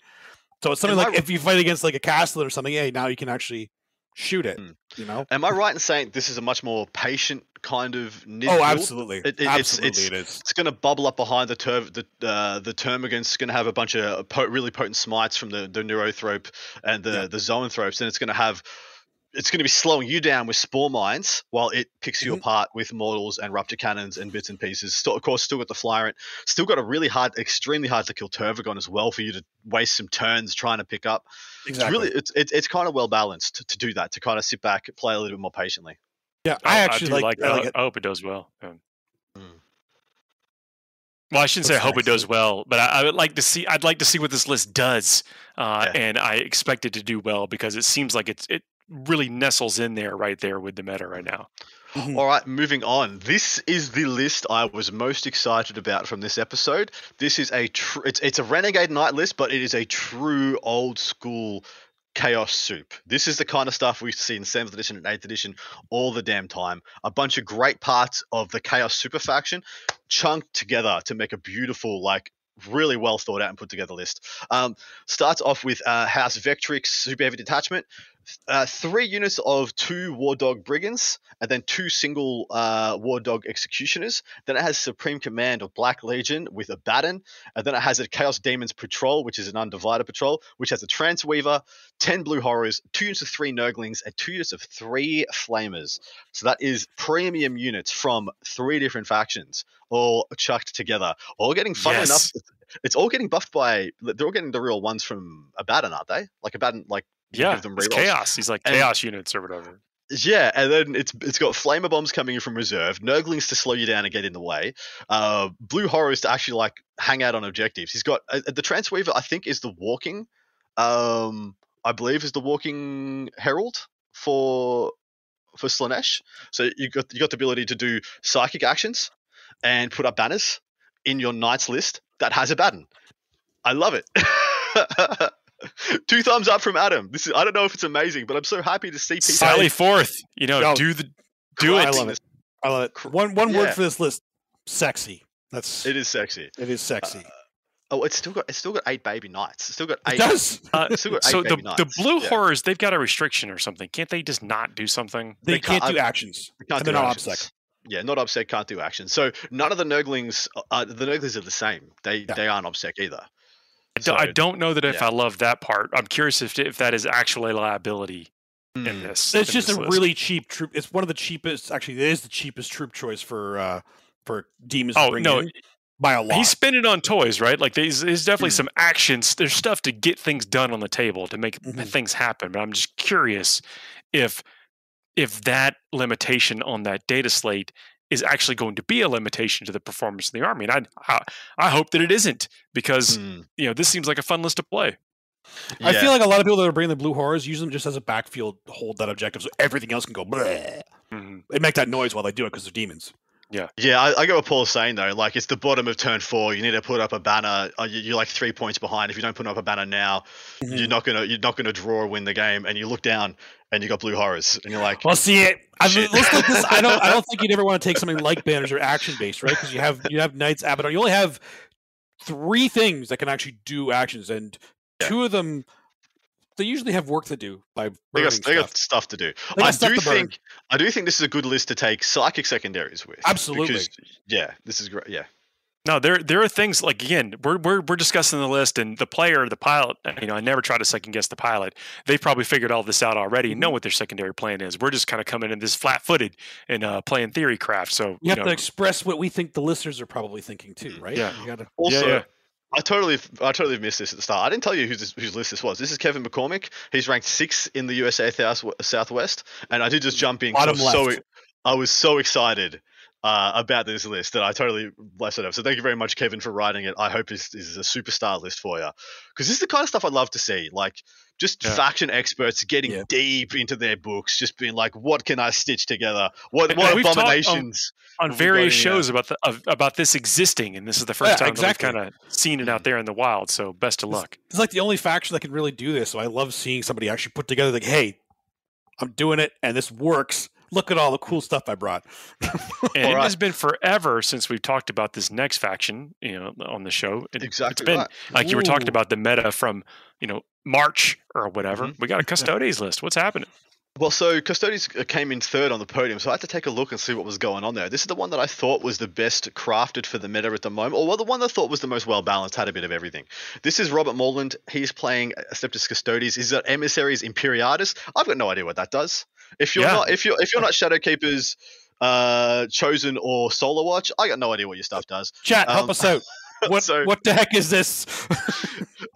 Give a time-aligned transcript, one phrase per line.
[0.64, 2.72] So it's something Am like r- if you fight against like a castle or something,
[2.72, 3.70] hey, now you can actually
[4.14, 4.59] shoot it.
[4.59, 4.77] Mm.
[4.96, 5.27] You know?
[5.31, 8.62] Am I right in saying this is a much more patient kind of nid Oh,
[8.64, 10.40] absolutely, It- it- it's- absolutely, it's- it is.
[10.40, 13.20] It's going to bubble up behind the ter- the uh, the termagants.
[13.20, 16.50] It's going to have a bunch of po- really potent smites from the the neurothrope
[16.83, 17.27] and the Yeah.
[17.27, 18.62] the zoanthropes, and it's going to have
[19.37, 22.38] it's going to be slowing you down with spore mines while it picks you Mhm.
[22.38, 24.94] apart with mortals and rupture cannons and bits and pieces.
[24.97, 26.16] Still, of course, still got the flyrant.
[26.47, 29.44] Still got a really hard, extremely hard to kill Tervigon as well for you to
[29.66, 31.27] waste some turns trying to pick up.
[31.66, 31.73] Exactly.
[31.85, 34.38] It's really it's it's, it's kind of well balanced to, to do that to kind
[34.38, 35.99] of sit back, play a little bit more patiently.
[36.44, 37.73] yeah, I actually do like, I I, like it.
[37.75, 38.51] I hope it does well.
[38.62, 38.73] Yeah.
[39.38, 39.61] Mm.
[41.33, 43.35] Well, I shouldn't say I Looks hope it does well, but I, I would like
[43.35, 43.66] to see.
[43.66, 45.25] I'd like to see what this list does,
[45.57, 46.01] uh, Yeah.
[46.01, 49.79] and I expect it to do well because it seems like it's it really nestles
[49.79, 51.49] in there right there with the meta right now.
[51.94, 52.16] Mhm.
[52.18, 53.20] All right, moving on.
[53.20, 56.90] This is the list I was most excited about from this episode.
[57.18, 60.59] This is a tr- it's it's a Renegade Knight list, but it is a true
[60.62, 61.64] old school
[62.16, 62.94] chaos soup.
[63.07, 65.55] This is the kind of stuff we see in seventh edition and eighth edition
[65.90, 66.83] all the damn time.
[67.05, 69.62] A bunch of great parts of the chaos super faction
[70.09, 72.31] chunked together to make a beautiful like
[72.70, 74.25] really well thought out and put together list.
[74.51, 77.85] Um, starts off with uh, House Vextrix Super Heavy Detachment,
[78.48, 83.44] uh, three units of two War Dog Brigands, and then two single uh, War Dog
[83.46, 84.22] Executioners.
[84.46, 87.22] Then it has Supreme Command of Black Legion with Abaddon,
[87.54, 90.82] and then it has a Chaos Demons Patrol, which is an undivided patrol, which has
[90.82, 91.62] a Tranceweaver,
[92.00, 96.00] 10 Blue Horrors, two units of three Nurglings, and two units of three Flamers.
[96.32, 101.94] So that is premium units from three different factions, all chucked together, all getting, fun
[101.94, 102.08] Yes.
[102.08, 102.44] enough,
[102.82, 106.26] it's all getting buffed by, they're all getting the real ones from Abaddon, aren't they?
[106.42, 107.04] Like Abaddon, like,
[107.38, 108.37] Yeah, give them it's chaos.
[108.37, 109.81] He's like And- chaos units or whatever.
[110.11, 113.73] Yeah, and then it's it's got flamer bombs coming in from reserve, Nurglings to slow
[113.73, 114.75] you down and get in the way,
[115.09, 117.90] uh, blue horrors to actually like hang out on objectives.
[117.90, 120.27] He's got uh, the Tranceweaver, I think, is the walking,
[120.77, 124.92] um, I believe, is the walking herald for
[125.57, 126.20] for Slaanesh.
[126.51, 129.11] So you got you got the ability to do psychic actions
[129.62, 130.61] and put up banners
[131.07, 132.87] in your knights list that has Abaddon.
[133.64, 134.05] I love it.
[136.09, 137.09] Two thumbs up from Adam.
[137.11, 139.35] This is I don't know if it's amazing, but I'm so happy to see people.
[139.35, 140.74] Sally forth, you know, No.
[140.74, 141.09] do the
[141.61, 141.94] do I it.
[141.94, 142.20] love it.
[142.62, 143.05] I love it.
[143.12, 143.59] One one yeah.
[143.59, 144.22] word for this list:
[144.66, 145.22] sexy.
[145.53, 146.50] That's It is sexy.
[146.59, 147.22] it is sexy.
[147.90, 149.68] Oh, it's still got it's still got eight baby knights.
[149.68, 150.14] It's still got eight.
[150.14, 150.61] it does.
[150.72, 152.29] Uh, It's still got so eight the baby the blue Yeah.
[152.29, 153.88] horrors, they've got a restriction or something.
[153.90, 155.37] Can't they just not do something?
[155.44, 156.50] They, They can't- can't, do I- actions.
[156.59, 157.37] They can't and they're do not actions.
[157.37, 157.50] obsec.
[157.87, 159.12] Yeah, not obsec can't do actions.
[159.12, 161.90] So none of the Nurglings, uh, the Nurglings are the same.
[162.03, 162.35] They Yeah.
[162.35, 163.20] they aren't obsec either.
[163.96, 165.07] I don't, I don't know that if yeah.
[165.07, 165.90] I love that part.
[165.92, 168.28] I'm curious if if that is actually a liability
[168.74, 169.02] in Mm.
[169.02, 169.35] this.
[169.35, 169.92] It's in just this a list.
[169.92, 170.72] really cheap troop.
[170.74, 171.70] It's one of the cheapest.
[171.70, 173.80] Actually, it is the cheapest troop choice for uh
[174.26, 174.96] for demons.
[174.96, 175.50] to Oh bring no, in
[176.00, 176.37] by a lot.
[176.37, 177.61] he's spending on toys, right?
[177.61, 178.54] Like there's, there's definitely Hmm.
[178.57, 179.37] some actions.
[179.37, 181.87] There's stuff to get things done on the table to make Mhm.
[181.87, 182.50] things happen.
[182.50, 183.62] But I'm just curious
[184.12, 184.42] if
[185.14, 187.70] if that limitation on that data slate
[188.10, 190.66] is actually going to be a limitation to the performance of the army.
[190.66, 191.20] And I I,
[191.58, 193.44] I hope that it isn't because Mm.
[193.56, 194.96] you know this seems like a fun list to play.
[195.82, 197.70] I feel like a lot of people that are bringing the blue horrors use them
[197.70, 200.24] just as a backfield hold that objective, so everything else can go.
[200.24, 200.80] Bleh.
[201.12, 201.42] Mhm.
[201.50, 203.12] They make that noise while they do it because they're demons.
[203.78, 205.12] Yeah, I, I get what Paul's saying though.
[205.14, 206.54] Like it's the bottom of turn four.
[206.54, 207.70] You need to put up a banner.
[207.78, 209.10] Uh, you, you're like three points behind.
[209.10, 210.24] If you don't put up a banner now,
[210.62, 210.76] Mm-hmm.
[210.76, 212.64] you're not gonna you're not gonna draw or win the game.
[212.66, 213.36] And you look down
[213.72, 215.58] and you got blue horrors, and you're like, Well, see it.
[215.80, 216.12] I mean, Shit.
[216.12, 216.64] list like this.
[216.70, 217.02] I don't.
[217.02, 219.50] I don't think you'd ever want to take something like banners or action based, right?
[219.50, 220.92] Because you have you have knights, abaddon.
[220.92, 221.40] You only have
[222.22, 224.56] three things that can actually do actions, and
[225.00, 225.08] Yeah.
[225.08, 225.64] two of them
[226.56, 228.56] they usually have work to do by they burning got, they stuff.
[228.56, 229.32] got stuff to do.
[229.56, 230.14] They got I stuff do to burn.
[230.14, 230.38] think
[230.70, 233.18] I do think this is a good list to take psychic secondaries with.
[233.26, 233.66] Absolutely.
[233.74, 233.88] Because,
[234.26, 235.08] yeah, this is great.
[235.08, 235.24] Yeah.
[235.86, 239.07] No, there there are things like again, we're we're we're discussing the list and the
[239.07, 239.98] player, the pilot.
[240.18, 241.74] You know, I never try to second guess the pilot.
[242.07, 243.72] They probably figured all this out already and know Mm-hmm.
[243.74, 244.78] what their secondary plan is.
[244.78, 246.36] We're just kind of coming in this flat footed
[246.68, 247.92] and uh, playing theory craft.
[247.92, 250.96] So You have know, to express what we think the listeners are probably thinking too,
[251.02, 251.18] right?
[251.18, 251.38] Yeah.
[251.38, 252.22] You gotta, Also, yeah.
[252.72, 254.46] I totally, I totally missed this at the start.
[254.46, 255.78] I didn't tell you whose whose list this was.
[255.78, 256.70] This is Kevin McCormick.
[256.90, 260.54] He's ranked six in the USA South, Southwest, and I did just jump in.
[260.54, 261.22] 'cause I Bottom was so.
[261.64, 262.82] I was so excited
[263.25, 265.55] uh, about this list that I totally blessed it up.
[265.55, 266.95] So thank you very much, Kevin, for writing it.
[266.99, 268.91] I hope this, this is a superstar list for you
[269.31, 270.68] because this is the kind of stuff I'd love to see.
[270.70, 270.95] Like
[271.41, 271.75] just Yeah.
[271.75, 273.05] faction experts getting Yeah.
[273.09, 276.29] deep into their books, just being like, what can I stitch together?
[276.51, 277.93] What And- what and we've talked on- abominations?
[278.20, 281.14] on various got any, shows about the of, about this existing, and this is the
[281.14, 281.87] first Yeah, time exactly.
[281.89, 283.51] that we've kind of seen it out there in the wild.
[283.51, 284.39] So best of This- luck.
[284.51, 286.11] It's like the only faction that can really do this.
[286.11, 288.18] So I love seeing somebody actually put together like, hey,
[289.01, 290.51] I'm doing it and this works.
[290.75, 292.05] Look at all the cool stuff I brought.
[292.43, 292.51] And
[292.95, 296.91] it has been forever since we've talked about this next faction, you know, on the
[296.91, 297.27] show.
[297.33, 298.09] It, Exactly It's been right.
[298.33, 299.85] like you were talking about the meta from,
[300.20, 301.87] you know, March or whatever.
[301.87, 301.99] Mhm.
[302.01, 303.03] We got a Custodes list.
[303.03, 303.49] What's happening?
[303.97, 306.66] Well, so Custodes uh, came in third on the podium, so I had to take
[306.66, 307.88] a look and see what was going on there.
[307.88, 310.62] This is the one that I thought was the best crafted for the meta at
[310.62, 312.68] the moment, or well, the one that I thought was the most well balanced, had
[312.68, 313.22] a bit of everything.
[313.62, 314.57] This is Robert Morland.
[314.68, 316.34] He's playing Ascleptus Custodes.
[316.34, 317.97] He's got Emissaries Imperatus.
[318.16, 319.26] I've got no idea what that does.
[319.61, 319.92] If you're Yeah.
[319.92, 321.55] not, if you're, if you're not Shadowkeepers,
[322.01, 325.32] uh, Chosen or Solar Watch, I got no idea what your stuff does.
[325.45, 326.22] Chat, help Um, us out.
[326.66, 328.07] What so- what the heck is this?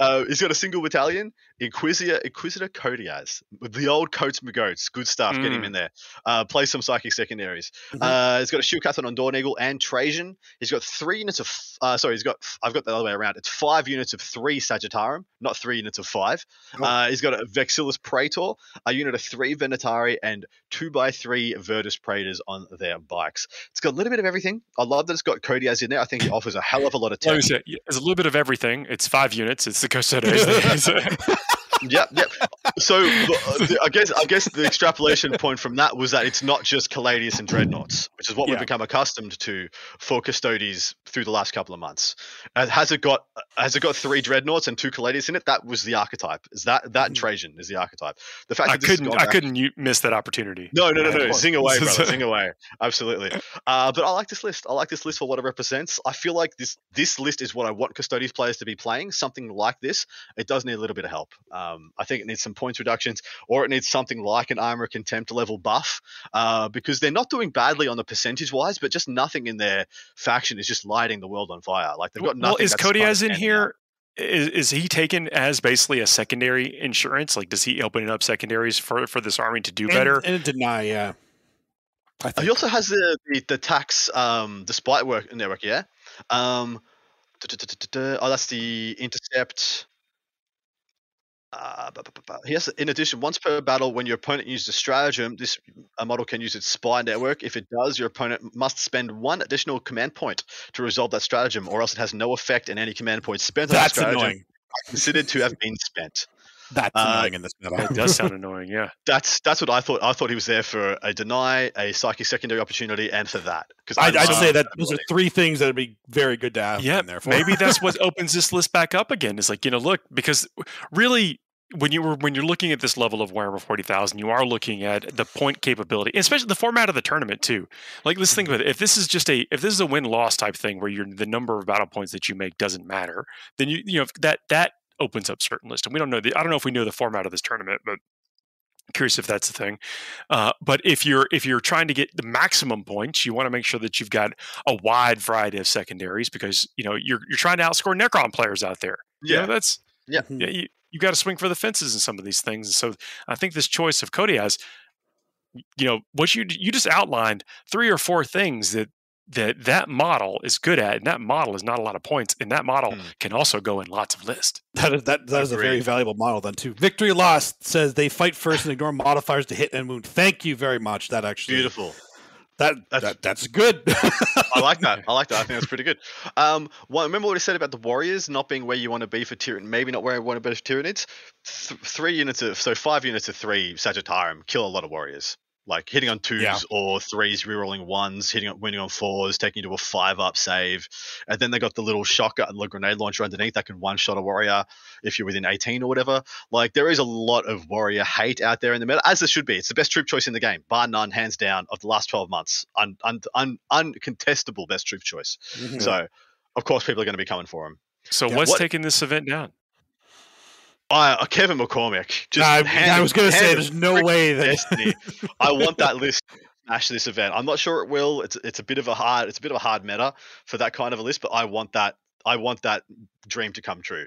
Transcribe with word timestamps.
Uh, 0.00 0.24
he's 0.26 0.40
got 0.40 0.50
a 0.52 0.54
single 0.54 0.80
battalion, 0.80 1.32
Inquisitor, 1.60 2.16
Inquisitor 2.18 2.68
Coteaz, 2.68 3.42
the 3.60 3.88
old 3.88 4.12
Coats 4.12 4.40
McGoats. 4.40 4.90
Good 4.92 5.08
stuff. 5.08 5.34
Get 5.36 5.46
him 5.52 5.62
Mm. 5.62 5.66
in 5.66 5.72
there. 5.72 5.90
Uh, 6.24 6.44
play 6.44 6.66
some 6.66 6.82
psychic 6.82 7.12
secondaries. 7.12 7.72
Mhm. 7.92 7.98
Uh, 8.02 8.38
he's 8.40 8.50
got 8.50 8.60
a 8.60 8.62
shield 8.62 8.82
captain 8.82 9.04
on 9.04 9.14
Dawn 9.14 9.34
Eagle 9.34 9.56
and 9.60 9.80
Trajan. 9.80 10.36
He's 10.60 10.70
got 10.70 10.82
three 10.82 11.18
units 11.18 11.40
of. 11.40 11.50
Uh, 11.80 11.96
sorry, 11.96 12.14
he's 12.14 12.22
got. 12.22 12.36
I've 12.62 12.74
got 12.74 12.84
the 12.84 12.94
other 12.94 13.04
way 13.04 13.12
around. 13.12 13.36
It's 13.36 13.48
five 13.48 13.88
units 13.88 14.12
of 14.12 14.20
three 14.20 14.60
Sagittarum, 14.60 15.24
not 15.40 15.56
three 15.56 15.76
units 15.78 15.98
of 15.98 16.06
five. 16.06 16.44
Oh. 16.80 16.84
Uh, 16.84 17.08
he's 17.08 17.20
got 17.20 17.34
a 17.34 17.44
Vexillus 17.46 18.00
Praetor, 18.02 18.52
a 18.86 18.92
unit 18.92 19.14
of 19.14 19.20
three 19.22 19.54
Venatari, 19.54 20.16
and 20.22 20.46
two 20.70 20.90
by 20.90 21.10
three 21.10 21.54
Vertus 21.54 21.96
Praetors 21.96 22.40
on 22.46 22.66
their 22.78 22.98
bikes. 22.98 23.46
It's 23.72 23.80
got 23.80 23.90
a 23.94 23.96
little 23.96 24.10
bit 24.10 24.18
of 24.20 24.24
everything. 24.26 24.62
I 24.78 24.84
love 24.84 25.06
that 25.08 25.12
it's 25.14 25.22
got 25.22 25.40
Coteaz 25.40 25.82
in 25.82 25.90
there. 25.90 26.00
I 26.00 26.04
think 26.04 26.22
he 26.22 26.30
offers 26.30 26.54
a 26.54 26.60
hell 26.60 26.86
of 26.86 26.94
a 26.94 26.98
lot 26.98 27.12
of 27.12 27.18
tech. 27.20 27.32
There's 27.32 27.50
a 27.50 28.00
little 28.00 28.14
bit 28.14 28.26
of 28.26 28.36
everything. 28.36 28.86
It's 28.88 29.08
five 29.08 29.32
units. 29.34 29.66
It's 29.66 29.80
the 29.80 29.88
Custodes. 29.88 30.88
yep, 31.82 32.08
yep. 32.12 32.28
So 32.78 33.02
the- 33.02 33.66
the- 33.68 33.78
I 33.82 33.88
guess 33.88 34.10
I 34.12 34.24
guess 34.24 34.44
the 34.50 34.64
extrapolation 34.64 35.32
point 35.32 35.58
from 35.58 35.76
that 35.76 35.96
was 35.96 36.12
that 36.12 36.26
it's 36.26 36.42
not 36.42 36.62
just 36.64 36.90
Caladius 36.90 37.38
and 37.38 37.48
Dreadnoughts, 37.48 38.08
which 38.18 38.28
is 38.30 38.36
what 38.36 38.48
we've 38.48 38.58
become 38.58 38.80
accustomed 38.80 39.38
to 39.40 39.68
for 39.98 40.20
Custodes 40.20 40.94
through 41.06 41.24
the 41.24 41.30
last 41.30 41.52
couple 41.52 41.74
of 41.74 41.80
months. 41.80 42.16
Uh, 42.56 42.66
has 42.66 42.92
it 42.92 43.00
got 43.00 43.24
has 43.56 43.76
it 43.76 43.80
got 43.80 43.96
three 43.96 44.20
Dreadnoughts 44.20 44.68
and 44.68 44.76
two 44.78 44.90
Caladius 44.90 45.28
in 45.28 45.36
it? 45.36 45.44
That 45.46 45.64
was 45.64 45.82
the 45.82 45.94
archetype. 45.94 46.40
Is 46.52 46.64
that 46.64 46.92
that 46.92 47.08
and 47.08 47.16
Trajan 47.16 47.54
is 47.58 47.68
the 47.68 47.76
archetype? 47.76 48.16
The 48.48 48.54
fact 48.54 48.70
I 48.70 48.76
couldn't. 48.78 49.08
I 49.12 49.16
back- 49.16 49.30
couldn't 49.30 49.72
miss 49.76 50.00
that 50.00 50.12
opportunity. 50.12 50.70
no, 50.72 50.90
no, 50.90 51.02
no, 51.02 51.10
Yeah, 51.10 51.26
no. 51.26 51.32
Zing 51.32 51.54
away, 51.54 51.78
brother. 51.80 52.04
Zing 52.04 52.22
away. 52.22 52.50
Absolutely. 52.80 53.30
Uh, 53.66 53.92
but 53.92 54.04
I 54.04 54.10
like 54.10 54.28
this 54.28 54.44
list. 54.44 54.66
I 54.68 54.72
like 54.72 54.88
this 54.88 55.04
list 55.04 55.18
for 55.18 55.28
what 55.28 55.38
it 55.38 55.44
represents. 55.44 56.00
I 56.06 56.12
feel 56.12 56.34
like 56.34 56.56
this 56.56 56.76
this 56.92 57.18
list 57.18 57.42
is 57.42 57.54
what 57.54 57.66
I 57.66 57.70
want 57.70 57.94
Custodes 57.94 58.32
players 58.32 58.58
to 58.58 58.64
be 58.64 58.74
playing. 58.74 59.12
Something 59.12 59.48
like 59.48 59.80
this. 59.80 60.06
It 60.36 60.46
does 60.46 60.64
need 60.64 60.74
a 60.74 60.78
little 60.78 60.94
bit 60.94 61.04
of 61.04 61.10
help. 61.10 61.30
Um, 61.52 61.67
I 61.98 62.04
think 62.04 62.22
it 62.22 62.26
needs 62.26 62.42
some 62.42 62.54
points 62.54 62.78
reductions, 62.78 63.22
or 63.48 63.64
it 63.64 63.70
needs 63.70 63.88
something 63.88 64.22
like 64.22 64.50
an 64.50 64.58
armor 64.58 64.86
contempt 64.86 65.30
level 65.30 65.58
buff, 65.58 66.00
uh, 66.32 66.68
because 66.68 67.00
they're 67.00 67.10
not 67.10 67.30
doing 67.30 67.50
badly 67.50 67.88
on 67.88 67.96
the 67.96 68.04
percentage 68.04 68.52
wise, 68.52 68.78
but 68.78 68.90
just 68.90 69.08
nothing 69.08 69.46
in 69.46 69.56
their 69.56 69.86
faction 70.16 70.58
is 70.58 70.66
just 70.66 70.84
lighting 70.86 71.20
the 71.20 71.28
world 71.28 71.50
on 71.50 71.60
fire. 71.62 71.92
Like 71.98 72.12
they've 72.12 72.22
got 72.22 72.36
nothing. 72.36 72.54
well, 72.54 72.64
is 72.64 72.70
that's 72.72 72.82
Coteaz 72.82 73.22
in 73.22 73.34
here? 73.34 73.74
Is, 74.16 74.48
is 74.48 74.70
he 74.70 74.88
taken 74.88 75.28
as 75.28 75.60
basically 75.60 76.00
a 76.00 76.06
secondary 76.06 76.80
insurance? 76.80 77.36
Like, 77.36 77.48
does 77.48 77.62
he 77.62 77.80
open 77.82 78.08
up 78.10 78.22
secondaries 78.22 78.78
for 78.78 79.06
for 79.06 79.20
this 79.20 79.38
army 79.38 79.60
to 79.62 79.72
do 79.72 79.84
And- 79.84 79.92
better? 79.92 80.20
And, 80.24 80.42
deny, 80.42 80.82
yeah. 80.82 81.12
I 82.24 82.32
think. 82.32 82.44
He 82.44 82.50
also 82.50 82.66
has 82.66 82.88
the 82.88 83.16
the, 83.26 83.44
the 83.46 83.58
tax 83.58 84.10
um 84.14 84.64
the 84.66 84.72
spy 84.72 85.02
work 85.02 85.32
network, 85.34 85.62
yeah. 85.62 85.84
Um, 86.30 86.80
oh, 87.44 88.28
that's 88.28 88.46
the 88.46 88.96
intercept. 88.98 89.86
Uh, 91.50 91.90
he 92.44 92.52
has, 92.52 92.68
in 92.68 92.90
addition, 92.90 93.20
once 93.20 93.38
per 93.38 93.60
battle, 93.62 93.94
when 93.94 94.04
your 94.04 94.16
opponent 94.16 94.48
uses 94.48 94.68
a 94.68 94.72
stratagem, 94.72 95.34
this 95.36 95.58
a 95.98 96.04
model 96.04 96.26
can 96.26 96.42
use 96.42 96.54
its 96.54 96.66
spy 96.66 97.00
network. 97.00 97.42
If 97.42 97.56
it 97.56 97.66
does, 97.70 97.98
your 97.98 98.08
opponent 98.08 98.54
must 98.54 98.78
spend 98.78 99.10
one 99.10 99.40
additional 99.40 99.80
command 99.80 100.14
point 100.14 100.44
to 100.74 100.82
resolve 100.82 101.10
that 101.12 101.22
stratagem, 101.22 101.66
or 101.68 101.80
else 101.80 101.94
it 101.94 101.98
has 101.98 102.12
no 102.12 102.34
effect, 102.34 102.68
and 102.68 102.78
any 102.78 102.92
command 102.92 103.22
points 103.22 103.44
spent 103.44 103.70
on 103.70 103.76
that 103.76 103.90
stratagem 103.90 104.20
annoying. 104.20 104.44
are 104.46 104.90
considered 104.90 105.28
to 105.28 105.40
have 105.40 105.58
been 105.58 105.76
spent. 105.76 106.26
That's 106.72 106.90
Uh, 106.94 107.14
annoying 107.18 107.34
in 107.34 107.42
this 107.42 107.52
meta. 107.60 107.84
It 107.90 107.94
does 107.94 108.14
sound 108.16 108.32
annoying. 108.32 108.68
Yeah. 108.68 108.90
That's 109.06 109.40
that's 109.40 109.60
what 109.60 109.70
I 109.70 109.80
thought. 109.80 110.02
I 110.02 110.12
thought 110.12 110.28
he 110.28 110.34
was 110.34 110.46
there 110.46 110.62
for 110.62 110.98
a 111.02 111.14
deny, 111.14 111.70
a 111.76 111.92
psychic 111.92 112.26
secondary 112.26 112.60
opportunity, 112.60 113.10
and 113.10 113.28
for 113.28 113.38
that. 113.38 113.66
Because 113.78 113.96
I'd, 113.98 114.16
I'd 114.16 114.34
say 114.34 114.52
that 114.52 114.66
those 114.76 114.88
those 114.88 114.98
are 114.98 115.02
three 115.08 115.28
things 115.28 115.60
that 115.60 115.66
would 115.66 115.76
be 115.76 115.96
very 116.08 116.36
good 116.36 116.54
to 116.54 116.62
have 116.62 116.80
Yeah, 116.82 117.00
in 117.00 117.06
there 117.06 117.20
for. 117.20 117.30
maybe 117.30 117.54
that's 117.56 117.80
what 117.80 117.98
opens 118.02 118.32
this 118.32 118.52
list 118.52 118.72
back 118.72 118.94
up 118.94 119.10
again. 119.10 119.38
Is 119.38 119.48
like 119.48 119.64
you 119.64 119.70
know, 119.70 119.78
look, 119.78 120.00
because 120.12 120.46
really, 120.92 121.40
when 121.76 121.92
you 121.92 122.00
were 122.02 122.14
when 122.16 122.34
you're 122.34 122.44
looking 122.44 122.72
at 122.72 122.80
this 122.80 122.96
level 122.96 123.20
of 123.22 123.30
Warhammer 123.32 123.60
forty 123.60 123.82
thousand, 123.82 124.18
you 124.18 124.28
are 124.30 124.44
looking 124.44 124.82
at 124.84 125.16
the 125.16 125.24
point 125.24 125.60
capability, 125.62 126.10
especially 126.18 126.46
the 126.48 126.54
format 126.54 126.88
of 126.88 126.94
the 126.94 127.02
tournament 127.02 127.42
too. 127.42 127.68
Like 128.04 128.18
let's 128.18 128.34
think 128.34 128.48
about 128.48 128.60
it. 128.60 128.66
If 128.68 128.78
this 128.78 128.96
is 128.96 129.06
just 129.06 129.28
a 129.30 129.46
if 129.50 129.60
this 129.60 129.72
is 129.74 129.80
a 129.80 129.86
win 129.86 130.04
loss 130.04 130.36
type 130.36 130.56
thing 130.56 130.80
where 130.80 130.90
you're 130.90 131.06
the 131.06 131.26
number 131.26 131.58
of 131.58 131.66
battle 131.66 131.86
points 131.86 132.12
that 132.12 132.28
you 132.28 132.34
make 132.34 132.56
doesn't 132.58 132.86
matter, 132.86 133.24
then 133.58 133.68
you 133.68 133.82
you 133.84 133.98
know 134.00 134.06
that 134.20 134.40
that 134.48 134.72
opens 135.00 135.30
up 135.30 135.42
certain 135.42 135.70
list. 135.70 135.86
And 135.86 135.92
we 135.92 135.98
don't 135.98 136.10
know 136.10 136.20
the 136.20 136.34
I 136.36 136.42
don't 136.42 136.50
know 136.50 136.56
if 136.56 136.64
we 136.64 136.70
know 136.70 136.84
the 136.84 136.92
format 136.92 137.26
of 137.26 137.32
this 137.32 137.40
tournament, 137.42 137.82
but 137.84 137.98
curious 138.94 139.18
if 139.18 139.26
that's 139.26 139.48
the 139.48 139.52
thing 139.52 139.78
uh, 140.30 140.50
but 140.62 140.80
if 140.82 141.04
you're 141.04 141.26
if 141.30 141.44
you're 141.44 141.60
trying 141.60 141.86
to 141.86 141.92
get 141.92 142.08
the 142.16 142.22
maximum 142.22 142.82
points 142.82 143.26
you 143.26 143.34
want 143.34 143.44
to 143.44 143.50
make 143.50 143.64
sure 143.64 143.78
that 143.78 144.00
you've 144.00 144.08
got 144.08 144.32
a 144.66 144.76
wide 144.82 145.18
variety 145.20 145.58
of 145.58 145.66
secondaries 145.66 146.30
because 146.30 146.66
you 146.78 146.84
know 146.84 146.94
you're 146.94 147.20
you're 147.28 147.36
trying 147.36 147.58
to 147.58 147.62
outscore 147.62 147.94
necron 147.94 148.32
players 148.32 148.62
out 148.62 148.80
there 148.80 148.96
You 149.22 149.34
know, 149.34 149.40
Yeah. 149.42 149.46
that's 149.46 149.80
Yeah. 150.06 150.22
Mhm. 150.22 150.40
yeah, 150.40 150.48
you, 150.48 150.66
you 150.90 150.98
got 150.98 151.10
to 151.10 151.16
swing 151.16 151.36
for 151.36 151.50
the 151.50 151.54
fences 151.54 151.92
in 151.92 152.00
some 152.00 152.18
of 152.18 152.24
these 152.24 152.40
things 152.40 152.66
and 152.68 152.74
so 152.74 152.94
i 153.28 153.34
think 153.34 153.52
this 153.52 153.68
choice 153.68 154.02
of 154.02 154.10
Coteaz, 154.10 154.58
you 155.76 155.84
know 155.86 156.00
what 156.12 156.34
you 156.34 156.46
you 156.48 156.70
just 156.72 156.86
outlined 156.86 157.44
three 157.70 157.90
or 157.90 157.98
four 157.98 158.24
things 158.24 158.72
that 158.72 158.88
that 159.30 159.64
that 159.64 159.88
model 159.88 160.40
is 160.42 160.58
good 160.58 160.78
at 160.78 160.96
and 160.96 161.06
that 161.06 161.20
model 161.20 161.54
is 161.54 161.62
not 161.62 161.78
a 161.78 161.82
lot 161.82 161.94
of 161.96 162.02
points 162.02 162.34
and 162.40 162.50
that 162.50 162.64
model 162.64 162.94
Hmm. 162.94 163.00
can 163.20 163.32
also 163.32 163.60
go 163.60 163.80
in 163.80 163.86
lots 163.88 164.14
of 164.14 164.24
lists 164.24 164.62
That 164.74 164.92
is 164.94 165.02
that, 165.04 165.26
that 165.26 165.42
is 165.42 165.52
a 165.52 165.56
very 165.56 165.80
valuable 165.80 166.14
model 166.14 166.40
then 166.40 166.54
too. 166.54 166.74
Victory 166.74 167.12
Lost 167.12 167.66
says 167.66 167.94
they 167.94 168.08
fight 168.08 168.34
first 168.36 168.64
and 168.64 168.72
ignore 168.72 168.92
modifiers 168.92 169.46
to 169.46 169.54
hit 169.54 169.72
and 169.72 169.88
wound. 169.88 170.06
Thank 170.06 170.44
you 170.44 170.56
very 170.56 170.78
much. 170.78 171.08
That 171.08 171.24
actually 171.24 171.56
Beautiful. 171.56 171.94
That, 172.58 172.74
That's- 172.90 173.02
that 173.12 173.22
that's 173.22 173.46
good. 173.46 173.82
I 173.86 174.58
like 174.60 174.80
that. 174.80 175.04
I 175.06 175.12
like 175.12 175.28
that. 175.28 175.36
I 175.36 175.38
think 175.44 175.60
that's 175.60 175.66
pretty 175.66 175.84
good. 175.84 175.98
Um, 176.36 176.68
well, 176.88 177.04
remember 177.06 177.28
what 177.28 177.36
I 177.36 177.38
said 177.38 177.54
about 177.54 177.70
the 177.70 177.76
Warriors 177.76 178.28
not 178.28 178.48
being 178.48 178.66
where 178.66 178.76
you 178.76 178.90
want 178.90 179.02
to 179.02 179.06
be 179.06 179.22
for 179.22 179.36
Tyranid, 179.36 179.62
maybe 179.62 179.92
not 179.92 180.02
where 180.02 180.16
you 180.16 180.22
want 180.22 180.42
to 180.42 180.48
be 180.48 180.54
for 180.56 180.60
Tyranids? 180.62 181.06
Th- 181.46 181.78
three 181.82 182.14
units 182.14 182.42
of, 182.42 182.58
so 182.58 182.74
five 182.74 183.04
units 183.04 183.28
of 183.28 183.36
three 183.36 183.74
Sagittarum 183.74 184.44
kill 184.46 184.66
a 184.66 184.68
lot 184.68 184.82
of 184.82 184.90
Warriors. 184.90 185.36
Like 185.68 185.88
hitting 185.90 186.08
on 186.08 186.18
twos 186.18 186.40
Yeah. 186.42 186.58
or 186.70 186.98
threes, 186.98 187.44
rerolling 187.44 187.84
ones, 187.84 188.30
hitting 188.30 188.48
on, 188.48 188.58
winning 188.58 188.80
on 188.80 188.88
fours, 188.88 189.36
taking 189.36 189.62
you 189.62 189.68
to 189.68 189.74
a 189.74 189.78
five 189.78 190.18
up 190.18 190.36
save. 190.38 190.88
And 191.28 191.38
then 191.38 191.50
they 191.50 191.58
got 191.58 191.74
the 191.74 191.82
little 191.82 192.04
shotgun, 192.04 192.48
and 192.48 192.58
the 192.58 192.66
grenade 192.68 192.96
launcher 192.96 193.22
underneath 193.22 193.52
that 193.54 193.66
can 193.66 193.78
one 193.78 193.98
shot 193.98 194.16
a 194.16 194.22
warrior 194.22 194.64
if 195.02 195.18
you're 195.18 195.26
within 195.26 195.44
18 195.44 195.82
or 195.82 195.86
whatever. 195.88 196.22
Like 196.50 196.72
there 196.72 196.88
is 196.88 196.98
a 196.98 197.04
lot 197.04 197.44
of 197.44 197.68
warrior 197.68 198.02
hate 198.04 198.40
out 198.40 198.60
there 198.62 198.72
in 198.72 198.80
the 198.80 198.86
meta, 198.86 199.02
as 199.06 199.18
there 199.20 199.28
should 199.28 199.44
be. 199.44 199.56
It's 199.58 199.68
the 199.68 199.74
best 199.74 199.92
troop 199.92 200.06
choice 200.06 200.26
in 200.26 200.32
the 200.32 200.40
game, 200.40 200.64
bar 200.70 200.88
none, 200.88 201.10
hands 201.10 201.36
down, 201.36 201.66
of 201.70 201.80
the 201.80 201.86
last 201.88 202.08
12 202.08 202.30
months. 202.30 202.64
Un, 202.76 202.96
un, 203.04 203.20
un, 203.34 203.58
uncontestable 203.70 204.66
best 204.68 204.86
troop 204.86 205.02
choice. 205.02 205.36
Mhm. 205.58 205.82
So, 205.82 206.06
of 206.56 206.64
course, 206.64 206.84
people 206.86 207.02
are 207.02 207.04
going 207.04 207.12
to 207.14 207.18
be 207.18 207.24
coming 207.26 207.46
for 207.46 207.66
him. 207.66 207.78
so 208.10 208.26
Yeah, 208.28 208.36
what's 208.36 208.50
what- 208.52 208.58
taking 208.58 208.80
this 208.80 209.02
event 209.02 209.28
down 209.28 209.52
Uh, 210.90 211.16
uh, 211.20 211.26
Kevin 211.26 211.58
McCormick. 211.58 212.28
Just 212.30 212.46
I, 212.46 212.62
hand- 212.66 212.90
I 212.90 213.00
was 213.00 213.12
going 213.12 213.30
to 213.30 213.36
say, 213.36 213.54
there's 213.54 213.72
no 213.72 214.02
way 214.02 214.32
that 214.32 214.44
destiny. 214.46 214.94
I 215.40 215.52
want 215.52 215.76
that 215.78 215.96
list 215.96 216.22
to 216.32 216.38
smash 216.66 216.88
this 216.88 217.06
event. 217.06 217.34
I'm 217.36 217.44
not 217.44 217.58
sure 217.58 217.82
it 217.82 217.90
will. 217.90 218.22
It's 218.22 218.36
it's 218.36 218.58
a 218.58 218.62
bit 218.62 218.78
of 218.78 218.88
a 218.88 218.94
hard 218.94 219.28
it's 219.28 219.38
a 219.38 219.40
bit 219.42 219.50
of 219.50 219.56
a 219.56 219.60
hard 219.60 219.84
meta 219.84 220.14
for 220.46 220.56
that 220.58 220.72
kind 220.72 220.94
of 220.94 221.00
a 221.00 221.02
list, 221.02 221.20
but 221.20 221.28
I 221.28 221.44
want 221.44 221.72
that 221.74 221.96
I 222.24 222.36
want 222.36 222.62
that 222.62 222.84
dream 223.26 223.52
to 223.52 223.62
come 223.62 223.82
true. 223.82 224.06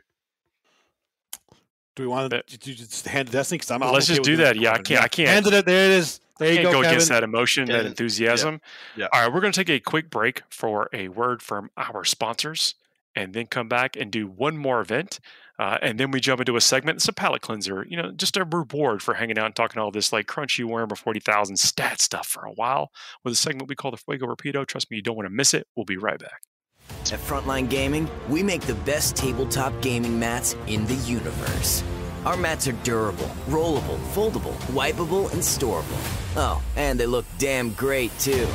Do 1.96 2.04
we 2.04 2.08
want 2.08 2.32
to 2.32 2.58
just 2.58 3.06
hand 3.06 3.28
to 3.28 3.34
Destiny? 3.34 3.58
Because 3.58 3.72
I'm 3.72 3.82
Let's 3.82 4.10
okay 4.10 4.16
just 4.18 4.24
do 4.24 4.38
that. 4.38 4.56
Yeah, 4.56 4.72
I 4.74 4.78
can't- 4.80 5.04
I 5.04 5.08
can't. 5.10 5.30
Hand 5.30 5.48
it. 5.48 5.66
There 5.66 5.86
it 5.86 5.92
is. 5.92 6.20
There 6.40 6.50
you 6.50 6.56
Can't 6.56 6.66
go, 6.68 6.72
go 6.72 6.78
Kevin. 6.82 6.90
against 6.96 7.10
that 7.10 7.24
emotion, 7.24 7.66
that 7.68 7.74
Kevin, 7.74 7.88
enthusiasm. 7.88 8.62
yeah. 8.96 9.08
All 9.14 9.22
right, 9.22 9.32
we're 9.32 9.42
going 9.42 9.54
to 9.54 9.60
take 9.60 9.70
a 9.70 9.80
quick 9.80 10.10
break 10.10 10.42
for 10.50 10.90
a 10.92 11.10
word 11.10 11.44
from 11.44 11.70
our 11.78 12.04
sponsors 12.04 12.74
and 13.16 13.34
then 13.36 13.46
come 13.46 13.68
back 13.68 13.96
and 13.96 14.10
do 14.10 14.26
one 14.26 14.58
more 14.58 14.82
event. 14.82 15.20
Uh, 15.62 15.78
and 15.84 16.00
then 16.00 16.10
we 16.10 16.20
jump 16.20 16.42
into 16.42 16.56
a 16.56 16.62
segment. 16.62 16.96
It's 16.96 17.08
a 17.08 17.14
palate 17.14 17.44
cleanser, 17.44 17.86
you 17.88 17.96
know, 17.96 18.10
just 18.10 18.36
a 18.36 18.44
reward 18.44 19.04
for 19.04 19.14
hanging 19.14 19.38
out 19.38 19.46
and 19.46 19.56
talking 19.56 19.80
all 19.80 19.92
this 19.92 20.12
like 20.12 20.26
crunchy 20.26 20.66
Warhammer 20.66 20.98
40,000 20.98 21.56
stat 21.56 22.02
stuff 22.02 22.26
for 22.26 22.46
a 22.46 22.52
while 22.52 22.90
with 23.24 23.34
a 23.34 23.38
segment 23.38 23.70
we 23.70 23.76
call 23.76 23.92
the 23.92 23.98
Fuego 23.98 24.26
Rapido. 24.26 24.66
Trust 24.66 24.90
me, 24.90 24.98
you 24.98 25.04
don't 25.04 25.16
want 25.16 25.28
to 25.28 25.30
miss 25.30 25.54
it. 25.54 25.68
We'll 25.76 25.86
be 25.86 25.98
right 25.98 26.18
back. 26.18 26.42
At 27.14 27.20
Frontline 27.20 27.70
Gaming, 27.70 28.10
we 28.28 28.42
make 28.42 28.62
the 28.62 28.74
best 28.74 29.16
tabletop 29.16 29.80
gaming 29.84 30.18
mats 30.18 30.56
in 30.66 30.88
the 30.88 30.96
universe. 30.96 31.84
Our 32.26 32.38
mats 32.38 32.68
are 32.68 32.72
durable, 32.72 33.30
rollable, 33.46 34.00
foldable, 34.14 34.56
wipeable, 34.74 35.32
and 35.32 35.44
storable. 35.44 36.36
Oh, 36.38 36.60
and 36.76 37.00
they 37.00 37.06
look 37.06 37.26
damn 37.38 37.74
great 37.74 38.18
too. 38.18 38.48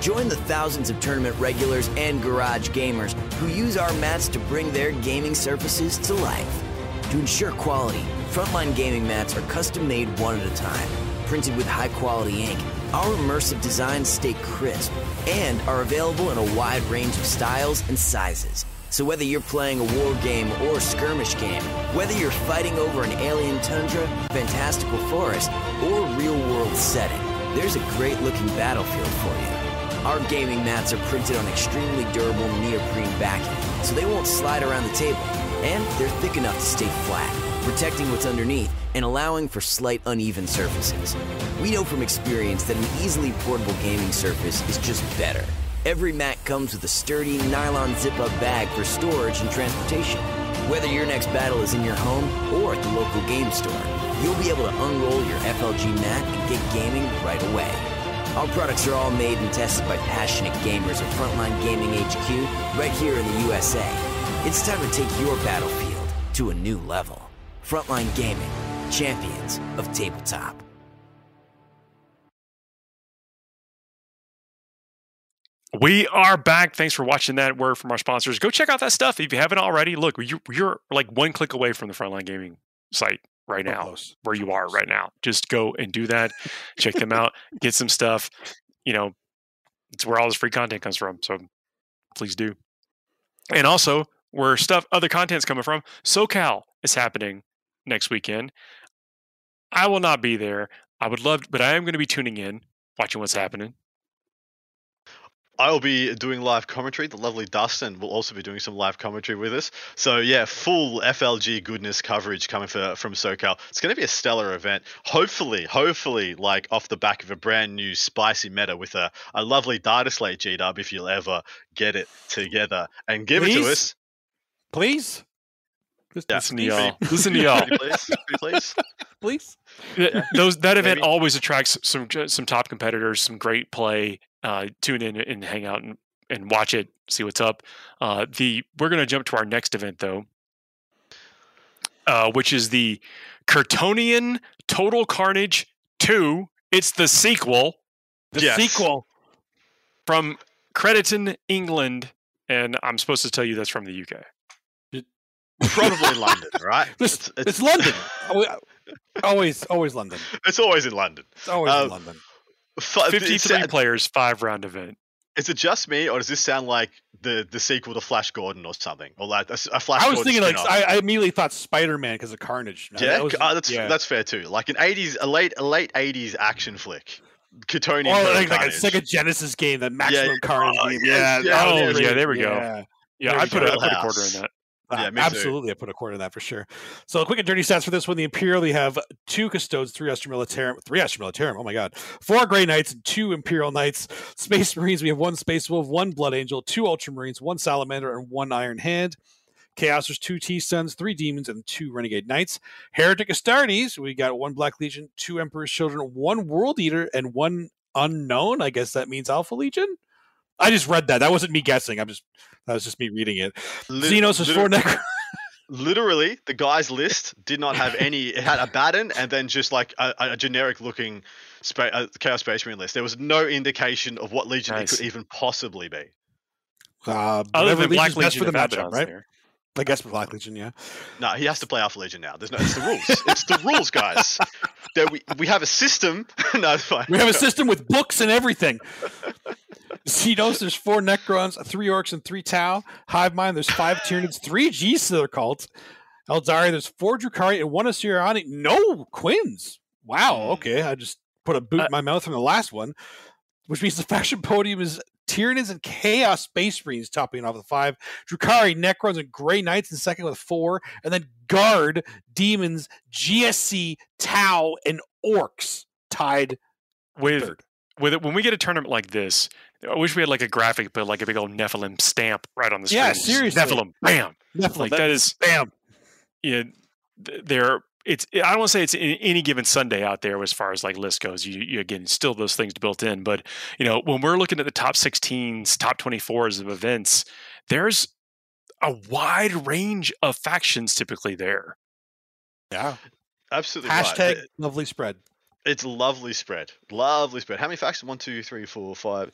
Join 0.00 0.30
the 0.30 0.36
thousands 0.36 0.88
of 0.88 0.98
tournament 0.98 1.38
regulars 1.38 1.88
and 1.88 2.22
garage 2.22 2.70
gamers 2.70 3.12
who 3.34 3.48
use 3.48 3.76
our 3.76 3.92
mats 3.94 4.28
to 4.28 4.38
bring 4.38 4.72
their 4.72 4.92
gaming 4.92 5.34
surfaces 5.34 5.98
to 5.98 6.14
life. 6.14 6.64
To 7.10 7.18
ensure 7.18 7.52
quality, 7.52 8.02
Frontline 8.30 8.74
Gaming 8.74 9.06
mats 9.06 9.36
are 9.36 9.42
custom 9.42 9.86
made 9.86 10.08
one 10.18 10.40
at 10.40 10.50
a 10.50 10.54
time, 10.56 10.88
printed 11.26 11.54
with 11.54 11.66
high 11.66 11.88
quality 11.88 12.44
ink. 12.44 12.58
Our 12.94 13.12
immersive 13.14 13.60
designs 13.60 14.08
stay 14.08 14.32
crisp 14.40 14.90
and 15.28 15.60
are 15.62 15.82
available 15.82 16.30
in 16.30 16.38
a 16.38 16.56
wide 16.56 16.82
range 16.84 17.14
of 17.18 17.26
styles 17.26 17.86
and 17.90 17.98
sizes. 17.98 18.64
So 18.88 19.04
whether 19.04 19.22
you're 19.22 19.42
playing 19.42 19.80
a 19.80 19.98
war 19.98 20.14
game 20.22 20.50
or 20.62 20.80
skirmish 20.80 21.38
game, 21.38 21.62
whether 21.94 22.14
you're 22.14 22.30
fighting 22.30 22.78
over 22.78 23.02
an 23.02 23.12
alien 23.12 23.60
tundra, 23.60 24.06
fantastical 24.30 24.98
forest, 25.08 25.50
or 25.84 26.06
real 26.16 26.38
world 26.48 26.74
setting, 26.74 27.20
there's 27.54 27.76
a 27.76 27.80
great 27.98 28.18
looking 28.22 28.46
battlefield 28.48 29.06
for 29.06 29.28
you. 29.28 29.59
Our 30.04 30.18
gaming 30.30 30.64
mats 30.64 30.94
are 30.94 31.04
printed 31.08 31.36
on 31.36 31.46
extremely 31.48 32.10
durable 32.14 32.48
neoprene 32.60 33.10
backing, 33.18 33.84
so 33.84 33.94
they 33.94 34.06
won't 34.06 34.26
slide 34.26 34.62
around 34.62 34.88
the 34.88 34.94
table. 34.94 35.18
And 35.60 35.84
they're 35.98 36.08
thick 36.20 36.38
enough 36.38 36.54
to 36.54 36.64
stay 36.64 36.88
flat, 37.04 37.30
protecting 37.64 38.10
what's 38.10 38.24
underneath 38.24 38.72
and 38.94 39.04
allowing 39.04 39.46
for 39.46 39.60
slight 39.60 40.00
uneven 40.06 40.46
surfaces. 40.46 41.14
We 41.60 41.72
know 41.72 41.84
from 41.84 42.00
experience 42.00 42.64
that 42.64 42.78
an 42.78 43.04
easily 43.04 43.32
portable 43.40 43.74
gaming 43.82 44.10
surface 44.10 44.66
is 44.70 44.78
just 44.78 45.04
better. 45.18 45.44
Every 45.84 46.12
mat 46.12 46.42
comes 46.46 46.72
with 46.72 46.82
a 46.84 46.88
sturdy 46.88 47.36
nylon 47.48 47.94
zip-up 47.96 48.30
bag 48.40 48.68
for 48.68 48.84
storage 48.84 49.40
and 49.42 49.50
transportation. 49.50 50.20
Whether 50.70 50.86
your 50.86 51.04
next 51.04 51.26
battle 51.26 51.60
is 51.60 51.74
in 51.74 51.84
your 51.84 51.96
home 51.96 52.24
or 52.54 52.74
at 52.74 52.82
the 52.82 52.90
local 52.92 53.20
game 53.28 53.50
store, 53.52 53.82
you'll 54.22 54.34
be 54.36 54.48
able 54.48 54.64
to 54.64 54.82
unroll 54.82 55.24
your 55.24 55.38
FLG 55.40 55.94
mat 55.96 56.24
and 56.24 56.48
get 56.48 56.72
gaming 56.72 57.04
right 57.22 57.42
away. 57.52 57.99
Our 58.36 58.46
products 58.48 58.86
are 58.86 58.94
all 58.94 59.10
made 59.10 59.38
and 59.38 59.52
tested 59.52 59.86
by 59.88 59.96
passionate 59.96 60.52
gamers 60.62 61.02
at 61.02 61.12
Frontline 61.14 61.60
Gaming 61.64 61.90
HQ 61.92 62.78
right 62.78 62.92
here 62.92 63.18
in 63.18 63.26
the 63.26 63.40
USA. 63.40 63.84
It's 64.44 64.64
time 64.64 64.80
to 64.80 64.94
take 64.94 65.10
your 65.20 65.34
battlefield 65.38 66.08
to 66.34 66.50
a 66.50 66.54
new 66.54 66.78
level. 66.82 67.20
Frontline 67.64 68.14
Gaming, 68.14 68.48
champions 68.88 69.58
of 69.76 69.92
tabletop. 69.92 70.62
We 75.80 76.06
are 76.08 76.36
back. 76.36 76.76
Thanks 76.76 76.94
for 76.94 77.04
watching 77.04 77.34
that 77.36 77.56
word 77.56 77.76
from 77.76 77.90
our 77.90 77.98
sponsors. 77.98 78.38
Go 78.38 78.50
check 78.50 78.68
out 78.68 78.78
that 78.78 78.92
stuff 78.92 79.18
if 79.18 79.32
you 79.32 79.38
haven't 79.38 79.58
already. 79.58 79.96
Look, 79.96 80.18
you're, 80.18 80.40
you're 80.48 80.80
like 80.90 81.10
one 81.10 81.32
click 81.32 81.52
away 81.52 81.72
from 81.72 81.88
the 81.88 81.94
Frontline 81.94 82.26
Gaming 82.26 82.58
site 82.92 83.20
right 83.50 83.64
now, 83.64 83.82
close. 83.82 84.16
where 84.22 84.34
you 84.34 84.52
are 84.52 84.68
right 84.68 84.88
now. 84.88 85.10
Just 85.22 85.48
go 85.48 85.74
and 85.78 85.92
do 85.92 86.06
that. 86.06 86.32
check 86.78 86.94
them 86.94 87.12
out. 87.12 87.32
Get 87.60 87.74
some 87.74 87.88
stuff. 87.88 88.30
You 88.84 88.92
know, 88.92 89.12
it's 89.92 90.06
where 90.06 90.18
all 90.18 90.28
this 90.28 90.36
free 90.36 90.50
content 90.50 90.82
comes 90.82 90.96
from. 90.96 91.18
So 91.22 91.38
please 92.16 92.34
do. 92.34 92.54
And 93.52 93.66
also, 93.66 94.04
where 94.30 94.56
stuff, 94.56 94.86
other 94.92 95.08
content's 95.08 95.44
coming 95.44 95.64
from, 95.64 95.82
SoCal 96.04 96.62
is 96.82 96.94
happening 96.94 97.42
next 97.84 98.10
weekend. 98.10 98.52
I 99.72 99.86
will 99.88 100.00
not 100.00 100.22
be 100.22 100.36
there. 100.36 100.68
I 101.00 101.08
would 101.08 101.24
love, 101.24 101.42
but 101.50 101.60
I 101.60 101.74
am 101.74 101.84
going 101.84 101.92
to 101.92 101.98
be 101.98 102.06
tuning 102.06 102.36
in, 102.36 102.60
watching 102.98 103.20
what's 103.20 103.34
happening. 103.34 103.74
I 105.60 105.70
will 105.70 105.80
be 105.80 106.14
doing 106.14 106.40
live 106.40 106.66
commentary. 106.66 107.06
The 107.06 107.18
lovely 107.18 107.44
Dustin 107.44 108.00
will 108.00 108.08
also 108.08 108.34
be 108.34 108.40
doing 108.40 108.60
some 108.60 108.76
live 108.76 108.96
commentary 108.96 109.36
with 109.36 109.52
us. 109.52 109.70
So 109.94 110.16
yeah, 110.16 110.46
full 110.46 111.02
FLG 111.02 111.62
goodness 111.62 112.00
coverage 112.00 112.48
coming 112.48 112.66
for, 112.66 112.96
from 112.96 113.12
SoCal. 113.12 113.58
It's 113.68 113.78
going 113.78 113.94
to 113.94 113.96
be 113.96 114.02
a 114.02 114.08
stellar 114.08 114.54
event. 114.54 114.84
Hopefully, 115.04 115.64
hopefully, 115.64 116.34
like 116.34 116.66
off 116.70 116.88
the 116.88 116.96
back 116.96 117.22
of 117.22 117.30
a 117.30 117.36
brand 117.36 117.76
new 117.76 117.94
spicy 117.94 118.48
meta 118.48 118.74
with 118.74 118.94
a, 118.94 119.12
a 119.34 119.44
lovely 119.44 119.78
data 119.78 120.10
slate 120.10 120.38
G 120.38 120.56
Dub 120.56 120.78
if 120.78 120.94
you'll 120.94 121.10
ever 121.10 121.42
get 121.74 121.94
it 121.94 122.08
together 122.28 122.88
and 123.06 123.26
give 123.26 123.42
it 123.42 123.52
to 123.52 123.70
us. 123.70 123.94
Please? 124.72 125.24
Just 126.14 126.28
Yeah. 126.30 126.36
Listen 126.36 126.56
to 126.56 126.62
y'all. 126.62 126.96
Listen 127.10 127.32
to 127.34 127.38
y'all. 127.42 127.66
Please, 127.78 128.10
please. 128.38 128.74
Please? 129.20 129.56
Th- 129.96 130.14
Those 130.34 130.58
that 130.58 130.76
event 130.76 131.00
Maybe. 131.00 131.08
always 131.08 131.36
attracts 131.36 131.78
some 131.82 132.08
some 132.26 132.46
top 132.46 132.68
competitors, 132.68 133.20
some 133.22 133.38
great 133.38 133.70
play. 133.70 134.18
Uh, 134.42 134.68
tune 134.80 135.02
in 135.02 135.16
and 135.20 135.44
hang 135.44 135.66
out 135.66 135.82
and, 135.82 135.98
and 136.30 136.50
watch 136.50 136.72
it, 136.74 136.88
see 137.08 137.22
what's 137.22 137.40
up. 137.40 137.62
Uh, 138.00 138.26
the 138.36 138.64
we're 138.78 138.88
gonna 138.88 139.06
jump 139.06 139.26
to 139.26 139.36
our 139.36 139.44
next 139.44 139.74
event 139.74 139.98
though, 139.98 140.24
uh, 142.06 142.30
which 142.32 142.52
is 142.52 142.70
the 142.70 143.00
Curtonian 143.46 144.38
Total 144.66 145.04
Carnage 145.04 145.66
Two. 145.98 146.48
It's 146.72 146.90
the 146.92 147.06
sequel 147.08 147.76
The 148.32 148.42
Yes. 148.42 148.56
sequel. 148.56 149.06
from 150.06 150.38
Crediton, 150.74 151.36
England, 151.48 152.10
and 152.48 152.76
I'm 152.82 152.96
supposed 152.98 153.22
to 153.22 153.30
tell 153.30 153.44
you 153.44 153.54
that's 153.54 153.68
from 153.68 153.84
the 153.84 153.92
UK. 154.02 154.24
Probably 155.60 156.14
London, 156.14 156.50
right? 156.62 156.88
This, 156.98 157.30
it's, 157.36 157.60
London. 157.60 157.94
Always, 159.22 159.64
always 159.66 159.94
London. 159.94 160.18
It's 160.46 160.58
always 160.58 160.86
in 160.86 160.92
London. 160.92 161.24
It's 161.32 161.48
always 161.48 161.72
Uh, 161.72 161.84
in 161.84 161.90
London. 161.90 162.16
Fu- 162.80 163.10
Fifty 163.10 163.34
it's- 163.34 163.66
players, 163.66 164.06
five 164.06 164.42
round 164.42 164.64
event. 164.64 164.96
Is 165.36 165.48
it 165.48 165.56
just 165.56 165.88
me, 165.88 166.08
or 166.08 166.18
does 166.18 166.26
this 166.26 166.40
sound 166.40 166.66
like 166.66 166.90
the 167.20 167.46
the 167.50 167.60
sequel 167.60 167.94
to 167.94 168.00
Flash 168.00 168.30
Gordon 168.32 168.66
or 168.66 168.74
something, 168.74 169.12
or 169.16 169.26
like 169.26 169.48
a, 169.48 169.54
a 169.72 169.80
Flash? 169.80 170.02
I 170.02 170.08
was 170.08 170.16
Gordon 170.16 170.24
thinking 170.24 170.42
like? 170.42 170.58
I, 170.58 170.94
I 170.94 170.96
immediately 170.96 171.30
thought 171.30 171.52
Spider 171.52 171.98
Man 171.98 172.14
because 172.14 172.32
of 172.32 172.40
Carnage. 172.40 172.90
No, 172.92 173.00
yeah, 173.00 173.12
that 173.12 173.24
was- 173.24 173.34
uh, 173.40 173.54
that's 173.54 173.70
yeah. 173.70 173.86
that's 173.86 174.04
fair 174.04 174.24
too. 174.24 174.42
Like 174.42 174.68
an 174.70 174.76
'80s, 174.76 175.16
a 175.20 175.26
late 175.26 175.54
a 175.56 175.64
late 175.64 175.92
'80s 175.92 176.34
action 176.38 176.76
flick, 176.76 177.20
Catonian. 177.66 178.06
or 178.06 178.34
like, 178.34 178.48
like 178.48 178.66
a 178.66 178.70
Sega 178.70 179.06
Genesis 179.06 179.54
game, 179.54 179.80
the 179.80 179.90
Maximum 179.90 180.38
Carnage 180.42 180.78
oh, 180.80 180.88
game. 180.88 181.00
Yeah, 181.04 181.40
yeah, 181.40 181.64
oh, 181.64 181.88
yeah, 181.98 182.12
there 182.12 182.28
we 182.28 182.38
go. 182.38 182.52
Yeah. 182.52 182.84
Yeah, 183.20 183.38
I 183.38 183.46
put 183.46 183.62
a, 183.62 183.66
go. 183.66 183.72
I 183.72 183.76
put 183.76 183.92
a 183.92 184.00
quarter 184.00 184.20
in 184.22 184.40
that. 184.40 184.50
Yeah, 184.90 185.06
ah, 185.06 185.10
too. 185.10 185.18
absolutely. 185.18 185.70
I 185.70 185.74
put 185.74 185.88
a 185.88 185.92
quarter 185.92 186.14
in 186.14 186.18
that 186.20 186.32
for 186.32 186.40
sure. 186.40 186.66
So, 187.06 187.24
quick 187.24 187.38
and 187.38 187.46
dirty 187.46 187.62
stats 187.62 187.84
for 187.84 187.90
this 187.90 188.08
one. 188.08 188.16
The 188.16 188.24
Imperial, 188.24 188.60
they 188.60 188.72
have 188.72 188.98
two 189.26 189.48
Custodes, 189.48 189.92
three 189.92 190.10
Astra 190.10 190.32
Militarum, 190.32 190.82
three 190.84 191.00
Astra 191.00 191.24
Militarum. 191.24 191.56
Oh 191.58 191.64
my 191.64 191.72
God. 191.72 191.94
Four 191.96 192.46
Grey 192.46 192.66
Knights 192.66 192.92
and 192.92 193.04
two 193.04 193.32
Imperial 193.32 193.72
Knights. 193.72 194.08
Space 194.36 194.76
Marines, 194.76 195.02
we 195.02 195.08
have 195.08 195.18
one 195.18 195.36
Space 195.36 195.70
Wolf, 195.70 195.86
one 195.86 196.10
Blood 196.10 196.34
Angel, 196.34 196.62
two 196.62 196.84
Ultramarines, 196.84 197.40
one 197.40 197.58
Salamander, 197.58 198.16
and 198.16 198.30
one 198.30 198.52
Iron 198.52 198.78
Hand. 198.78 199.16
Chaos, 199.76 200.08
there's 200.08 200.18
two 200.18 200.38
T 200.38 200.60
Sons, 200.60 200.94
three 200.94 201.14
Demons, 201.14 201.48
and 201.48 201.64
two 201.66 201.92
Renegade 201.92 202.26
Knights. 202.26 202.60
Heretic 202.92 203.28
Astartes, 203.28 203.98
we 203.98 204.14
got 204.14 204.38
one 204.38 204.52
Black 204.52 204.80
Legion, 204.80 205.08
two 205.16 205.40
Emperor's 205.40 205.70
Children, 205.70 206.10
one 206.12 206.46
World 206.46 206.78
Eater, 206.78 207.08
and 207.14 207.32
one 207.32 207.70
Unknown. 207.94 208.60
I 208.60 208.70
guess 208.70 208.92
that 208.92 209.08
means 209.08 209.30
Alpha 209.30 209.54
Legion. 209.54 209.96
I 210.60 210.70
just 210.70 210.86
read 210.86 211.06
that. 211.08 211.18
That 211.18 211.30
wasn't 211.30 211.52
me 211.52 211.62
guessing. 211.62 211.98
I'm 211.98 212.08
just 212.08 212.22
that 212.66 212.74
was 212.74 212.84
just 212.84 212.98
me 213.00 213.08
reading 213.08 213.38
it. 213.38 213.52
Lit- 213.88 214.12
Xenos 214.12 214.40
is 214.40 214.48
liter- 214.48 214.54
four 214.60 214.68
Necro. 214.68 215.00
literally, 215.70 216.38
the 216.46 216.54
guy's 216.54 216.90
list 216.90 217.34
did 217.44 217.60
not 217.60 217.76
have 217.76 217.94
any. 217.98 218.28
It 218.28 218.42
had 218.42 218.58
Abaddon 218.58 219.12
and 219.16 219.30
then 219.30 219.48
just 219.48 219.72
like 219.72 219.94
a, 219.98 220.14
a 220.18 220.36
generic 220.36 220.80
looking 220.80 221.22
spa- 221.62 221.90
uh, 221.92 222.06
Chaos 222.18 222.40
Space 222.40 222.64
Marine 222.66 222.78
list. 222.78 222.94
There 222.94 223.02
was 223.02 223.18
no 223.18 223.46
indication 223.46 224.18
of 224.18 224.32
what 224.32 224.46
Legion 224.46 224.76
Nice. 224.76 224.92
it 224.92 224.96
could 224.96 225.06
even 225.06 225.24
possibly 225.24 225.88
be. 225.88 226.04
Uh, 227.06 227.10
Other 227.10 227.44
whatever 227.52 227.80
than 227.82 227.90
Black 227.90 228.08
Legion's 228.14 228.14
best 228.14 228.16
Legion, 228.36 228.44
for 228.46 228.52
the 228.52 228.58
if 228.58 228.70
matchup, 228.70 228.92
right? 228.92 229.06
there. 229.06 229.26
I 229.78 229.84
guess 229.84 230.00
for 230.02 230.08
Black 230.10 230.32
Legion, 230.32 230.56
yeah. 230.56 230.72
No, 231.20 231.28
he 231.28 231.44
has 231.44 231.60
to 231.60 231.66
play 231.66 231.80
Alpha 231.80 231.98
Legion 232.00 232.20
now. 232.20 232.36
There's 232.36 232.50
no. 232.50 232.58
It's 232.60 232.74
the 232.74 232.80
rules. 232.82 233.08
it's 233.08 233.44
the 233.44 233.58
rules, 233.64 233.90
guys. 233.90 234.36
There 234.96 235.06
we 235.10 235.22
we 235.38 235.46
have 235.46 235.62
a 235.62 235.66
system. 235.66 236.26
no, 236.58 236.74
it's 236.74 236.84
fine. 236.84 237.06
We 237.08 237.18
have 237.18 237.28
a 237.28 237.32
system 237.32 237.68
with 237.68 237.86
books 237.86 238.20
and 238.20 238.30
everything. 238.30 238.80
Xenos, 240.08 240.58
there's 240.58 240.74
four 240.74 241.00
Necrons, 241.00 241.62
three 241.66 241.88
Orks, 241.88 242.12
and 242.12 242.24
three 242.24 242.42
Tau. 242.42 242.82
Hive 243.08 243.34
Mind, 243.34 243.56
there's 243.56 243.70
five 243.70 243.98
Tyranids, 243.98 244.42
three 244.42 244.70
G 244.70 244.96
Slither 244.96 245.28
cults. 245.28 245.68
Aeldari, 246.28 246.70
there's 246.70 246.86
four 246.86 247.18
Drukhari 247.18 247.60
and 247.60 247.70
one 247.70 247.86
Asuryani. 247.86 248.44
No 248.46 249.04
Quins. 249.12 249.78
Wow. 250.04 250.36
Hmm. 250.46 250.50
Okay, 250.52 250.82
I 250.82 250.94
just 250.94 251.18
put 251.44 251.56
a 251.56 251.60
boot 251.60 251.80
Uh, 251.80 251.84
in 251.84 251.88
my 251.90 252.00
mouth 252.00 252.24
from 252.24 252.32
the 252.32 252.40
last 252.40 252.72
one, 252.72 252.94
which 253.66 253.82
means 253.82 253.96
the 253.96 254.02
faction 254.04 254.40
podium 254.40 254.80
is 254.80 255.00
Tyranids 255.28 255.70
and 255.70 255.82
Chaos 255.82 256.42
Space 256.42 256.84
Marines 256.84 257.08
topping 257.10 257.44
off 257.44 257.54
the 257.54 257.62
five. 257.62 257.96
Drukhari, 258.30 258.74
Necrons, 258.76 259.18
and 259.18 259.30
Grey 259.30 259.60
Knights 259.62 259.90
in 259.92 259.98
second 259.98 260.24
with 260.24 260.38
four, 260.38 260.80
and 261.04 261.12
then 261.12 261.26
Guard, 261.46 262.04
Demons, 262.32 262.88
GSC, 263.12 263.96
Tau, 264.18 264.76
and 264.86 265.00
Orks 265.24 265.84
tied 266.10 266.58
with 267.18 267.42
Third. 267.44 267.60
with 268.00 268.14
it, 268.14 268.22
when 268.22 268.34
we 268.34 268.42
get 268.42 268.54
a 268.54 268.56
tournament 268.56 268.90
like 268.90 269.08
this, 269.08 269.48
I 269.88 269.96
wish 269.96 270.14
we 270.16 270.22
had 270.22 270.28
like 270.28 270.42
a 270.42 270.48
graphic, 270.48 270.92
but 270.92 271.06
like 271.06 271.22
a 271.22 271.26
big 271.26 271.36
old 271.36 271.50
Nephilim 271.52 272.00
stamp 272.00 272.46
right 272.56 272.72
on 272.72 272.82
the 272.82 272.88
screen. 272.88 272.98
Yeah, 273.02 273.12
seriously. 273.12 273.60
Nephilim, 273.62 273.92
bam! 274.02 274.34
Nephilim, 274.56 274.76
Like 274.78 274.90
that- 274.90 274.98
that 274.98 275.10
is, 275.10 275.34
bam. 275.40 275.72
yeah. 276.42 276.64
There, 277.44 277.80
it's. 278.06 278.26
I 278.34 278.38
don't 278.38 278.58
want 278.60 278.68
to 278.68 278.72
say 278.72 278.82
it's 278.82 278.94
in 278.94 279.16
any 279.20 279.42
given 279.42 279.64
Sunday 279.66 280.02
out 280.02 280.22
there 280.22 280.42
as 280.42 280.52
far 280.54 280.72
as 280.72 280.82
like 280.82 280.96
list 280.96 281.20
goes. 281.20 281.44
You, 281.46 281.60
you 281.60 281.80
again, 281.80 282.06
still 282.06 282.32
those 282.34 282.56
things 282.56 282.72
built 282.74 283.02
in, 283.02 283.22
but 283.22 283.46
you 283.78 283.84
know 283.84 284.00
when 284.04 284.20
we're 284.22 284.38
looking 284.38 284.58
at 284.58 284.64
the 284.64 284.70
top 284.70 284.94
16s, 284.94 285.76
top 285.76 285.98
24s 285.98 286.60
of 286.60 286.68
events, 286.70 287.26
there's 287.68 288.08
a 288.82 288.92
wide 289.10 289.66
range 289.66 290.12
of 290.22 290.36
factions 290.36 290.94
typically 290.94 291.34
there. 291.34 291.76
Yeah. 292.72 292.96
Absolutely. 293.52 293.90
Hashtag 293.90 294.34
Th- 294.36 294.46
lovely 294.58 294.84
spread. 294.86 295.16
It's 295.66 295.84
lovely 295.84 296.32
spread. 296.32 296.70
Lovely 296.90 297.40
spread. 297.42 297.60
How 297.60 297.66
many 297.66 297.76
factions? 297.76 298.08
One, 298.08 298.16
two, 298.16 298.42
three, 298.42 298.64
four, 298.64 298.96
five. 298.96 299.30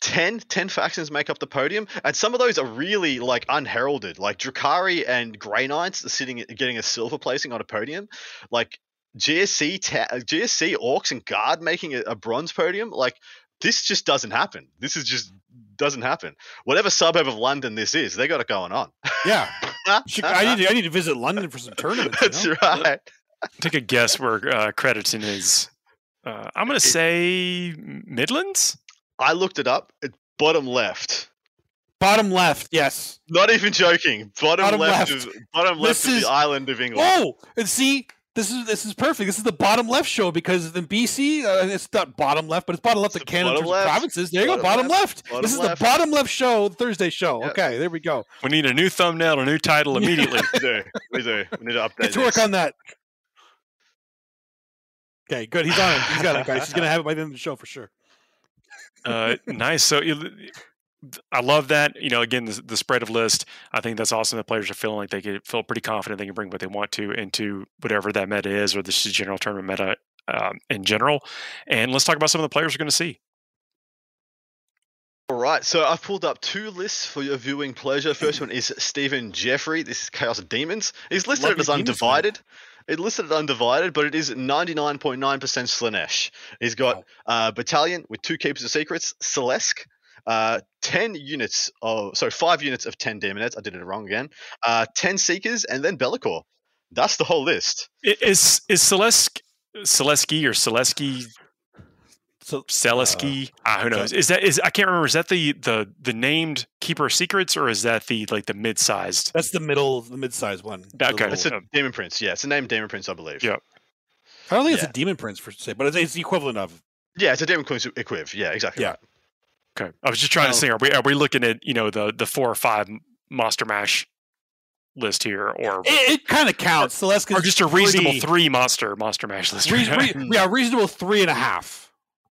Ten, 0.00 0.38
ten 0.38 0.68
factions 0.68 1.10
make 1.10 1.30
up 1.30 1.38
the 1.38 1.46
podium, 1.46 1.86
and 2.04 2.14
some 2.14 2.34
of 2.34 2.40
those 2.40 2.58
are 2.58 2.66
really 2.66 3.20
like 3.20 3.46
unheralded. 3.48 4.18
Like 4.18 4.38
Drukhari 4.38 5.08
and 5.08 5.38
Grey 5.38 5.66
Knights 5.66 6.04
are 6.04 6.10
sitting, 6.10 6.44
getting 6.54 6.76
a 6.76 6.82
silver 6.82 7.16
placing 7.18 7.52
on 7.52 7.60
a 7.60 7.64
podium. 7.64 8.08
Like 8.50 8.78
GSC, 9.18 9.80
ta- 9.80 10.14
GSC 10.16 10.76
Orks 10.76 11.10
and 11.10 11.24
Guard 11.24 11.62
making 11.62 11.94
a, 11.94 12.00
a 12.00 12.14
bronze 12.14 12.52
podium. 12.52 12.90
Like 12.90 13.16
this 13.60 13.82
just 13.82 14.04
doesn't 14.04 14.32
happen. 14.32 14.68
This 14.78 14.96
is 14.96 15.04
just 15.04 15.32
doesn't 15.76 16.02
happen. 16.02 16.34
Whatever 16.64 16.90
suburb 16.90 17.26
of 17.26 17.34
London 17.34 17.74
this 17.74 17.94
is, 17.94 18.14
they 18.14 18.28
got 18.28 18.40
it 18.40 18.46
going 18.46 18.72
on. 18.72 18.90
Yeah. 19.24 19.48
I 19.86 20.02
need 20.56 20.62
to, 20.64 20.70
I 20.70 20.72
need 20.74 20.82
to 20.82 20.90
visit 20.90 21.16
London 21.16 21.48
for 21.50 21.58
some 21.58 21.74
tournaments. 21.74 22.44
you 22.44 22.56
That's 22.60 22.76
know? 22.78 22.82
right. 22.82 23.00
Take 23.60 23.74
a 23.74 23.80
guess 23.80 24.18
where 24.18 24.36
uh, 24.36 24.72
Crediton 24.72 25.22
is. 25.22 25.70
Uh, 26.24 26.48
I'm 26.54 26.66
going 26.66 26.78
to 26.78 26.86
say 26.86 27.74
Midlands. 27.78 28.78
I 29.18 29.32
looked 29.32 29.58
it 29.58 29.66
up. 29.66 29.92
It, 30.02 30.14
bottom 30.38 30.66
left. 30.66 31.30
Bottom 32.00 32.30
left, 32.30 32.68
yes. 32.72 33.20
Not 33.30 33.50
even 33.50 33.72
joking. 33.72 34.30
Bottom, 34.40 34.64
Bottom 34.64 34.80
left, 34.80 35.10
left. 35.10 35.26
of 35.26 35.32
bottom 35.52 35.78
left 35.78 36.02
This 36.02 36.04
of 36.06 36.14
is- 36.18 36.22
the 36.24 36.28
island 36.30 36.68
of 36.68 36.80
England. 36.80 37.08
Oh, 37.22 37.34
and 37.56 37.68
see, 37.68 38.08
this 38.34 38.50
is 38.50 38.66
this 38.66 38.84
is 38.84 38.92
perfect. 38.94 39.26
This 39.28 39.38
is 39.38 39.44
the 39.44 39.52
bottom 39.52 39.88
left 39.88 40.08
show 40.08 40.32
because 40.32 40.74
in 40.76 40.86
BC, 40.86 41.44
uh, 41.44 41.66
it's 41.68 41.88
not 41.92 42.16
bottom 42.16 42.48
left, 42.48 42.66
but 42.66 42.72
it's 42.74 42.80
bottom 42.80 43.00
left 43.00 43.14
It's 43.14 43.22
of 43.22 43.26
the 43.26 43.30
Canada 43.30 43.50
in 43.50 43.64
bottom 43.64 43.70
left. 43.70 43.88
provinces. 43.88 44.30
There 44.32 44.42
you 44.42 44.48
go, 44.48 44.60
Bottom 44.60 44.88
bottom 44.88 44.88
left. 44.88 45.00
left. 45.18 45.28
Bottom 45.30 45.42
this 45.42 45.52
is 45.52 45.58
left. 45.60 45.78
the 45.78 45.84
bottom 45.84 46.10
left 46.10 46.28
show, 46.28 46.68
Thursday 46.68 47.10
show. 47.10 47.40
Yep. 47.42 47.50
Okay, 47.52 47.78
there 47.78 47.88
we 47.88 48.00
go. 48.00 48.24
We 48.42 48.50
need 48.50 48.66
a 48.66 48.74
new 48.74 48.88
thumbnail, 48.90 49.38
a 49.38 49.44
new 49.46 49.58
title 49.58 49.96
immediately. 50.02 50.40
We 50.52 50.58
do. 50.58 50.82
We 51.12 51.22
do. 51.22 51.44
We 51.60 51.66
need 51.66 51.72
to 51.74 51.78
update 51.78 51.96
Get 52.00 52.12
to 52.14 52.20
work 52.20 52.34
this. 52.34 52.42
on 52.44 52.50
that. 52.50 52.74
Okay, 55.30 55.46
good. 55.46 55.64
He's 55.64 55.78
on 55.78 55.92
it. 55.94 56.00
He's 56.12 56.22
got 56.22 56.36
it, 56.36 56.46
guys. 56.46 56.64
He's 56.66 56.74
gonna 56.74 56.88
have 56.90 57.00
it 57.00 57.04
by 57.04 57.14
the 57.14 57.20
end 57.22 57.28
of 57.28 57.32
the 57.32 57.38
show 57.38 57.56
for 57.56 57.66
sure. 57.66 57.90
Uh, 59.04 59.36
nice. 59.46 59.82
So 59.82 60.00
I 61.32 61.40
love 61.40 61.68
that. 61.68 61.96
You 62.00 62.10
know, 62.10 62.22
again, 62.22 62.46
the, 62.46 62.62
the 62.64 62.76
spread 62.76 63.02
of 63.02 63.10
list. 63.10 63.44
I 63.72 63.80
think 63.80 63.96
that's 63.96 64.12
awesome. 64.12 64.36
The 64.36 64.44
players 64.44 64.70
are 64.70 64.74
feeling 64.74 64.98
like 64.98 65.10
they 65.10 65.22
can 65.22 65.40
feel 65.40 65.62
pretty 65.62 65.80
confident 65.80 66.18
they 66.18 66.26
can 66.26 66.34
bring 66.34 66.50
what 66.50 66.60
they 66.60 66.66
want 66.66 66.92
to 66.92 67.10
into 67.12 67.66
whatever 67.80 68.12
that 68.12 68.28
meta 68.28 68.50
is, 68.50 68.74
or 68.74 68.82
this 68.82 69.04
is 69.04 69.12
general 69.12 69.38
tournament 69.38 69.68
meta 69.68 69.96
um, 70.28 70.58
in 70.70 70.84
general. 70.84 71.20
And 71.66 71.92
let's 71.92 72.04
talk 72.04 72.16
about 72.16 72.30
some 72.30 72.40
of 72.40 72.44
the 72.44 72.52
players 72.52 72.74
we're 72.74 72.78
going 72.78 72.88
to 72.88 72.92
see. 72.92 73.20
All 75.30 75.38
right, 75.38 75.64
so 75.64 75.84
I've 75.84 76.02
pulled 76.02 76.24
up 76.24 76.38
two 76.42 76.70
lists 76.70 77.06
for 77.06 77.22
your 77.22 77.38
viewing 77.38 77.72
pleasure. 77.72 78.12
First 78.12 78.40
one 78.42 78.50
is 78.50 78.72
Stephen 78.76 79.32
Jeffrey. 79.32 79.82
This 79.82 80.02
is 80.02 80.10
Chaos 80.10 80.38
Demons. 80.40 80.92
He's 81.08 81.26
listed 81.26 81.48
Love 81.48 81.58
it 81.58 81.60
as 81.60 81.68
man. 82.36 82.44
Undivided. 82.88 83.00
It 83.00 83.02
listed 83.02 83.24
as 83.26 83.32
undivided, 83.32 83.92
but 83.92 84.06
it 84.06 84.14
is 84.14 84.30
99.9% 84.30 85.18
Slaanesh. 85.18 86.30
He's 86.60 86.74
got 86.74 86.96
Wow. 86.96 87.04
uh, 87.26 87.50
Battalion 87.52 88.04
with 88.08 88.22
two 88.22 88.36
Keepers 88.38 88.64
of 88.64 88.70
Secrets, 88.70 89.14
Syll'Esske, 89.22 89.86
uh, 90.26 90.60
10 90.82 91.14
units 91.14 91.70
of, 91.82 92.16
sorry, 92.16 92.30
5 92.30 92.62
units 92.62 92.86
of 92.86 92.96
10 92.98 93.20
Demonettes. 93.20 93.56
I 93.58 93.60
did 93.60 93.74
it 93.74 93.84
wrong 93.84 94.06
again. 94.06 94.30
Uh, 94.62 94.86
10 94.96 95.18
Seekers, 95.18 95.64
and 95.64 95.84
then 95.84 95.96
Be'lakor. 95.96 96.42
That's 96.92 97.16
the 97.16 97.24
whole 97.24 97.42
list. 97.44 97.88
Is 98.02 98.60
is 98.68 98.80
Celeste 98.80 99.42
Celesky 99.78 100.44
or 100.44 100.52
Celesky 100.52 101.24
So 102.44 102.60
Celesky? 102.64 103.50
ah, 103.64 103.80
who 103.82 103.88
knows? 103.88 104.12
Is 104.12 104.28
that 104.28 104.42
is 104.42 104.60
I 104.62 104.68
can't 104.68 104.86
remember. 104.86 105.06
Is 105.06 105.14
that 105.14 105.28
the 105.28 105.52
the 105.52 105.90
the 105.98 106.12
named 106.12 106.66
Keeper 106.78 107.06
of 107.06 107.12
Secrets 107.14 107.56
or 107.56 107.70
is 107.70 107.80
that 107.84 108.06
the 108.06 108.26
like 108.30 108.44
the 108.44 108.52
mid 108.52 108.78
sized? 108.78 109.32
that's 109.32 109.50
the 109.50 109.60
middle, 109.60 110.02
the 110.02 110.18
mid-sized 110.18 110.62
one. 110.62 110.84
Okay. 111.00 111.24
It's 111.32 111.46
a 111.46 111.62
Demon 111.72 111.92
Prince. 111.92 112.20
Yeah, 112.20 112.32
it's 112.32 112.44
a 112.44 112.48
name 112.48 112.66
Demon 112.66 112.90
Prince, 112.90 113.08
I 113.08 113.14
believe. 113.14 113.42
Yeah. 113.42 113.56
I 114.50 114.56
don't 114.56 114.66
think 114.66 114.76
yeah. 114.76 114.82
it's 114.82 114.90
a 114.90 114.92
demon 114.92 115.16
prince 115.16 115.38
for 115.38 115.52
say, 115.52 115.72
but 115.72 115.86
it's, 115.86 115.96
it's 115.96 116.12
the 116.12 116.20
equivalent 116.20 116.58
of. 116.58 116.82
Yeah, 117.16 117.32
it's 117.32 117.40
a 117.40 117.46
Demon 117.46 117.64
Prince 117.64 117.86
equiv. 117.86 118.34
Yeah, 118.34 118.50
exactly. 118.50 118.82
Yeah. 118.82 118.88
right. 118.90 118.98
Okay, 119.80 119.96
I 120.02 120.10
was 120.10 120.18
just 120.18 120.30
trying 120.30 120.48
to 120.48 120.54
say, 120.54 120.68
are 120.68 120.76
we 120.78 120.90
are 120.90 121.00
we 121.02 121.14
looking 121.14 121.44
at 121.44 121.64
you 121.64 121.72
know 121.72 121.88
the 121.88 122.12
the 122.14 122.26
four 122.26 122.50
or 122.50 122.54
five 122.54 122.90
Monster 123.30 123.64
Mash 123.64 124.06
list 124.96 125.22
here, 125.22 125.48
or 125.48 125.80
It, 125.86 126.10
it 126.10 126.28
kind 126.28 126.50
of 126.50 126.58
counts. 126.58 126.94
Celeste 126.96 127.32
or 127.32 127.40
just 127.40 127.62
a 127.62 127.66
reasonable 127.66 128.10
pretty- 128.10 128.20
three 128.20 128.48
Monster 128.50 128.94
Monster 128.96 129.26
Mash 129.28 129.50
list? 129.52 129.70
Rea- 129.70 129.88
right? 129.88 130.14
re- 130.14 130.28
yeah, 130.30 130.46
reasonable 130.50 130.88
three 130.88 131.22
and 131.22 131.30
a 131.30 131.34
half. 131.34 131.83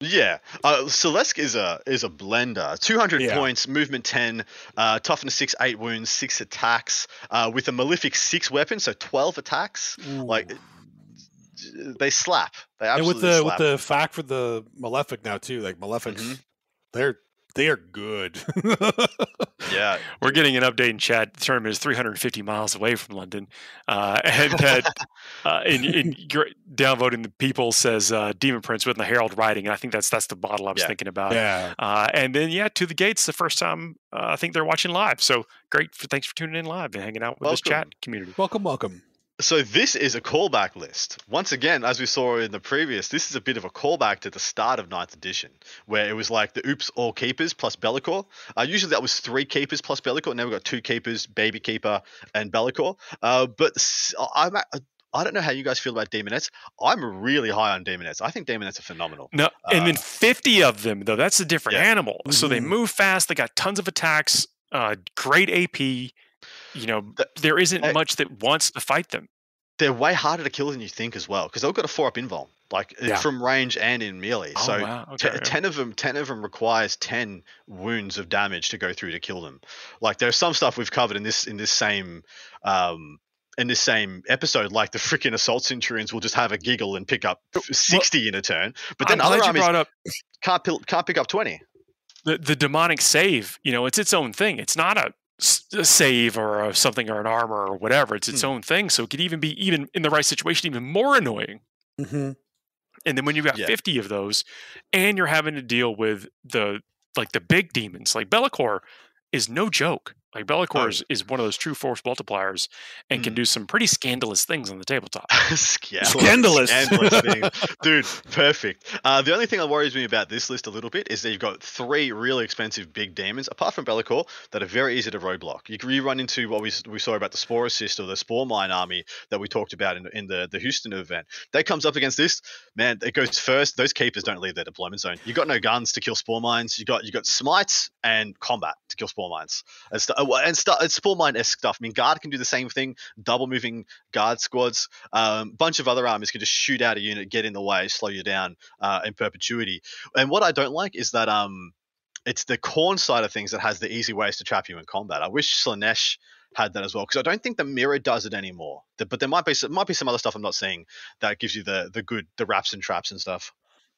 Yeah, 0.02 0.38
uh, 0.64 0.84
Syll'Esske 0.86 1.40
is 1.40 1.56
a 1.56 1.82
is 1.86 2.06
a 2.06 2.10
blender. 2.10 2.80
Two 2.80 2.98
hundred 2.98 3.22
Yeah. 3.22 3.36
points, 3.36 3.68
movement 3.68 4.06
ten, 4.06 4.46
uh, 4.78 5.00
toughness 5.00 5.36
six, 5.36 5.56
eight 5.60 5.78
wounds, 5.78 6.10
six 6.10 6.40
attacks, 6.40 7.08
uh, 7.30 7.52
with 7.54 7.68
a 7.68 7.74
malefic 7.74 8.16
six 8.16 8.50
weapon, 8.50 8.80
so 8.80 8.94
twelve 8.94 9.38
attacks. 9.38 9.98
Like 10.08 10.54
they 12.00 12.10
slap. 12.10 12.54
They 12.80 12.88
and 12.88 13.06
with 13.06 13.20
the 13.20 13.42
slap. 13.42 13.60
with 13.60 13.68
the 13.72 13.78
fact 13.78 14.14
for 14.14 14.24
the 14.24 14.64
malefic 14.78 15.26
now 15.26 15.38
too, 15.38 15.60
like 15.60 15.80
malefics, 15.80 16.22
Mhm. 16.22 16.40
they're 16.94 17.20
they 17.56 17.68
are 17.68 17.76
good. 17.78 18.40
yeah, 19.72 19.98
We're 20.22 20.32
getting 20.32 20.56
an 20.58 20.64
update 20.64 20.90
in 20.90 20.98
chat. 20.98 21.34
The 21.34 21.40
tournament 21.42 21.72
is 21.72 21.80
350 21.80 22.42
miles 22.42 22.76
away 22.76 22.96
from 22.96 23.16
London, 23.18 23.48
uh, 23.88 24.20
and 24.24 24.54
that 24.60 24.86
uh, 25.46 25.62
in, 25.66 25.84
in 25.84 26.14
downvoting 26.74 27.24
the 27.24 27.30
people 27.38 27.72
says 27.72 28.12
uh, 28.12 28.34
Demon 28.40 28.62
Prince 28.62 28.86
with 28.86 28.98
the 28.98 29.04
Herald 29.06 29.38
riding. 29.38 29.66
And 29.66 29.74
I 29.74 29.76
think 29.76 29.94
that's 29.94 30.10
that's 30.10 30.28
the 30.28 30.36
bottle 30.36 30.68
I 30.68 30.74
was 30.74 30.82
Yeah. 30.82 30.88
thinking 30.88 31.08
about. 31.08 31.34
yeah, 31.34 31.74
Uh, 31.80 32.08
and 32.14 32.34
then 32.34 32.50
yeah, 32.50 32.68
to 32.70 32.86
the 32.86 32.94
gates 32.94 33.26
the 33.26 33.34
first 33.34 33.60
time 33.60 33.96
uh, 34.14 34.18
I 34.30 34.36
think 34.36 34.54
they're 34.54 34.66
watching 34.66 34.92
live. 34.92 35.22
So 35.22 35.46
great! 35.70 35.94
For, 35.96 36.08
thanks 36.08 36.28
for 36.28 36.36
tuning 36.36 36.56
in 36.56 36.66
live 36.66 36.94
and 36.96 37.04
hanging 37.04 37.24
out 37.24 37.40
with 37.40 37.50
this 37.52 37.62
chat 37.62 37.88
community. 38.02 38.34
welcome, 38.38 38.64
welcome. 38.64 39.02
So 39.42 39.62
this 39.62 39.96
is 39.96 40.16
a 40.16 40.22
callback 40.22 40.76
list. 40.76 41.24
Once 41.30 41.54
again, 41.54 41.86
as 41.86 41.98
we 41.98 42.06
saw 42.06 42.38
in 42.40 42.52
the 42.52 42.60
previous, 42.60 43.08
this 43.08 43.30
is 43.30 43.38
a 43.38 43.42
bit 43.42 43.56
of 43.56 43.64
a 43.64 43.70
callback 43.70 44.20
to 44.22 44.30
the 44.30 44.40
start 44.40 44.80
of 44.80 44.90
ninth 44.90 45.14
edition, 45.14 45.50
where 45.86 46.10
it 46.10 46.14
was 46.14 46.30
like 46.30 46.54
the 46.54 46.68
oops 46.68 46.90
all 46.96 47.14
keepers 47.14 47.54
plus 47.54 47.78
Be'lakor. 47.78 48.26
Uh, 48.58 48.64
usually 48.68 48.90
that 48.90 49.02
was 49.02 49.20
three 49.22 49.46
keepers 49.46 49.80
plus 49.82 50.02
Be'lakor. 50.02 50.36
Now 50.36 50.44
we've 50.44 50.52
got 50.52 50.66
two 50.66 50.82
keepers, 50.82 51.26
Baby 51.26 51.62
Keeper 51.62 52.02
and 52.36 52.52
Be'lakor. 52.52 52.96
Uh, 53.24 53.48
but 53.48 53.72
s- 53.78 54.14
I'm 54.36 54.58
a- 54.58 54.64
I 55.14 55.24
don't 55.24 55.34
know 55.34 55.42
how 55.42 55.52
you 55.52 55.64
guys 55.64 55.80
feel 55.80 55.94
about 55.94 56.12
Demonettes. 56.12 56.50
I'm 56.80 57.04
really 57.04 57.50
high 57.50 57.72
on 57.74 57.84
Demonettes. 57.86 58.22
I 58.22 58.30
think 58.32 58.46
Demonettes 58.46 58.78
are 58.80 58.84
phenomenal. 58.84 59.30
No, 59.34 59.50
and 59.72 59.88
then 59.88 59.96
Uh, 59.98 60.02
50 60.02 60.62
of 60.64 60.84
them 60.84 61.00
though. 61.06 61.16
That's 61.16 61.40
a 61.40 61.46
different 61.46 61.78
Yeah. 61.80 61.86
animal. 61.86 62.22
So 62.30 62.48
they 62.50 62.60
Mhm. 62.60 62.64
move 62.66 62.92
fast. 62.92 63.30
They 63.30 63.36
got 63.36 63.56
tons 63.56 63.80
of 63.80 63.88
attacks. 63.88 64.46
Uh, 64.72 64.98
great 65.16 65.50
AP. 65.50 66.12
You 66.74 66.88
know, 66.88 67.02
The- 67.18 67.28
there 67.42 67.58
isn't 67.60 67.94
much 67.94 68.16
that 68.18 68.42
wants 68.44 68.72
to 68.72 68.80
fight 68.80 69.10
them. 69.10 69.30
They're 69.78 69.94
way 69.94 70.14
harder 70.14 70.44
to 70.44 70.50
kill 70.50 70.72
than 70.72 70.82
you 70.82 70.90
think 70.90 71.16
as 71.16 71.28
well, 71.30 71.48
because 71.48 71.62
they've 71.62 71.74
got 71.74 71.86
a 71.86 71.88
four 71.88 72.08
up 72.08 72.16
invuln, 72.16 72.50
like 72.70 72.94
uh, 73.02 73.06
Yeah. 73.06 73.16
from 73.18 73.42
range 73.42 73.78
and 73.78 74.04
in 74.04 74.20
melee. 74.20 74.52
Oh, 74.58 74.62
so 74.66 74.82
wow. 74.82 75.08
Okay. 75.14 75.30
yeah. 75.34 75.40
ten 75.40 75.64
of 75.64 75.76
them, 75.76 75.94
ten 75.94 76.18
of 76.18 76.28
them 76.28 76.42
requires 76.44 76.98
ten 76.98 77.44
wounds 77.66 78.18
of 78.18 78.28
damage 78.28 78.70
to 78.70 78.78
go 78.78 78.92
through 78.92 79.12
to 79.12 79.20
kill 79.22 79.40
them. 79.42 79.62
Like 80.02 80.18
there's 80.18 80.36
some 80.36 80.54
stuff 80.54 80.78
we've 80.78 80.92
covered 80.92 81.16
in 81.16 81.24
this 81.24 81.48
in 81.48 81.56
this 81.56 81.72
same 81.72 82.24
um 82.64 83.20
in 83.58 83.68
this 83.68 83.80
same 83.80 84.22
episode, 84.28 84.72
like 84.74 84.92
the 84.92 85.00
freaking 85.00 85.34
assault 85.34 85.64
centurions 85.64 86.12
will 86.14 86.22
just 86.22 86.36
have 86.36 86.52
a 86.52 86.58
giggle 86.58 86.96
and 86.98 87.08
pick 87.08 87.24
up 87.24 87.42
f- 87.56 87.64
sixty 87.72 88.28
in 88.28 88.36
a 88.36 88.42
turn, 88.42 88.74
but 88.98 89.08
then 89.08 89.22
I'm 89.22 89.28
other 89.28 89.44
armies 89.44 89.64
up 89.64 89.88
can't 90.44 90.86
can't 90.88 91.06
pick 91.08 91.18
up 91.18 91.28
twenty. 91.28 91.62
the, 92.26 92.38
the 92.38 92.56
demonic 92.56 93.00
save. 93.00 93.60
You 93.64 93.72
know, 93.72 93.86
it's 93.86 93.98
its 93.98 94.14
own 94.14 94.34
thing. 94.34 94.60
It's 94.60 94.76
not 94.76 94.98
a 94.98 95.14
save 95.40 96.38
or 96.38 96.64
a 96.64 96.76
something 96.76 97.10
or 97.10 97.20
an 97.20 97.28
armor 97.28 97.66
or 97.68 97.76
whatever. 97.78 98.16
It's 98.16 98.28
its 98.28 98.42
Hmm. 98.42 98.48
own 98.48 98.62
thing. 98.62 98.90
So 98.90 99.04
it 99.04 99.10
could 99.10 99.22
even 99.22 99.40
be 99.40 99.52
even 99.64 99.90
in 99.94 100.02
the 100.02 100.10
right 100.10 100.26
situation, 100.26 100.68
even 100.68 100.84
more 100.84 101.16
annoying. 101.18 101.62
Mm-hmm. 102.00 102.32
And 103.06 103.18
then 103.18 103.26
when 103.26 103.36
you've 103.36 103.46
got 103.46 103.58
Yeah. 103.58 103.66
50 103.68 103.98
of 103.98 104.10
those 104.10 104.44
and 104.92 105.18
you're 105.18 105.28
having 105.28 105.56
to 105.56 105.62
deal 105.62 105.96
with 105.96 106.28
the 106.44 106.82
like 107.16 107.32
the 107.32 107.40
big 107.42 107.74
demons, 107.74 108.14
like 108.16 108.30
Be'lakor 108.30 108.80
is 109.32 109.50
no 109.50 109.70
joke. 109.70 110.16
Like 110.36 110.46
Be'lakor 110.46 110.84
Oh. 110.86 110.88
is, 110.88 111.04
is 111.10 111.28
one 111.28 111.40
of 111.40 111.46
those 111.46 111.58
true 111.58 111.74
force 111.74 112.02
multipliers 112.02 112.68
and 113.10 113.24
can 113.24 113.34
Mm. 113.34 113.38
do 113.38 113.46
some 113.46 113.66
pretty 113.66 113.88
scandalous 113.88 114.46
things 114.46 114.70
on 114.70 114.78
the 114.78 114.86
tabletop. 114.86 115.26
Scandalous. 115.56 116.12
Scandalous. 116.12 116.70
Scandalous 116.70 117.22
things. 117.22 117.76
Dude, 117.82 118.06
perfect. 118.32 118.86
Uh, 119.04 119.22
the 119.22 119.34
only 119.34 119.46
thing 119.46 119.60
that 119.60 119.68
worries 119.68 119.96
me 119.96 120.04
about 120.04 120.30
this 120.30 120.50
list 120.50 120.68
a 120.68 120.70
little 120.70 120.90
bit 120.90 121.08
is 121.10 121.22
that 121.24 121.32
you've 121.32 121.40
got 121.40 121.64
three 121.64 122.12
really 122.12 122.44
expensive 122.44 122.94
big 122.94 123.16
demons, 123.16 123.50
apart 123.52 123.74
from 123.74 123.86
Be'lakor, 123.86 124.26
that 124.52 124.62
are 124.62 124.68
very 124.68 124.98
easy 124.98 125.10
to 125.12 125.20
roadblock. 125.20 125.62
You, 125.68 125.78
you 125.90 126.04
run 126.04 126.20
into 126.20 126.48
what 126.50 126.62
we, 126.62 126.72
we 126.88 127.00
saw 127.00 127.16
about 127.16 127.32
the 127.32 127.38
Spore 127.38 127.66
Assist 127.66 128.00
or 128.00 128.06
the 128.06 128.16
Spore 128.16 128.46
Mine 128.46 128.72
army 128.72 129.04
that 129.30 129.40
we 129.40 129.48
talked 129.48 129.74
about 129.74 129.98
in, 129.98 130.08
in 130.14 130.28
the, 130.28 130.48
the 130.52 130.60
Houston 130.60 130.94
event. 130.94 131.26
That 131.54 131.66
comes 131.66 131.86
up 131.86 131.96
against 131.96 132.18
this, 132.18 132.42
man, 132.76 133.00
it 133.02 133.14
goes 133.14 133.40
first. 133.40 133.78
Those 133.78 133.94
keepers 133.94 134.24
don't 134.24 134.40
leave 134.42 134.56
their 134.56 134.64
deployment 134.64 135.02
zone. 135.02 135.16
You've 135.26 135.36
got 135.36 135.48
no 135.48 135.60
guns 135.60 135.94
to 135.94 136.02
kill 136.02 136.16
Spore 136.16 136.42
Mines. 136.42 136.78
You 136.78 136.86
got 136.86 137.04
you 137.04 137.12
got 137.12 137.26
smites 137.26 137.90
and 138.04 138.40
combat 138.40 138.76
to 138.90 138.96
kill 138.96 139.08
Spore 139.08 139.30
Mines. 139.30 139.64
And, 139.92 140.02
st- 140.02 140.19
and 140.20 140.58
st- 140.58 140.78
it's 140.82 140.96
Spore 140.96 141.16
Mine 141.16 141.36
esque 141.36 141.58
stuff. 141.58 141.78
I 141.80 141.84
mean, 141.84 141.92
Guard 141.94 142.22
can 142.22 142.30
do 142.30 142.38
the 142.38 142.46
same 142.46 142.70
thing, 142.70 142.96
double 143.22 143.48
moving 143.48 143.86
Guard 144.12 144.40
squads. 144.40 144.90
Um, 145.14 145.52
bunch 145.52 145.80
of 145.80 145.88
other 145.88 146.08
armies 146.08 146.32
can 146.32 146.40
just 146.40 146.52
shoot 146.52 146.82
out 146.82 146.98
a 146.98 147.02
unit, 147.02 147.30
get 147.30 147.46
in 147.46 147.54
the 147.54 147.62
way, 147.62 147.88
slow 147.88 148.10
you 148.10 148.24
down 148.24 148.56
uh, 148.82 149.02
in 149.06 149.14
perpetuity. 149.14 149.82
And 150.16 150.30
what 150.30 150.44
I 150.44 150.52
don't 150.52 150.72
like 150.74 150.96
is 150.96 151.12
that 151.12 151.30
um, 151.30 151.74
it's 152.26 152.46
the 152.46 152.58
Khorne 152.58 153.00
side 153.00 153.24
of 153.24 153.32
things 153.32 153.52
that 153.52 153.62
has 153.62 153.80
the 153.80 153.92
easy 153.92 154.14
ways 154.14 154.38
to 154.38 154.44
trap 154.44 154.70
you 154.70 154.78
in 154.78 154.86
combat. 154.86 155.22
I 155.22 155.30
wish 155.30 155.64
Slaanesh 155.64 156.18
had 156.56 156.74
that 156.74 156.84
as 156.84 156.96
well 156.96 157.06
because 157.06 157.20
I 157.20 157.22
don't 157.24 157.42
think 157.42 157.58
the 157.58 157.64
mirror 157.64 158.00
does 158.00 158.26
it 158.26 158.34
anymore. 158.34 158.84
The- 158.98 159.06
But 159.06 159.20
there 159.20 159.30
might 159.30 159.46
be 159.46 159.54
some, 159.54 159.72
might 159.72 159.88
be 159.88 159.94
some 159.94 160.08
other 160.08 160.18
stuff 160.18 160.36
I'm 160.36 160.42
not 160.42 160.56
seeing 160.56 160.86
that 161.22 161.40
gives 161.40 161.56
you 161.56 161.64
the 161.64 161.90
the 161.94 162.02
good 162.04 162.28
the 162.38 162.46
wraps 162.46 162.74
and 162.74 162.82
traps 162.82 163.12
and 163.12 163.22
stuff. 163.22 163.54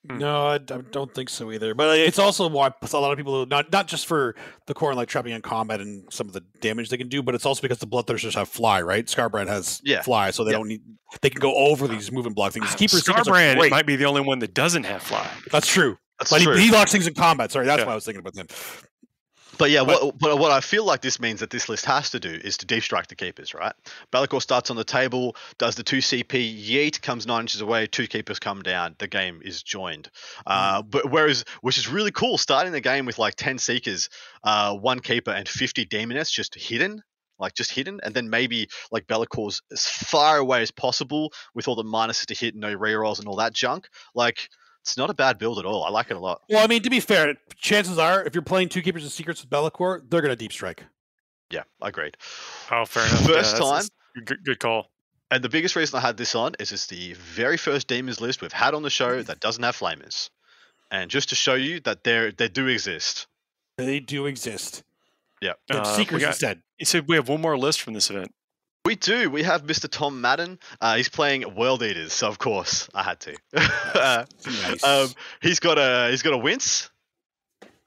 Hmm. 0.09 0.17
No, 0.17 0.47
I, 0.47 0.55
I 0.55 0.57
don't 0.57 1.13
think 1.13 1.29
so 1.29 1.51
either. 1.51 1.75
But 1.75 1.99
it's 1.99 2.17
also 2.17 2.49
why 2.49 2.71
a 2.93 2.97
lot 2.99 3.11
of 3.11 3.17
people 3.17 3.45
not 3.45 3.71
not 3.71 3.87
just 3.87 4.07
for 4.07 4.35
the 4.65 4.73
core 4.73 4.89
and 4.89 4.97
like 4.97 5.07
trapping 5.09 5.31
in 5.33 5.41
combat 5.41 5.79
and 5.79 6.11
some 6.11 6.27
of 6.27 6.33
the 6.33 6.41
damage 6.59 6.89
they 6.89 6.97
can 6.97 7.07
do, 7.07 7.21
but 7.21 7.35
it's 7.35 7.45
also 7.45 7.61
because 7.61 7.77
the 7.77 7.85
bloodthirsters 7.87 8.33
have 8.33 8.49
fly, 8.49 8.81
right? 8.81 9.05
Skarbrand 9.05 9.47
has 9.47 9.79
Yeah. 9.83 10.01
fly, 10.01 10.31
so 10.31 10.43
they 10.43 10.51
Yeah. 10.51 10.57
don't 10.57 10.67
need 10.69 10.81
they 11.21 11.29
can 11.29 11.39
go 11.39 11.53
over 11.55 11.87
these 11.87 12.11
moving 12.11 12.33
block 12.33 12.53
things. 12.53 12.73
Keepers 12.75 13.03
Skarbrand 13.03 13.69
might 13.69 13.85
be 13.85 13.95
the 13.95 14.05
only 14.05 14.21
one 14.21 14.39
that 14.39 14.53
doesn't 14.55 14.85
have 14.85 15.03
fly. 15.03 15.29
That's 15.51 15.67
true. 15.67 15.97
That's 16.19 16.31
But 16.31 16.41
true. 16.41 16.55
he, 16.55 16.65
he 16.67 16.71
locks 16.71 16.91
things 16.91 17.05
in 17.05 17.13
combat. 17.13 17.51
Sorry, 17.51 17.65
that's 17.65 17.79
Yeah. 17.79 17.85
what 17.85 17.91
I 17.91 17.95
was 17.95 18.05
thinking 18.05 18.19
about 18.21 18.33
then. 18.33 18.47
But 19.57 19.69
yeah, 19.69 19.83
But- 19.83 20.03
what, 20.03 20.17
but 20.19 20.37
what 20.39 20.51
I 20.51 20.61
feel 20.61 20.85
like 20.85 21.01
this 21.01 21.19
means 21.19 21.41
that 21.41 21.49
this 21.49 21.69
list 21.69 21.85
has 21.85 22.09
to 22.11 22.19
do 22.19 22.29
is 22.29 22.57
to 22.57 22.65
deep 22.65 22.83
strike 22.83 23.07
the 23.07 23.15
keepers, 23.15 23.53
right? 23.53 23.73
Be'lakor 24.11 24.41
starts 24.41 24.69
on 24.69 24.75
the 24.77 24.83
table, 24.83 25.35
does 25.57 25.75
the 25.75 25.83
two 25.83 25.97
CP, 25.99 26.67
Yeet 26.67 27.01
comes 27.01 27.27
nine 27.27 27.41
inches 27.41 27.61
away, 27.61 27.87
two 27.87 28.07
keepers 28.07 28.39
come 28.39 28.61
down, 28.61 28.95
the 28.97 29.07
game 29.07 29.41
is 29.43 29.61
joined. 29.61 30.09
Uh, 30.47 30.81
but 30.81 31.09
whereas, 31.11 31.45
which 31.61 31.77
is 31.77 31.87
really 31.87 32.11
cool, 32.11 32.37
starting 32.37 32.71
the 32.71 32.81
game 32.81 33.05
with 33.05 33.19
like 33.19 33.35
ten 33.35 33.57
seekers, 33.57 34.09
uh, 34.43 34.73
one 34.75 34.99
keeper, 34.99 35.31
and 35.31 35.47
fifty 35.47 35.85
Demonettes 35.85 36.31
just 36.31 36.55
hidden. 36.55 37.03
Like 37.39 37.55
just 37.55 37.71
hidden, 37.71 37.99
and 38.03 38.13
then 38.13 38.29
maybe 38.29 38.69
like 38.91 39.07
Be'lakor's 39.07 39.63
as 39.71 39.87
far 39.87 40.37
away 40.37 40.61
as 40.61 40.69
possible 40.69 41.33
with 41.55 41.67
all 41.67 41.73
the 41.75 41.83
minuses 41.83 42.27
to 42.27 42.35
hit, 42.35 42.53
no 42.53 42.75
rerolls 42.77 43.17
and 43.17 43.27
all 43.27 43.37
that 43.37 43.51
junk. 43.51 43.89
Like 44.13 44.47
it's 44.81 44.97
not 44.97 45.09
a 45.09 45.13
bad 45.13 45.37
build 45.37 45.59
at 45.59 45.65
all. 45.65 45.83
I 45.83 45.89
like 45.89 46.09
it 46.11 46.17
a 46.17 46.19
lot. 46.19 46.41
Well, 46.49 46.63
I 46.63 46.67
mean, 46.67 46.81
to 46.83 46.89
be 46.89 46.99
fair, 46.99 47.35
chances 47.55 47.97
are 47.97 48.23
if 48.23 48.33
you're 48.35 48.41
playing 48.41 48.69
two 48.69 48.81
keepers 48.81 49.05
of 49.05 49.11
secrets 49.11 49.41
with 49.41 49.49
Be'lakor, 49.49 50.01
they're 50.09 50.21
gonna 50.21 50.35
deep 50.35 50.51
strike. 50.53 50.83
Yeah, 51.51 51.63
I 51.81 51.89
agreed. 51.89 52.17
Oh, 52.71 52.85
fair 52.85 53.05
enough. 53.05 53.25
First 53.25 53.55
that's- 53.57 53.59
time? 53.59 54.23
Good, 54.25 54.43
good 54.43 54.59
call. 54.59 54.87
And 55.29 55.41
the 55.43 55.49
biggest 55.49 55.77
reason 55.77 55.97
I 55.97 56.01
had 56.01 56.17
this 56.17 56.35
on 56.35 56.53
is 56.59 56.73
it's 56.73 56.87
the 56.87 57.13
very 57.13 57.55
first 57.55 57.87
demons 57.87 58.19
list 58.19 58.41
we've 58.41 58.51
had 58.51 58.73
on 58.73 58.83
the 58.83 58.89
show 58.89 59.21
that 59.23 59.39
doesn't 59.39 59.63
have 59.63 59.77
flamers. 59.77 60.29
And 60.91 61.09
just 61.09 61.29
to 61.29 61.35
show 61.35 61.53
you 61.55 61.79
that 61.81 62.03
they 62.03 62.31
they 62.37 62.49
do 62.49 62.67
exist. 62.67 63.27
They 63.77 64.01
do 64.01 64.25
exist. 64.25 64.83
Yeah. 65.41 65.53
They 65.69 65.75
have 65.75 65.85
Uh, 65.87 65.89
we 65.91 65.95
secrets 66.03 66.23
got- 66.23 66.29
instead. 66.31 66.61
You 66.79 66.85
said 66.85 67.05
we 67.07 67.15
have 67.15 67.29
one 67.29 67.39
more 67.39 67.57
list 67.57 67.81
from 67.81 67.93
this 67.93 68.09
event. 68.09 68.33
We 68.85 68.95
do. 68.95 69.29
We 69.29 69.43
have 69.43 69.63
Mr. 69.63 69.87
Tom 69.89 70.21
Madden. 70.21 70.57
Uh, 70.79 70.95
he's 70.95 71.09
playing 71.09 71.55
World 71.55 71.83
Eaters, 71.83 72.13
so 72.13 72.27
of 72.27 72.39
course 72.39 72.89
I 72.95 73.03
had 73.03 73.19
to. 73.21 73.35
Uh, 73.53 74.25
Nice. 74.45 74.83
um, 74.83 75.09
he's 75.41 75.59
got 75.59 75.77
a 75.77 76.09
he's 76.09 76.23
got 76.23 76.33
a 76.33 76.37
wince. 76.37 76.89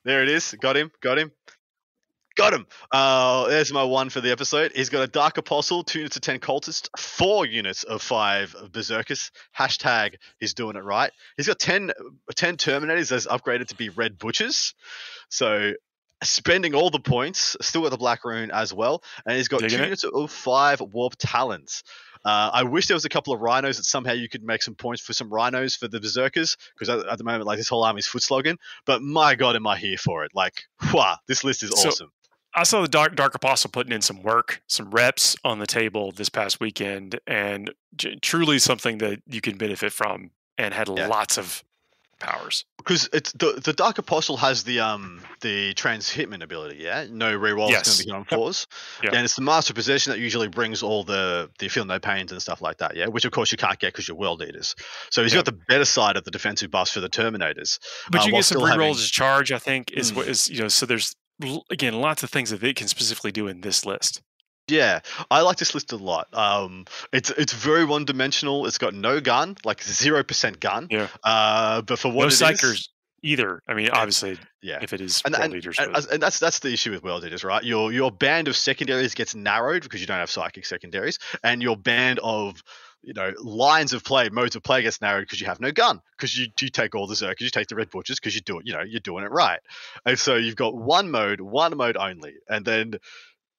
There 0.05 0.23
it 0.23 0.29
is. 0.29 0.55
Got 0.61 0.77
him. 0.77 0.93
Got 1.01 1.19
him. 1.19 1.33
Got 2.37 2.53
him. 2.53 2.67
Uh, 2.93 3.47
there's 3.49 3.73
my 3.73 3.85
one 3.85 4.11
for 4.11 4.21
the 4.21 4.31
episode. 4.33 4.73
He's 4.75 4.91
got 4.91 5.03
a 5.03 5.07
Dark 5.07 5.39
Apostle, 5.39 5.85
two 5.85 6.01
units 6.01 6.17
of 6.17 6.23
10 6.23 6.41
cultists, 6.41 6.89
four 6.99 7.47
units 7.47 7.85
of 7.85 8.03
five 8.03 8.55
Berserkers. 8.73 9.31
Hashtag 9.57 10.17
he's 10.41 10.53
doing 10.55 10.75
it 10.77 10.83
right. 10.83 11.13
He's 11.37 11.47
got 11.47 11.61
10, 11.61 11.93
10 12.35 12.57
Terminators 12.57 13.09
that's 13.09 13.27
upgraded 13.29 13.69
to 13.69 13.77
be 13.77 13.89
Red 13.89 14.19
Butchers. 14.19 14.75
So 15.29 15.75
spending 16.23 16.75
all 16.75 16.91
the 16.91 17.01
points, 17.01 17.57
still 17.61 17.83
got 17.83 17.91
the 17.91 17.97
Black 17.99 18.25
Rune 18.25 18.51
as 18.51 18.73
well. 18.73 19.03
And 19.27 19.37
he's 19.37 19.49
got 19.49 19.61
Digging 19.61 19.79
two 19.79 19.83
it. 19.83 19.87
units 19.87 20.05
of 20.05 20.31
five 20.31 20.81
Warp 20.81 21.15
Talons. 21.19 21.83
Uh, 22.25 22.51
I 22.55 22.63
wish 22.63 22.87
there 22.87 22.95
was 22.95 23.05
a 23.05 23.11
couple 23.11 23.35
of 23.35 23.41
rhinos 23.41 23.77
that 23.77 23.85
somehow 23.85 24.13
you 24.13 24.31
could 24.31 24.43
make 24.43 24.63
some 24.63 24.75
points 24.75 25.03
for 25.03 25.13
some 25.13 25.29
rhinos 25.29 25.77
for 25.77 25.89
the 25.89 26.01
berserkers 26.01 26.57
because 26.75 26.89
at, 26.89 27.07
at 27.07 27.19
the 27.19 27.25
moment, 27.25 27.45
like 27.45 27.59
this 27.59 27.69
whole 27.69 27.85
army's 27.85 28.07
foot 28.07 28.23
slogging. 28.23 28.57
But 28.87 29.03
my 29.03 29.35
god, 29.35 29.57
am 29.57 29.67
I 29.67 29.77
here 29.77 29.99
for 29.99 30.25
it? 30.25 30.31
Like, 30.35 30.63
wow, 30.95 31.17
this 31.29 31.45
list 31.45 31.63
is 31.63 31.71
So- 31.79 31.89
awesome. 31.89 32.13
I 32.57 32.63
saw 32.63 32.81
the 32.83 32.89
Dark 32.89 33.17
Dark 33.17 33.35
Apostle 33.35 33.71
putting 33.73 33.93
in 33.93 34.01
some 34.01 34.23
work, 34.23 34.63
some 34.69 34.93
reps 34.93 35.35
on 35.45 35.59
the 35.59 35.67
table 35.67 36.13
this 36.13 36.29
past 36.29 36.61
weekend, 36.61 37.19
and 37.27 37.75
j- 37.97 38.17
truly 38.23 38.61
something 38.61 38.99
that 38.99 39.21
you 39.27 39.41
can 39.41 39.57
benefit 39.59 39.93
from, 39.93 40.31
and 40.57 40.73
had 40.73 40.89
Yeah. 40.89 41.09
lots 41.09 41.37
of 41.37 41.65
powers. 42.25 42.65
Because 42.79 43.09
it's 43.13 43.33
the 43.33 43.61
the 43.65 43.73
Dark 43.73 43.99
Apostle 43.99 44.37
has 44.39 44.65
the 44.65 44.81
um 44.81 45.21
the 45.41 45.73
transhitment 45.75 46.43
ability, 46.43 46.79
yeah. 46.81 47.07
No 47.11 47.39
reroll 47.39 47.67
is 47.67 47.71
Yes. 47.71 47.87
going 47.87 47.97
to 47.97 48.05
be 48.05 48.11
hit 48.11 48.17
on 48.17 48.25
fours, 48.25 48.67
Yeah. 49.03 49.11
and 49.13 49.25
it's 49.25 49.37
the 49.37 49.43
Master 49.43 49.73
Possession 49.75 50.11
that 50.13 50.19
usually 50.19 50.49
brings 50.49 50.83
all 50.83 51.05
the 51.05 51.51
the 51.59 51.69
feel 51.69 51.85
no 51.85 51.99
pains 51.99 52.33
and 52.33 52.41
stuff 52.43 52.61
like 52.61 52.79
that, 52.79 52.97
yeah. 52.97 53.07
Which 53.07 53.25
of 53.25 53.33
course 53.33 53.53
you 53.53 53.59
can't 53.59 53.79
get 53.79 53.93
because 53.93 54.09
you're 54.09 54.17
World 54.17 54.43
Eaters. 54.43 54.75
So 55.11 55.23
he's 55.23 55.33
Yeah. 55.33 55.39
got 55.39 55.45
the 55.47 55.59
better 55.69 55.85
side 55.85 56.17
of 56.17 56.25
the 56.25 56.31
defensive 56.31 56.71
buffs 56.71 56.91
for 56.93 57.01
the 57.01 57.09
Terminators. 57.09 57.79
But 58.11 58.23
Uh, 58.23 58.25
you 58.27 58.33
get 58.33 58.45
some 58.45 58.57
still 58.59 58.67
having- 58.67 58.81
rerolls 58.93 58.97
as 59.03 59.11
charge. 59.11 59.53
I 59.53 59.59
think 59.59 59.91
is 59.93 60.13
Mm. 60.13 60.17
what 60.17 60.29
is 60.29 60.49
you 60.49 60.61
know. 60.61 60.69
So 60.69 60.87
there's 60.87 61.15
again 61.71 61.95
lots 61.95 62.23
of 62.23 62.31
things 62.31 62.51
that 62.51 62.61
they 62.61 62.73
can 62.75 62.89
specifically 62.89 63.33
do 63.33 63.49
in 63.49 63.61
this 63.63 63.85
list. 63.85 64.21
Yeah, 64.69 65.01
I 65.31 65.43
like 65.43 65.59
this 65.59 65.75
list 65.75 65.93
a 65.93 65.97
lot. 65.97 66.29
Um, 66.33 66.87
it's 67.13 67.31
it's 67.31 67.53
very 67.53 67.85
one 67.85 68.05
dimensional. 68.05 68.67
It's 68.67 68.79
got 68.79 68.95
no 68.95 69.21
gun, 69.21 69.57
like 69.65 69.83
zero 69.83 70.23
percent 70.25 70.59
gun. 70.61 70.89
Yeah. 70.91 71.09
Uh, 71.23 71.83
but 71.83 71.99
for 71.99 72.09
what 72.09 72.23
no 72.23 72.27
it 72.29 72.33
is- 72.33 72.41
psychers 72.41 72.89
either. 73.23 73.63
I 73.69 73.75
mean, 73.75 73.91
obviously, 73.91 74.39
yeah. 74.63 74.79
if 74.83 74.93
it 74.93 75.01
is 75.01 75.23
And, 75.25 75.33
world 75.33 75.45
and, 75.45 75.53
leaders, 75.53 75.79
and, 75.79 75.95
and 76.13 76.23
that's 76.23 76.39
that's 76.39 76.61
the 76.61 76.73
issue 76.73 76.91
with 76.93 77.03
world 77.03 77.25
eaters, 77.25 77.45
right? 77.45 77.63
Your 77.63 77.93
your 77.93 78.11
band 78.11 78.49
of 78.49 78.57
secondaries 78.57 79.15
gets 79.15 79.35
narrowed 79.35 79.83
because 79.83 80.01
you 80.01 80.07
don't 80.07 80.19
have 80.19 80.31
psychic 80.31 80.65
secondaries, 80.67 81.19
and 81.43 81.63
your 81.63 81.77
band 81.77 82.21
of 82.23 82.63
you 83.03 83.13
know 83.13 83.33
lines 83.43 83.93
of 83.93 84.03
play, 84.03 84.31
modes 84.31 84.57
of 84.57 84.63
play 84.63 84.81
gets 84.81 85.03
narrowed 85.03 85.25
because 85.25 85.41
you 85.43 85.47
have 85.47 85.61
no 85.61 85.73
gun, 85.73 86.01
because 86.17 86.39
you 86.39 86.47
you 86.61 86.71
take 86.71 86.95
all 86.95 87.07
the 87.07 87.15
zerkers, 87.15 87.41
you 87.43 87.51
take 87.51 87.69
the 87.69 87.77
red 87.77 87.91
butchers, 87.91 88.19
because 88.19 88.35
you 88.35 88.41
do 88.41 88.59
it, 88.61 88.67
you 88.67 88.73
know, 88.73 88.81
you're 88.83 89.01
doing 89.01 89.25
it 89.25 89.31
right, 89.31 89.61
and 90.07 90.19
so 90.19 90.37
you've 90.37 90.57
got 90.57 90.75
one 90.75 91.11
mode, 91.11 91.41
one 91.43 91.77
mode 91.77 91.99
only, 91.99 92.35
and 92.49 92.65
then 92.65 92.95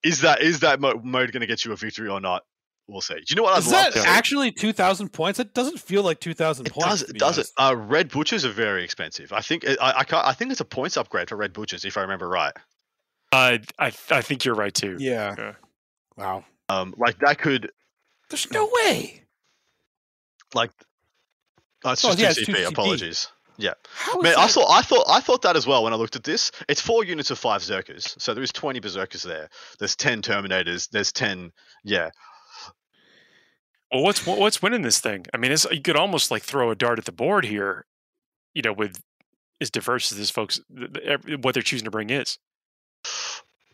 is 0.06 0.20
that 0.22 0.40
is 0.42 0.60
that 0.60 0.80
mode 0.80 1.02
going 1.32 1.40
to 1.40 1.46
get 1.46 1.64
you 1.64 1.72
a 1.72 1.76
victory 1.76 2.08
or 2.08 2.20
not? 2.20 2.42
We'll 2.88 3.00
see. 3.00 3.14
Do 3.14 3.22
you 3.30 3.36
know 3.36 3.42
what 3.42 3.54
I'd 3.54 3.58
Is 3.58 3.72
love 3.72 3.94
that 3.94 4.06
actually 4.06 4.52
two 4.52 4.72
thousand 4.72 5.08
points? 5.12 5.40
It 5.40 5.54
doesn't 5.54 5.80
feel 5.80 6.02
like 6.02 6.20
two 6.20 6.34
thousand 6.34 6.66
It 6.66 6.72
points. 6.72 6.88
does. 6.88 7.02
It 7.02 7.18
does 7.18 7.38
it. 7.38 7.48
honest. 7.58 7.80
Uh, 7.80 7.84
red 7.84 8.10
butchers 8.10 8.44
are 8.44 8.50
very 8.52 8.84
expensive. 8.84 9.32
I 9.32 9.40
think 9.40 9.64
I, 9.68 9.76
I 9.98 10.04
can't, 10.04 10.24
I 10.24 10.32
think 10.32 10.52
it's 10.52 10.60
a 10.60 10.64
points 10.64 10.96
upgrade 10.96 11.28
for 11.28 11.36
red 11.36 11.52
butchers 11.52 11.84
if 11.84 11.96
I 11.96 12.02
remember 12.02 12.28
right. 12.28 12.52
uh, 13.32 13.58
I 13.78 13.86
I 14.10 14.22
think 14.22 14.44
you're 14.44 14.54
right 14.54 14.72
too. 14.72 14.96
Yeah. 15.00 15.34
Yeah. 15.36 15.52
Wow. 16.16 16.44
Um, 16.68 16.94
like 16.96 17.18
that 17.18 17.38
could 17.38 17.70
There's 18.30 18.50
no 18.52 18.70
way. 18.84 19.24
like. 20.54 20.70
Oh, 21.84 21.90
it's 21.92 22.04
Oh, 22.04 22.08
just 22.14 22.18
yeah, 22.20 22.32
two 22.32 22.40
it's 22.40 22.46
two 22.46 22.52
CP. 22.52 22.64
CP. 22.66 22.68
Apologies. 22.70 23.28
Yeah, 23.58 23.72
How 23.94 24.18
is 24.18 24.22
man. 24.22 24.34
I 24.36 24.46
thought 24.46 24.66
I 24.70 24.82
thought 24.82 25.04
I 25.08 25.20
thought 25.20 25.42
that 25.42 25.56
as 25.56 25.66
well 25.66 25.84
when 25.84 25.92
I 25.92 25.96
looked 25.96 26.16
at 26.16 26.24
this. 26.24 26.50
It's 26.68 26.80
four 26.80 27.04
units 27.04 27.30
of 27.30 27.38
five 27.38 27.62
Zerkers, 27.62 28.14
so 28.20 28.34
there 28.34 28.42
is 28.42 28.52
twenty 28.52 28.80
Berserkers 28.80 29.22
there. 29.22 29.48
There's 29.78 29.96
ten 29.96 30.20
Terminators. 30.22 30.88
There's 30.90 31.12
ten. 31.12 31.52
Yeah, 31.84 32.10
Well, 33.92 34.02
what's 34.02 34.26
what's 34.26 34.60
winning 34.60 34.82
this 34.82 35.00
thing? 35.00 35.26
I 35.32 35.38
mean, 35.38 35.52
it's, 35.52 35.66
you 35.70 35.80
could 35.80 35.96
almost 35.96 36.30
like 36.30 36.42
throw 36.42 36.70
a 36.70 36.74
dart 36.74 36.98
at 36.98 37.04
the 37.04 37.12
board 37.12 37.44
here. 37.44 37.86
You 38.54 38.62
know, 38.62 38.72
with 38.72 39.00
as 39.60 39.70
diverse 39.70 40.12
as 40.12 40.18
this 40.18 40.30
folks, 40.30 40.60
th- 40.76 40.92
th- 40.92 41.06
ev- 41.06 41.44
what 41.44 41.54
they're 41.54 41.62
choosing 41.62 41.84
to 41.84 41.90
bring 41.90 42.10
is. 42.10 42.38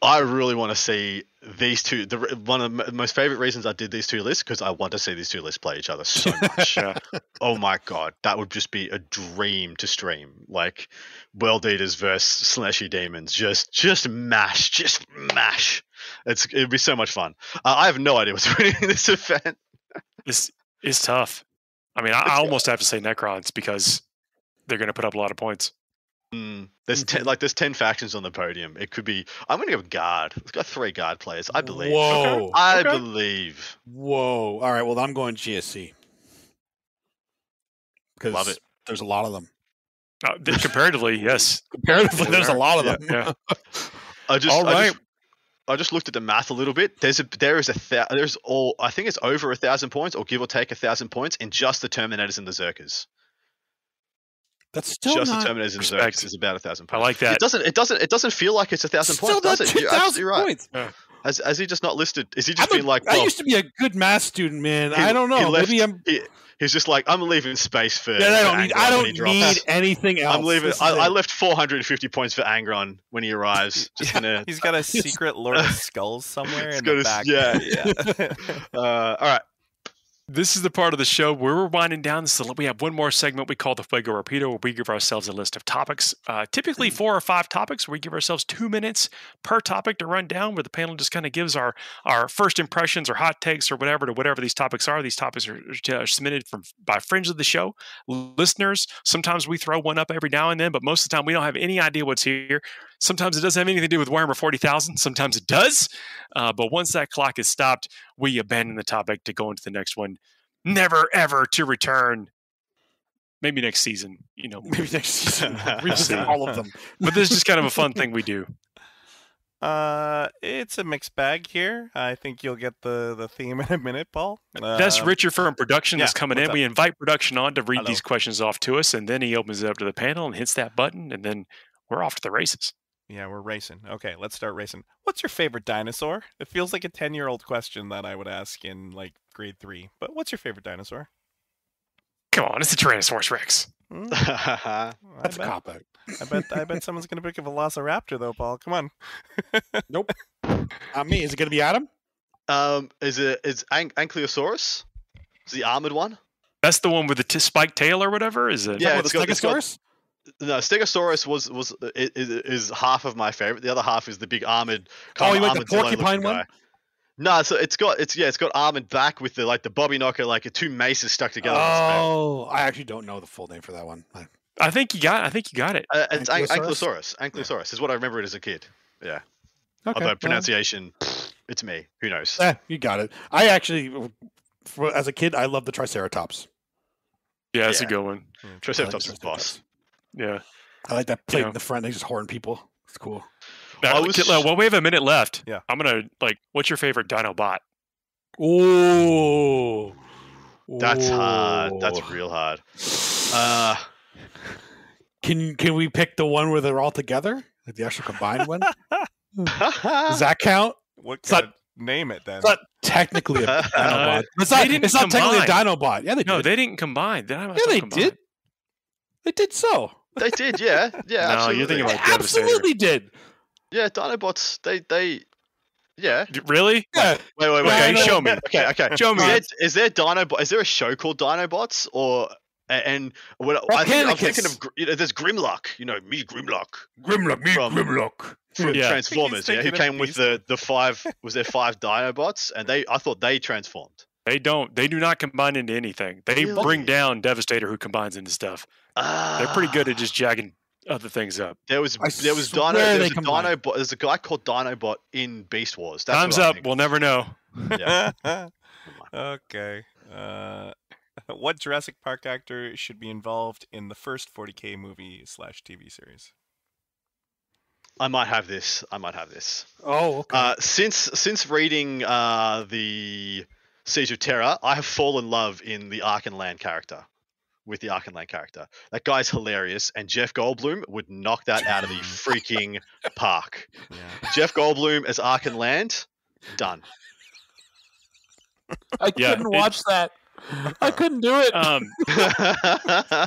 I 0.03 0.18
really 0.18 0.57
want 0.57 0.70
to 0.70 0.76
see 0.76 1.22
these 1.59 1.84
two. 1.84 2.07
The 2.07 2.18
one 2.44 2.61
of 2.61 2.86
the 2.86 2.92
most 2.92 3.14
favorite 3.14 3.38
reasons 3.38 3.66
I 3.66 3.72
did 3.72 3.92
these 3.92 4.09
two 4.09 4.22
lists 4.22 4.42
because 4.42 4.61
I 4.61 4.70
want 4.70 4.92
to 4.92 4.98
see 4.98 5.14
these 5.14 5.28
two 5.28 5.40
lists 5.40 5.59
play 5.59 5.78
each 5.78 5.88
other 5.90 6.03
so 6.03 6.32
much. 6.42 6.76
Oh 7.40 7.57
my 7.57 7.78
god, 7.84 8.14
that 8.24 8.36
would 8.36 8.50
just 8.50 8.72
be 8.72 8.88
a 8.88 8.98
dream 8.98 9.76
to 9.76 9.86
stream. 9.86 10.32
Like 10.48 10.88
World 11.38 11.64
Eaters 11.66 11.94
versus 11.94 12.48
Slashy 12.48 12.90
Demons, 12.90 13.32
just 13.32 13.72
just 13.72 14.09
mash, 14.09 14.70
just 14.70 15.07
mash. 15.34 15.84
It's 16.26 16.46
it'd 16.46 16.68
be 16.68 16.78
so 16.78 16.96
much 16.96 17.12
fun. 17.12 17.36
Uh, 17.64 17.74
I 17.78 17.86
have 17.86 18.00
no 18.00 18.16
idea 18.16 18.34
what's 18.34 18.59
winning 18.59 18.74
this 18.80 19.09
event. 19.09 19.57
This 20.26 20.50
is 20.82 21.00
tough. 21.00 21.44
I 21.94 22.03
mean, 22.03 22.14
I, 22.14 22.22
I 22.22 22.36
almost 22.38 22.66
have 22.66 22.80
to 22.80 22.84
say 22.84 22.98
Necrons 22.98 23.55
because 23.55 24.03
they're 24.66 24.78
going 24.78 24.88
to 24.88 24.94
put 24.94 25.05
up 25.05 25.14
a 25.14 25.18
lot 25.18 25.30
of 25.30 25.36
points. 25.36 25.72
Mm, 26.32 26.68
there's 26.86 27.04
Mm-hmm. 27.04 27.16
ten, 27.18 27.24
like 27.26 27.40
there's 27.40 27.52
ten 27.54 27.74
factions 27.74 28.14
on 28.14 28.22
the 28.22 28.30
podium. 28.30 28.76
It 28.78 28.90
could 28.90 29.04
be. 29.04 29.26
I'm 29.48 29.58
gonna 29.58 29.72
go 29.72 29.82
guard. 29.82 30.32
It's 30.36 30.50
got 30.50 30.64
three 30.66 30.92
guard 30.92 31.18
players. 31.18 31.50
I 31.54 31.60
believe. 31.60 31.92
Whoa. 31.92 32.50
I 32.54 32.80
Okay. 32.80 32.90
believe. 32.90 33.76
Whoa. 33.86 34.58
All 34.60 34.72
right. 34.72 34.82
Well, 34.82 34.98
I'm 34.98 35.12
going 35.12 35.34
GSC. 35.36 35.92
Because 38.14 38.34
Love 38.34 38.48
it. 38.48 38.58
there's 38.86 39.00
a 39.00 39.04
lot 39.04 39.24
of 39.26 39.32
them. 39.32 39.48
Uh, 40.24 40.34
comparatively, 40.60 41.16
yes. 41.18 41.62
Comparatively, 41.72 42.26
there's 42.30 42.48
a 42.48 42.54
lot 42.54 42.78
of 42.78 42.84
them. 42.84 43.08
yeah. 43.10 43.32
I 44.28 44.38
just. 44.38 44.54
All 44.54 44.66
I 44.68 44.86
just 44.88 44.98
I 45.68 45.76
just 45.76 45.92
looked 45.92 46.08
at 46.08 46.14
the 46.14 46.20
math 46.20 46.50
a 46.50 46.54
little 46.54 46.74
bit. 46.74 47.00
There's 47.00 47.20
a 47.20 47.24
there 47.38 47.58
is 47.58 47.68
a 47.68 47.78
thou- 47.88 48.06
there's 48.10 48.36
all 48.36 48.74
I 48.80 48.90
think 48.90 49.08
it's 49.08 49.18
over 49.22 49.50
a 49.52 49.56
thousand 49.56 49.90
points 49.90 50.16
or 50.16 50.24
give 50.24 50.40
or 50.40 50.46
take 50.46 50.70
a 50.72 50.74
thousand 50.74 51.10
points 51.10 51.36
in 51.36 51.50
just 51.50 51.82
the 51.82 51.88
Terminators 51.88 52.38
and 52.38 52.46
the 52.46 52.52
Zerkers. 52.52 53.06
That's 54.72 54.88
still 54.90 55.14
just 55.14 55.30
not. 55.30 55.42
the 55.42 55.48
Terminators 55.48 55.70
and 55.72 55.78
Respect. 55.78 56.24
Is 56.24 56.34
about 56.34 56.56
a 56.56 56.58
thousand 56.58 56.86
points. 56.86 57.00
I 57.02 57.06
like 57.06 57.18
that. 57.18 57.32
It 57.34 57.38
doesn't 57.40 57.62
it 57.66 57.74
doesn't 57.74 58.00
it 58.02 58.10
doesn't 58.10 58.32
feel 58.32 58.54
like 58.54 58.72
it's 58.72 58.84
a 58.84 58.88
thousand 58.88 59.16
Still 59.16 59.28
points, 59.40 59.44
not 59.44 59.58
does 59.58 59.68
it? 59.74 59.80
You're 59.80 59.90
2,000 59.90 60.06
absolutely 60.06 60.24
right. 60.24 60.44
points. 60.44 60.68
Has, 61.24 61.38
has 61.44 61.56
he 61.58 61.66
just 61.66 61.82
not 61.84 61.94
listed? 61.96 62.26
Is 62.36 62.46
he 62.46 62.54
just 62.54 62.68
I'm 62.68 62.76
a- 62.76 62.78
been 62.80 62.86
like, 62.86 63.06
I 63.08 63.16
used 63.22 63.38
to 63.38 63.44
be 63.44 63.54
a 63.54 63.62
good 63.78 63.94
math 63.94 64.22
student, 64.22 64.60
man. 64.60 64.90
He- 64.90 64.96
I 64.96 65.12
don't 65.12 65.28
know. 65.30 65.50
left- 65.50 65.68
Maybe 65.68 65.80
I'm. 65.80 66.02
he, 66.04 66.20
he's 66.58 66.72
just 66.72 66.88
like, 66.88 67.04
I'm 67.06 67.22
leaving 67.22 67.54
space 67.54 67.96
for. 67.96 68.10
Yeah, 68.12 68.26
I 68.26 68.42
don't 68.42 68.60
need. 68.60 68.72
I 68.72 68.90
don't 68.90 69.24
need 69.24 69.58
anything 69.68 70.18
else. 70.18 70.34
I'm 70.36 70.42
leaving. 70.42 70.72
I, 70.80 70.90
I 70.98 71.08
left 71.08 71.30
450 71.30 72.08
points 72.08 72.34
for 72.34 72.42
Angron 72.42 72.98
when 73.10 73.22
he 73.22 73.30
arrives. 73.32 73.88
Just 73.98 74.14
gonna. 74.14 74.42
He's 74.48 74.58
got 74.58 74.74
a 74.74 74.82
secret 74.82 75.36
Lord 75.36 75.58
of 75.58 75.66
Skulls 75.72 76.26
somewhere 76.26 76.70
in 76.70 76.84
the 76.84 76.98
a- 76.98 77.02
back. 77.04 77.24
yeah, 77.26 78.32
Uh, 78.74 79.16
all 79.20 79.28
right. 79.28 79.42
This 80.34 80.56
is 80.56 80.62
the 80.62 80.70
part 80.70 80.94
of 80.94 80.98
the 80.98 81.04
show 81.04 81.30
where 81.34 81.54
we're 81.54 81.66
winding 81.66 82.00
down. 82.00 82.26
So 82.26 82.54
we 82.56 82.64
have 82.64 82.80
one 82.80 82.94
more 82.94 83.10
segment 83.10 83.50
we 83.50 83.54
call 83.54 83.74
the 83.74 83.84
Fuego 83.84 84.12
Rapido, 84.12 84.48
where 84.48 84.58
we 84.62 84.72
give 84.72 84.88
ourselves 84.88 85.28
a 85.28 85.32
list 85.32 85.56
of 85.56 85.64
topics, 85.66 86.14
uh, 86.26 86.46
typically 86.50 86.88
four 86.88 87.14
or 87.14 87.20
five 87.20 87.50
topics. 87.50 87.86
Where 87.86 87.92
we 87.92 87.98
give 87.98 88.14
ourselves 88.14 88.42
two 88.42 88.70
minutes 88.70 89.10
per 89.42 89.60
topic 89.60 89.98
to 89.98 90.06
run 90.06 90.26
down, 90.26 90.54
where 90.54 90.62
the 90.62 90.70
panel 90.70 90.94
just 90.96 91.10
kind 91.10 91.26
of 91.26 91.32
gives 91.32 91.54
our 91.54 91.74
our 92.06 92.28
first 92.28 92.58
impressions 92.58 93.10
or 93.10 93.14
hot 93.14 93.42
takes 93.42 93.70
or 93.70 93.76
whatever 93.76 94.06
to 94.06 94.14
whatever 94.14 94.40
these 94.40 94.54
topics 94.54 94.88
are. 94.88 95.02
These 95.02 95.16
topics 95.16 95.46
are 95.46 95.60
uh, 95.92 96.06
submitted 96.06 96.46
from 96.46 96.62
by 96.82 96.98
friends 96.98 97.28
of 97.28 97.36
the 97.36 97.44
show, 97.44 97.74
listeners. 98.08 98.86
Sometimes 99.04 99.46
we 99.46 99.58
throw 99.58 99.80
one 99.80 99.98
up 99.98 100.10
every 100.10 100.30
now 100.30 100.48
and 100.48 100.58
then, 100.58 100.72
but 100.72 100.82
most 100.82 101.04
of 101.04 101.10
the 101.10 101.16
time 101.16 101.26
we 101.26 101.34
don't 101.34 101.44
have 101.44 101.56
any 101.56 101.78
idea 101.78 102.06
what's 102.06 102.22
here. 102.22 102.62
Sometimes 103.03 103.36
it 103.36 103.40
doesn't 103.40 103.59
have 103.59 103.66
anything 103.66 103.82
to 103.82 103.88
do 103.88 103.98
with 103.98 104.09
Warhammer 104.09 104.36
40,000. 104.36 104.96
Sometimes 104.96 105.36
it 105.36 105.48
does. 105.48 105.88
Uh, 106.36 106.53
but 106.53 106.70
once 106.70 106.92
that 106.92 107.11
clock 107.11 107.36
is 107.36 107.48
stopped, 107.48 107.88
we 108.16 108.38
abandon 108.38 108.76
the 108.76 108.84
topic 108.84 109.24
to 109.24 109.32
go 109.32 109.50
into 109.50 109.61
the 109.64 109.72
next 109.72 109.96
one. 109.96 110.18
Never, 110.64 111.09
ever 111.12 111.44
to 111.55 111.64
return. 111.64 112.28
Maybe 113.40 113.61
next 113.61 113.80
season, 113.80 114.18
you 114.36 114.48
know. 114.48 114.61
Maybe 114.62 114.88
next 114.92 115.09
season. 115.09 115.59
Revisit 115.82 116.20
all 116.20 116.48
of 116.48 116.55
them. 116.55 116.70
But 117.00 117.14
this 117.14 117.24
is 117.24 117.38
just 117.38 117.44
kind 117.44 117.59
of 117.59 117.66
a 117.66 117.70
fun 117.70 117.92
thing 117.92 118.12
we 118.12 118.22
do. 118.22 118.46
Uh, 119.62 120.26
it's 120.42 120.76
a 120.76 120.82
mixed 120.82 121.14
bag 121.14 121.46
here. 121.46 121.88
I 121.94 122.16
think 122.16 122.42
you'll 122.42 122.57
get 122.57 122.74
the 122.82 123.14
the 123.16 123.28
theme 123.28 123.61
in 123.61 123.72
a 123.72 123.78
minute, 123.78 124.09
Paul. 124.12 124.40
That's 124.61 124.98
Um, 125.00 125.07
Richard 125.07 125.34
from 125.34 125.55
production 125.55 126.00
that's 126.00 126.12
yeah, 126.12 126.18
coming 126.18 126.38
in. 126.38 126.46
up? 126.46 126.53
We 126.53 126.64
invite 126.64 126.98
production 126.98 127.38
on 127.38 127.55
to 127.55 127.62
read 127.62 127.76
Hello. 127.76 127.86
these 127.86 128.00
questions 128.00 128.40
off 128.40 128.59
to 128.59 128.76
us, 128.80 128.92
and 128.92 129.09
then 129.09 129.22
he 129.22 129.36
opens 129.36 129.62
it 129.62 129.70
up 129.70 129.78
to 129.78 129.84
the 129.84 129.92
panel 129.92 130.26
and 130.26 130.34
hits 130.34 130.53
that 130.55 130.74
button, 130.74 131.12
and 131.12 131.24
then 131.24 131.44
we're 131.88 132.03
off 132.03 132.16
to 132.16 132.20
the 132.20 132.32
races. 132.32 132.72
Yeah, 133.12 133.26
we're 133.26 133.42
racing. 133.42 133.80
Okay, 133.88 134.14
let's 134.18 134.34
start 134.34 134.54
racing. 134.54 134.84
What's 135.04 135.22
your 135.22 135.28
favorite 135.28 135.66
dinosaur? 135.66 136.22
It 136.40 136.48
feels 136.48 136.72
like 136.72 136.84
a 136.84 136.88
10 136.88 137.12
year 137.12 137.28
old 137.28 137.44
question 137.44 137.90
that 137.90 138.06
I 138.06 138.16
would 138.16 138.26
ask 138.28 138.64
in 138.64 138.90
like 138.92 139.12
grade 139.34 139.56
three. 139.60 139.90
But 140.00 140.14
what's 140.16 140.32
your 140.32 140.38
favorite 140.38 140.64
dinosaur? 140.64 141.10
Come 142.32 142.46
on, 142.46 142.62
it's 142.62 142.72
a 142.72 142.76
Tyrannosaurus 142.76 143.30
Rex. 143.30 143.70
Hmm, 143.90 144.04
That's 144.08 144.28
I 144.28 144.94
a 145.22 145.28
bet, 145.30 145.46
cop 145.46 145.68
out. 145.68 145.82
I 146.20 146.24
bet. 146.24 146.44
I 146.56 146.64
bet 146.64 146.82
someone's 146.82 147.06
gonna 147.06 147.20
pick 147.20 147.36
a 147.36 147.42
Velociraptor 147.42 148.18
though, 148.18 148.32
Paul. 148.32 148.56
Come 148.56 148.72
on. 148.72 148.90
Nope. 149.90 150.12
Not 150.96 151.06
me. 151.06 151.22
Is 151.22 151.34
it 151.34 151.36
going 151.36 151.46
to 151.48 151.50
be 151.50 151.60
Adam? 151.60 151.88
um, 152.48 152.88
is 153.02 153.18
it 153.18 153.40
is 153.44 153.64
An- 153.70 153.90
Ankylosaurus? 153.90 154.84
Is 155.46 155.52
the 155.52 155.64
armored 155.64 155.92
one? 155.92 156.16
That's 156.62 156.78
the 156.78 156.88
one 156.88 157.06
with 157.08 157.18
the 157.18 157.24
t- 157.24 157.38
spiked 157.40 157.76
tail 157.76 158.02
or 158.02 158.10
whatever. 158.10 158.48
Is 158.48 158.66
it? 158.66 158.80
Yeah, 158.80 158.94
Oh, 158.94 158.98
it's 159.00 159.12
the 159.12 159.18
got- 159.18 159.28
it's 159.28 159.40
got- 159.40 159.56
Stegosaurus? 159.56 159.78
No, 160.40 160.58
Stegosaurus 160.58 161.26
was 161.26 161.50
was 161.50 161.74
is, 161.96 162.28
is 162.28 162.70
half 162.70 163.04
of 163.04 163.16
my 163.16 163.32
favorite. 163.32 163.62
The 163.62 163.70
other 163.72 163.82
half 163.82 164.08
is 164.08 164.18
the 164.18 164.26
big 164.26 164.44
armored. 164.44 164.88
Oh, 165.20 165.32
you 165.32 165.36
of 165.36 165.42
like 165.42 165.58
the 165.58 165.64
porcupine 165.66 166.22
one? 166.22 166.36
guy. 166.36 166.44
No, 167.18 167.42
so 167.42 167.56
it's 167.56 167.76
got 167.76 167.98
it's 168.00 168.16
yeah, 168.16 168.28
it's 168.28 168.36
got 168.36 168.52
armored 168.54 168.88
back 168.88 169.20
with 169.20 169.34
the 169.34 169.44
like 169.46 169.62
the 169.62 169.70
Bobby 169.70 169.98
Knocker, 169.98 170.24
like 170.24 170.50
two 170.52 170.70
maces 170.70 171.12
stuck 171.12 171.32
together. 171.32 171.58
on 171.58 171.62
its 171.70 171.80
back. 171.80 172.00
Oh, 172.00 172.44
I 172.44 172.62
actually 172.62 172.84
don't 172.84 173.04
know 173.06 173.20
the 173.20 173.26
full 173.26 173.48
name 173.48 173.60
for 173.62 173.72
that 173.72 173.86
one. 173.86 174.04
I- 174.14 174.26
I 174.60 174.70
think 174.70 174.92
you 174.94 175.00
got. 175.00 175.24
I 175.24 175.30
think 175.30 175.50
you 175.50 175.56
got 175.56 175.76
it. 175.76 175.86
Uh, 175.92 176.06
it's 176.10 176.28
An- 176.28 176.42
Ankylosaurus? 176.44 177.16
Ankylosaurus. 177.16 177.16
Ankylosaurus 177.16 177.72
is 177.72 177.80
what 177.80 177.90
I 177.90 177.94
remember 177.94 178.20
it 178.20 178.24
as 178.24 178.34
a 178.34 178.38
kid. 178.40 178.66
Yeah. 179.02 179.20
Okay, 179.86 179.94
Although 179.96 180.06
well, 180.08 180.16
pronunciation, 180.16 180.92
it's 181.48 181.64
me. 181.64 181.86
Who 182.02 182.10
knows? 182.10 182.38
eh, 182.38 182.54
you 182.68 182.76
got 182.76 183.00
it. 183.00 183.10
I 183.30 183.48
actually, 183.48 183.90
for, 184.66 184.94
as 184.94 185.08
a 185.08 185.12
kid, 185.12 185.34
I 185.34 185.46
loved 185.46 185.66
the 185.66 185.72
Triceratops. 185.72 186.48
Yeah, 187.54 187.64
that's 187.66 187.80
Yeah. 187.80 187.86
a 187.86 187.90
good 187.90 188.02
one. 188.02 188.24
Triceratops 188.60 189.06
I 189.08 189.12
is 189.12 189.12
like 189.14 189.20
boss. 189.22 189.62
Yeah. 190.14 190.40
I 190.88 190.94
like 190.94 191.06
that 191.06 191.26
plate 191.26 191.42
know. 191.42 191.48
in 191.48 191.54
the 191.54 191.60
front. 191.60 191.84
They 191.84 191.90
just 191.90 192.04
horn 192.04 192.26
people. 192.26 192.70
It's 192.88 192.98
cool. 192.98 193.22
Now, 193.82 193.96
I 193.96 194.00
was- 194.00 194.16
Kitla, 194.16 194.44
well, 194.44 194.56
we 194.56 194.64
have 194.64 194.74
a 194.74 194.80
minute 194.80 195.02
left. 195.02 195.44
Yeah. 195.46 195.60
I'm 195.68 195.78
gonna 195.78 196.02
like. 196.20 196.38
What's 196.52 196.68
your 196.70 196.76
favorite 196.76 197.08
Dinobot? 197.08 197.58
Oh, 198.40 199.94
That's 200.68 201.08
hard. 201.08 201.80
That's 201.80 202.00
real 202.10 202.28
hard. 202.30 202.60
Uh, 203.34 203.76
Can 205.22 205.54
can 205.56 205.74
we 205.74 205.88
pick 205.88 206.16
the 206.16 206.26
one 206.26 206.50
where 206.50 206.60
they're 206.60 206.80
all 206.80 206.90
together? 206.90 207.42
Like 207.66 207.76
the 207.76 207.84
actual 207.84 208.04
combined 208.04 208.46
one? 208.48 208.60
Does 209.36 210.18
that 210.20 210.36
count? 210.40 210.74
What 210.96 211.20
It's 211.20 211.30
not- 211.30 211.52
name 211.76 212.10
it 212.10 212.22
then? 212.26 212.38
It's 212.38 212.46
not 212.46 212.58
technically 212.82 213.44
a 213.44 213.46
Dinobot. 213.62 214.24
It's 214.40 214.50
not, 214.50 214.66
didn't 214.66 214.84
it's 214.84 214.94
not 214.94 215.10
technically 215.10 215.38
a 215.38 215.46
combine. 215.46 215.66
Dinobot. 215.66 216.04
Yeah, 216.04 216.14
they 216.16 216.24
No, 216.24 216.36
did. 216.38 216.44
they 216.44 216.56
didn't 216.56 216.76
combine. 216.78 217.26
They 217.26 217.34
yeah, 217.34 217.54
they 217.68 217.80
did. 217.80 218.18
They 219.24 219.30
did 219.32 219.52
so. 219.52 219.90
They 220.16 220.30
did, 220.30 220.60
yeah, 220.60 220.90
yeah. 221.06 221.28
No, 221.28 221.32
absolutely. 221.34 221.58
you're 221.58 221.66
thinking 221.68 221.84
about 221.86 222.06
Devastator. 222.06 222.44
absolutely 222.44 222.74
did. 222.74 223.10
Yeah, 223.70 223.88
Dinobots. 223.88 224.60
They 224.62 224.80
they. 224.88 225.22
Yeah. 225.98 226.24
Really? 226.46 226.86
Yeah. 226.94 227.16
Wait, 227.38 227.50
wait, 227.50 227.64
wait. 227.64 227.66
Yeah, 227.66 227.78
Okay, 227.84 227.92
know. 227.92 228.00
show 228.02 228.20
me. 228.20 228.30
Okay, 228.46 228.66
okay. 228.68 228.96
Show 228.96 229.12
Is 229.14 229.20
me. 229.20 229.26
there, 229.26 229.40
is 229.60 229.74
there 229.74 229.90
Dinobot? 229.90 230.40
Is 230.40 230.48
there 230.48 230.60
a 230.60 230.64
show 230.64 230.94
called 230.96 231.18
Dinobots 231.18 231.86
or? 231.92 232.28
a- 232.70 232.88
And 232.88 233.12
what 233.38 233.62
I 233.74 233.84
think 233.84 234.08
I'm 234.08 234.16
thinking 234.16 234.46
of, 234.46 234.58
you 234.76 234.86
know, 234.86 234.94
there's 234.94 235.12
Grimlock. 235.12 235.66
You 235.78 235.84
know, 235.84 235.98
me 236.06 236.24
Grimlock 236.24 236.66
Grimlock, 237.02 237.40
me, 237.42 237.52
From- 237.52 237.74
Grimlock. 237.74 238.36
from 238.54 238.74
Yeah. 238.74 238.88
Transformers. 238.88 239.46
Yeah, 239.48 239.62
who 239.62 239.70
came 239.70 239.98
with 239.98 240.14
the 240.14 240.42
the 240.46 240.56
five? 240.56 241.04
Was 241.22 241.34
there 241.34 241.44
five 241.44 241.78
Dinobots? 241.80 242.52
And 242.56 242.66
they, 242.66 242.84
I 242.88 242.98
thought 242.98 243.20
they 243.20 243.38
transformed. 243.38 244.04
They 244.24 244.38
don't. 244.38 244.74
They 244.74 244.88
do 244.88 244.98
not 244.98 245.18
combine 245.18 245.56
into 245.56 245.74
anything. 245.74 246.22
They 246.26 246.44
Really? 246.46 246.62
bring 246.62 246.84
down 246.86 247.20
Devastator, 247.20 247.68
who 247.68 247.76
combines 247.76 248.16
into 248.16 248.30
stuff. 248.30 248.66
They're 248.97 249.47
pretty 249.49 249.72
good 249.72 249.88
at 249.88 249.97
just 249.97 250.14
jagging 250.14 250.53
other 250.88 251.09
things 251.09 251.40
up. 251.40 251.59
There 251.68 251.80
was 251.80 251.97
I 252.01 252.09
there 252.22 252.34
was 252.34 252.51
Dino. 252.51 252.70
swear 252.70 252.72
There 252.72 253.01
was 253.01 253.11
a 253.11 253.14
combine. 253.14 253.45
Dinobot. 253.45 253.74
There's 253.76 253.93
a 253.93 253.97
guy 253.97 254.16
called 254.16 254.45
Dinobot 254.45 254.97
in 255.12 255.45
Beast 255.45 255.78
Wars. 255.78 256.05
That's 256.05 256.18
Time's 256.18 256.38
up. 256.38 256.57
We'll 256.64 256.76
never 256.76 256.99
know. 256.99 257.26
Yeah. 257.70 258.12
okay. 259.14 259.84
Uh, 260.12 260.72
what 261.28 261.59
Jurassic 261.59 261.97
Park 262.03 262.26
actor 262.26 262.76
should 262.76 262.99
be 262.99 263.11
involved 263.11 263.66
in 263.72 263.88
the 263.88 263.95
first 263.95 264.34
40k 264.34 264.78
movie 264.78 265.22
slash 265.26 265.62
TV 265.62 265.90
series? 265.90 266.32
I 268.01 268.09
might 268.09 268.28
have 268.28 268.49
this. 268.49 268.84
I 268.90 268.99
might 268.99 269.14
have 269.14 269.30
this. 269.30 269.66
Oh, 269.84 270.20
okay. 270.20 270.36
Uh, 270.36 270.55
since 270.59 270.97
since 270.97 271.49
reading 271.49 272.03
uh, 272.03 272.64
the 272.68 273.45
Siege 273.84 274.12
of 274.12 274.18
Terra, 274.18 274.59
I 274.62 274.74
have 274.74 274.86
fallen 274.86 275.26
in 275.26 275.30
love 275.30 275.62
in 275.62 275.90
the 275.90 276.01
Arkhan 276.01 276.32
Land 276.32 276.59
character. 276.59 277.05
With 277.64 277.78
the 277.80 277.88
Arkhan 277.88 278.12
Land 278.14 278.26
character, 278.28 278.66
that 278.90 279.04
guy's 279.04 279.30
hilarious, 279.30 279.92
and 279.94 280.08
Jeff 280.08 280.34
Goldblum 280.34 280.82
would 280.88 281.08
knock 281.08 281.44
that 281.44 281.64
out 281.66 281.84
of 281.84 281.90
the 281.90 281.94
freaking 282.02 282.80
park. 283.14 283.68
Yeah. 283.90 283.96
Jeff 284.34 284.52
Goldblum 284.52 285.04
as 285.06 285.18
Arkhan 285.18 285.54
Land, 285.54 286.06
done. 286.56 286.82
I 289.00 289.12
yeah, 289.16 289.30
couldn't 289.30 289.46
it- 289.54 289.56
watch 289.56 289.80
that. 289.88 290.10
I 290.80 290.90
couldn't 290.90 291.20
do 291.20 291.34
it. 291.38 291.54
Um, 291.54 291.88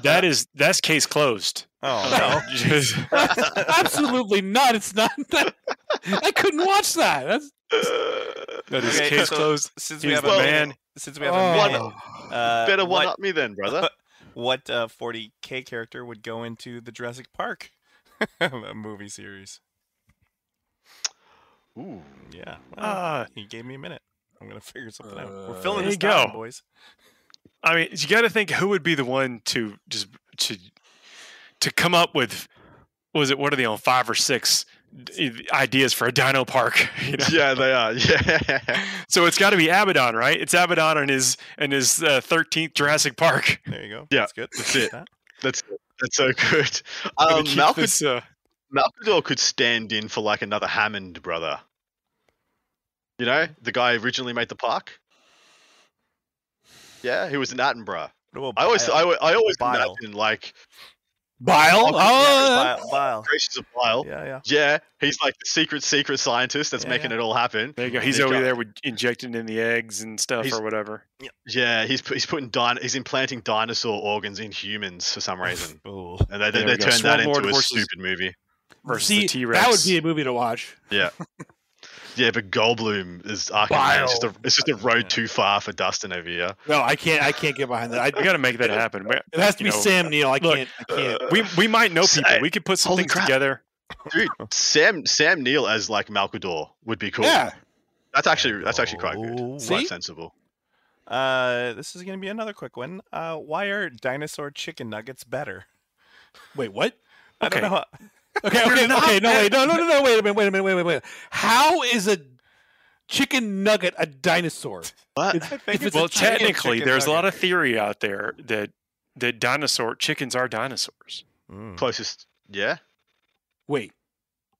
that 0.03 0.21
is 0.25 0.47
that's 0.53 0.81
case 0.81 1.05
closed. 1.05 1.65
Oh 1.81 2.09
no! 2.19 2.41
just- 2.57 2.97
Absolutely 3.13 4.41
not. 4.41 4.75
It's 4.75 4.93
not. 4.93 5.11
That, 5.29 5.55
I 6.07 6.31
couldn't 6.31 6.65
watch 6.65 6.93
that. 6.95 7.25
That's 7.25 7.51
that 8.69 8.83
is 8.83 8.95
Okay, 8.99 9.09
case 9.09 9.29
so 9.29 9.35
closed. 9.37 9.71
Since 9.77 10.03
we 10.03 10.09
He's 10.09 10.19
have 10.19 10.25
a 10.25 10.37
man. 10.39 10.61
minute, 10.69 10.77
since 10.97 11.17
we 11.19 11.25
have 11.25 11.35
a 11.35 11.37
Oh. 11.37 11.67
minute, 11.67 11.93
uh, 12.33 12.65
Better 12.65 12.83
one 12.83 13.05
what, 13.05 13.13
up 13.13 13.19
me 13.19 13.31
then, 13.31 13.53
brother. 13.53 13.87
What 14.35 14.69
uh, 14.69 14.87
40k 14.87 15.65
character 15.65 16.05
would 16.05 16.21
go 16.21 16.43
into 16.43 16.79
the 16.81 16.91
Jurassic 16.91 17.33
Park 17.33 17.71
movie 18.75 19.09
series? 19.09 19.59
Ooh. 21.77 22.01
Yeah. 22.31 22.57
well, 22.77 22.85
Uh, 22.85 23.25
he 23.35 23.45
gave 23.45 23.65
me 23.65 23.75
a 23.75 23.79
minute. 23.79 24.01
I'm 24.39 24.47
gonna 24.47 24.59
figure 24.61 24.91
something 24.91 25.17
out. 25.17 25.27
Uh, 25.27 25.45
We're 25.49 25.61
filling 25.61 25.79
there 25.79 25.85
this 25.87 25.95
you 25.95 25.99
down, 25.99 26.27
go. 26.27 26.33
boys. 26.33 26.61
I 27.63 27.75
mean, 27.75 27.87
you 27.91 28.07
got 28.07 28.21
to 28.21 28.29
think 28.29 28.51
who 28.51 28.67
would 28.69 28.83
be 28.83 28.95
the 28.95 29.05
one 29.05 29.41
to 29.45 29.75
just 29.89 30.07
to 30.37 30.57
to 31.61 31.71
come 31.73 31.95
up 31.95 32.13
with 32.13 32.47
was 33.13 33.29
it? 33.31 33.39
What 33.39 33.53
are 33.53 33.55
they 33.55 33.65
on 33.65 33.77
five 33.77 34.09
or 34.09 34.13
six 34.15 34.65
ideas 35.51 35.93
for 35.93 36.07
a 36.07 36.11
dino 36.11 36.45
park? 36.45 36.89
You 37.05 37.17
know? 37.17 37.25
yeah, 37.31 37.53
they 37.53 37.73
are. 37.73 37.93
Yeah. 37.93 38.85
So 39.09 39.25
it's 39.25 39.37
got 39.37 39.51
to 39.51 39.57
be 39.57 39.69
Abaddon, 39.69 40.15
right? 40.15 40.39
It's 40.39 40.53
Abaddon 40.53 40.97
and 40.97 41.09
his 41.09 41.37
and 41.57 41.71
his 41.71 42.01
uh, 42.03 42.21
thirteenth 42.21 42.73
Jurassic 42.73 43.17
Park. 43.17 43.61
There 43.67 43.83
you 43.83 43.89
go. 43.89 44.07
Yeah, 44.11 44.21
That's 44.21 44.33
good. 44.33 44.49
that's 44.57 44.75
it. 44.75 44.91
That- 44.91 45.07
That's 45.41 45.63
that's 46.01 46.15
so 46.17 46.31
good. 46.33 46.81
Gonna 47.17 47.35
Um, 47.49 47.55
Malcolm, 47.55 47.81
this, 47.81 48.01
uh, 48.01 48.21
Malcador 48.75 49.23
could 49.23 49.39
stand 49.39 49.91
in 49.93 50.07
for 50.09 50.21
like 50.21 50.41
another 50.41 50.67
Hammond 50.67 51.21
brother. 51.21 51.59
You 53.19 53.25
know, 53.25 53.47
the 53.61 53.71
guy 53.71 53.95
who 53.97 54.03
originally 54.03 54.33
made 54.33 54.49
the 54.49 54.55
park. 54.55 54.99
Yeah, 57.01 57.29
he 57.29 57.37
was 57.37 57.51
an 57.51 57.59
Attenborough. 57.59 58.09
I 58.35 58.65
always, 58.65 58.89
I, 58.89 59.01
I 59.03 59.33
always 59.35 59.55
Bile. 59.57 59.95
imagine 60.01 60.17
like 60.17 60.53
Bile. 61.45 61.85
Oh, 61.85 61.89
Oh, 61.93 62.63
Bile, 62.79 62.89
Bile. 62.91 63.21
Gracious 63.27 63.57
of 63.57 63.65
Bile. 63.75 64.03
Yeah, 64.07 64.23
yeah. 64.25 64.39
Yeah, 64.45 64.77
he's 64.99 65.17
like 65.21 65.33
the 65.39 65.45
secret, 65.45 65.83
secret 65.83 66.17
scientist 66.19 66.71
that's 66.71 66.83
Yeah, 66.83 66.89
making 66.89 67.11
yeah. 67.11 67.17
it 67.17 67.19
all 67.21 67.33
happen. 67.33 67.73
there 67.77 67.85
you 67.87 67.91
go. 67.93 67.99
He's 67.99 68.15
He's 68.17 68.25
over 68.25 68.33
got- 68.35 68.41
there 68.41 68.55
with 68.55 68.73
injecting 68.83 69.33
in 69.35 69.45
the 69.45 69.59
eggs 69.61 70.01
and 70.01 70.19
stuff 70.19 70.51
or 70.51 70.61
whatever. 70.61 71.03
Yeah, 71.47 71.85
he's 71.85 72.05
he's 72.07 72.25
putting 72.25 72.49
din- 72.49 72.79
he's 72.81 72.95
implanting 72.95 73.41
dinosaur 73.41 74.01
organs 74.01 74.39
in 74.39 74.51
humans 74.51 75.13
for 75.13 75.21
some 75.21 75.39
reason, 75.41 75.79
Ooh. 75.87 76.17
and 76.29 76.41
they, 76.41 76.51
There 76.51 76.51
they, 76.51 76.65
we 76.65 76.77
go. 76.77 76.85
turned 76.89 77.03
that 77.03 77.25
Lord 77.25 77.45
into 77.45 77.57
a 77.57 77.61
stupid 77.61 77.99
movie. 77.99 78.33
Versus 78.83 79.07
See, 79.07 79.21
the 79.21 79.27
T 79.27 79.45
Rex. 79.45 79.63
that 79.63 79.71
would 79.71 79.83
be 79.83 79.97
a 79.97 80.01
movie 80.01 80.23
to 80.23 80.33
watch. 80.33 80.75
Yeah, 80.91 81.09
yeah, 82.15 82.31
but 82.31 82.49
Goldblum 82.51 83.25
is 83.29 83.49
Arkhan. 83.53 84.03
It's 84.03 84.11
just 84.13 84.23
a 84.23 84.33
it's 84.43 84.55
just 84.55 84.69
a 84.69 84.75
road 84.75 85.03
Yeah. 85.03 85.07
too 85.09 85.27
far 85.27 85.61
for 85.61 85.71
Dustin 85.71 86.13
over 86.13 86.27
here. 86.27 86.55
No, 86.67 86.81
I 86.81 86.95
can't. 86.95 87.21
I 87.23 87.31
can't 87.31 87.55
get 87.55 87.67
behind 87.67 87.93
that. 87.93 87.99
I, 87.99 88.17
We 88.17 88.23
got 88.23 88.33
to 88.33 88.37
make 88.37 88.57
that 88.57 88.69
happen. 88.69 89.07
It 89.09 89.23
has 89.39 89.55
to 89.55 89.63
be 89.63 89.69
know, 89.69 89.75
Sam 89.75 90.09
Neill. 90.09 90.29
I 90.29 90.37
look, 90.37 90.55
can't. 90.55 90.69
I 90.79 90.83
can't. 90.83 91.31
We 91.31 91.43
we 91.57 91.67
might 91.67 91.91
know 91.91 92.01
people. 92.01 92.29
Say- 92.29 92.39
We 92.41 92.49
could 92.49 92.65
put 92.65 92.79
some 92.79 92.91
Holy 92.91 93.03
things 93.03 93.13
together. 93.25 93.61
Dude, 94.11 94.27
Sam 94.51 95.05
Sam 95.05 95.43
Neill 95.43 95.67
as 95.67 95.89
like 95.89 96.07
Malcador 96.07 96.69
would 96.85 96.99
be 96.99 97.11
cool. 97.11 97.25
Yeah. 97.25 97.51
that's 98.13 98.27
actually 98.27 98.63
that's 98.63 98.79
actually 98.79 98.99
quite 98.99 99.15
good. 99.15 99.39
Oh. 99.39 99.57
See? 99.59 99.67
Quite 99.75 99.87
sensible. 99.87 100.33
Uh, 101.07 101.73
this 101.73 101.95
is 101.95 102.01
gonna 102.03 102.17
be 102.17 102.27
another 102.29 102.53
quick 102.53 102.75
one. 102.77 103.01
Uh, 103.13 103.35
why 103.35 103.65
are 103.65 103.89
dinosaur 103.89 104.49
chicken 104.49 104.89
nuggets 104.89 105.23
better? 105.23 105.65
Wait, 106.55 106.73
what? 106.73 106.97
I 107.39 107.49
don't 107.49 107.63
Okay. 107.63 107.69
know. 107.75 107.83
Okay, 108.43 108.63
okay, 108.65 108.87
no, 108.87 108.97
okay, 108.97 109.19
no, 109.19 109.29
wait, 109.31 109.51
no, 109.51 109.65
no, 109.65 109.75
no, 109.75 109.87
no, 109.87 110.03
wait 110.03 110.19
a 110.19 110.23
minute, 110.23 110.35
wait 110.35 110.47
a 110.47 110.51
minute, 110.51 110.63
wait 110.63 110.71
a 110.73 110.75
minute, 110.75 110.85
wait. 110.85 111.03
How 111.31 111.81
is 111.83 112.07
a 112.07 112.17
chicken 113.07 113.63
nugget 113.63 113.93
a 113.97 114.05
dinosaur? 114.05 114.83
What? 115.13 115.35
It's- 115.35 115.51
if 115.53 115.67
it's 115.83 115.95
a 115.95 115.97
Well, 115.97 116.09
technically, 116.09 116.77
chicken 116.79 116.87
there's 116.87 117.05
a 117.05 117.11
lot 117.11 117.25
of 117.25 117.33
theory 117.35 117.77
out 117.79 117.99
there 118.01 118.33
that 118.39 118.71
that 119.17 119.39
dinosaur 119.39 119.95
chickens 119.95 120.35
are 120.35 120.47
dinosaurs. 120.49 121.23
Mm. 121.49 121.77
Closest, 121.77 122.25
yeah. 122.49 122.77
Wait, 123.67 123.93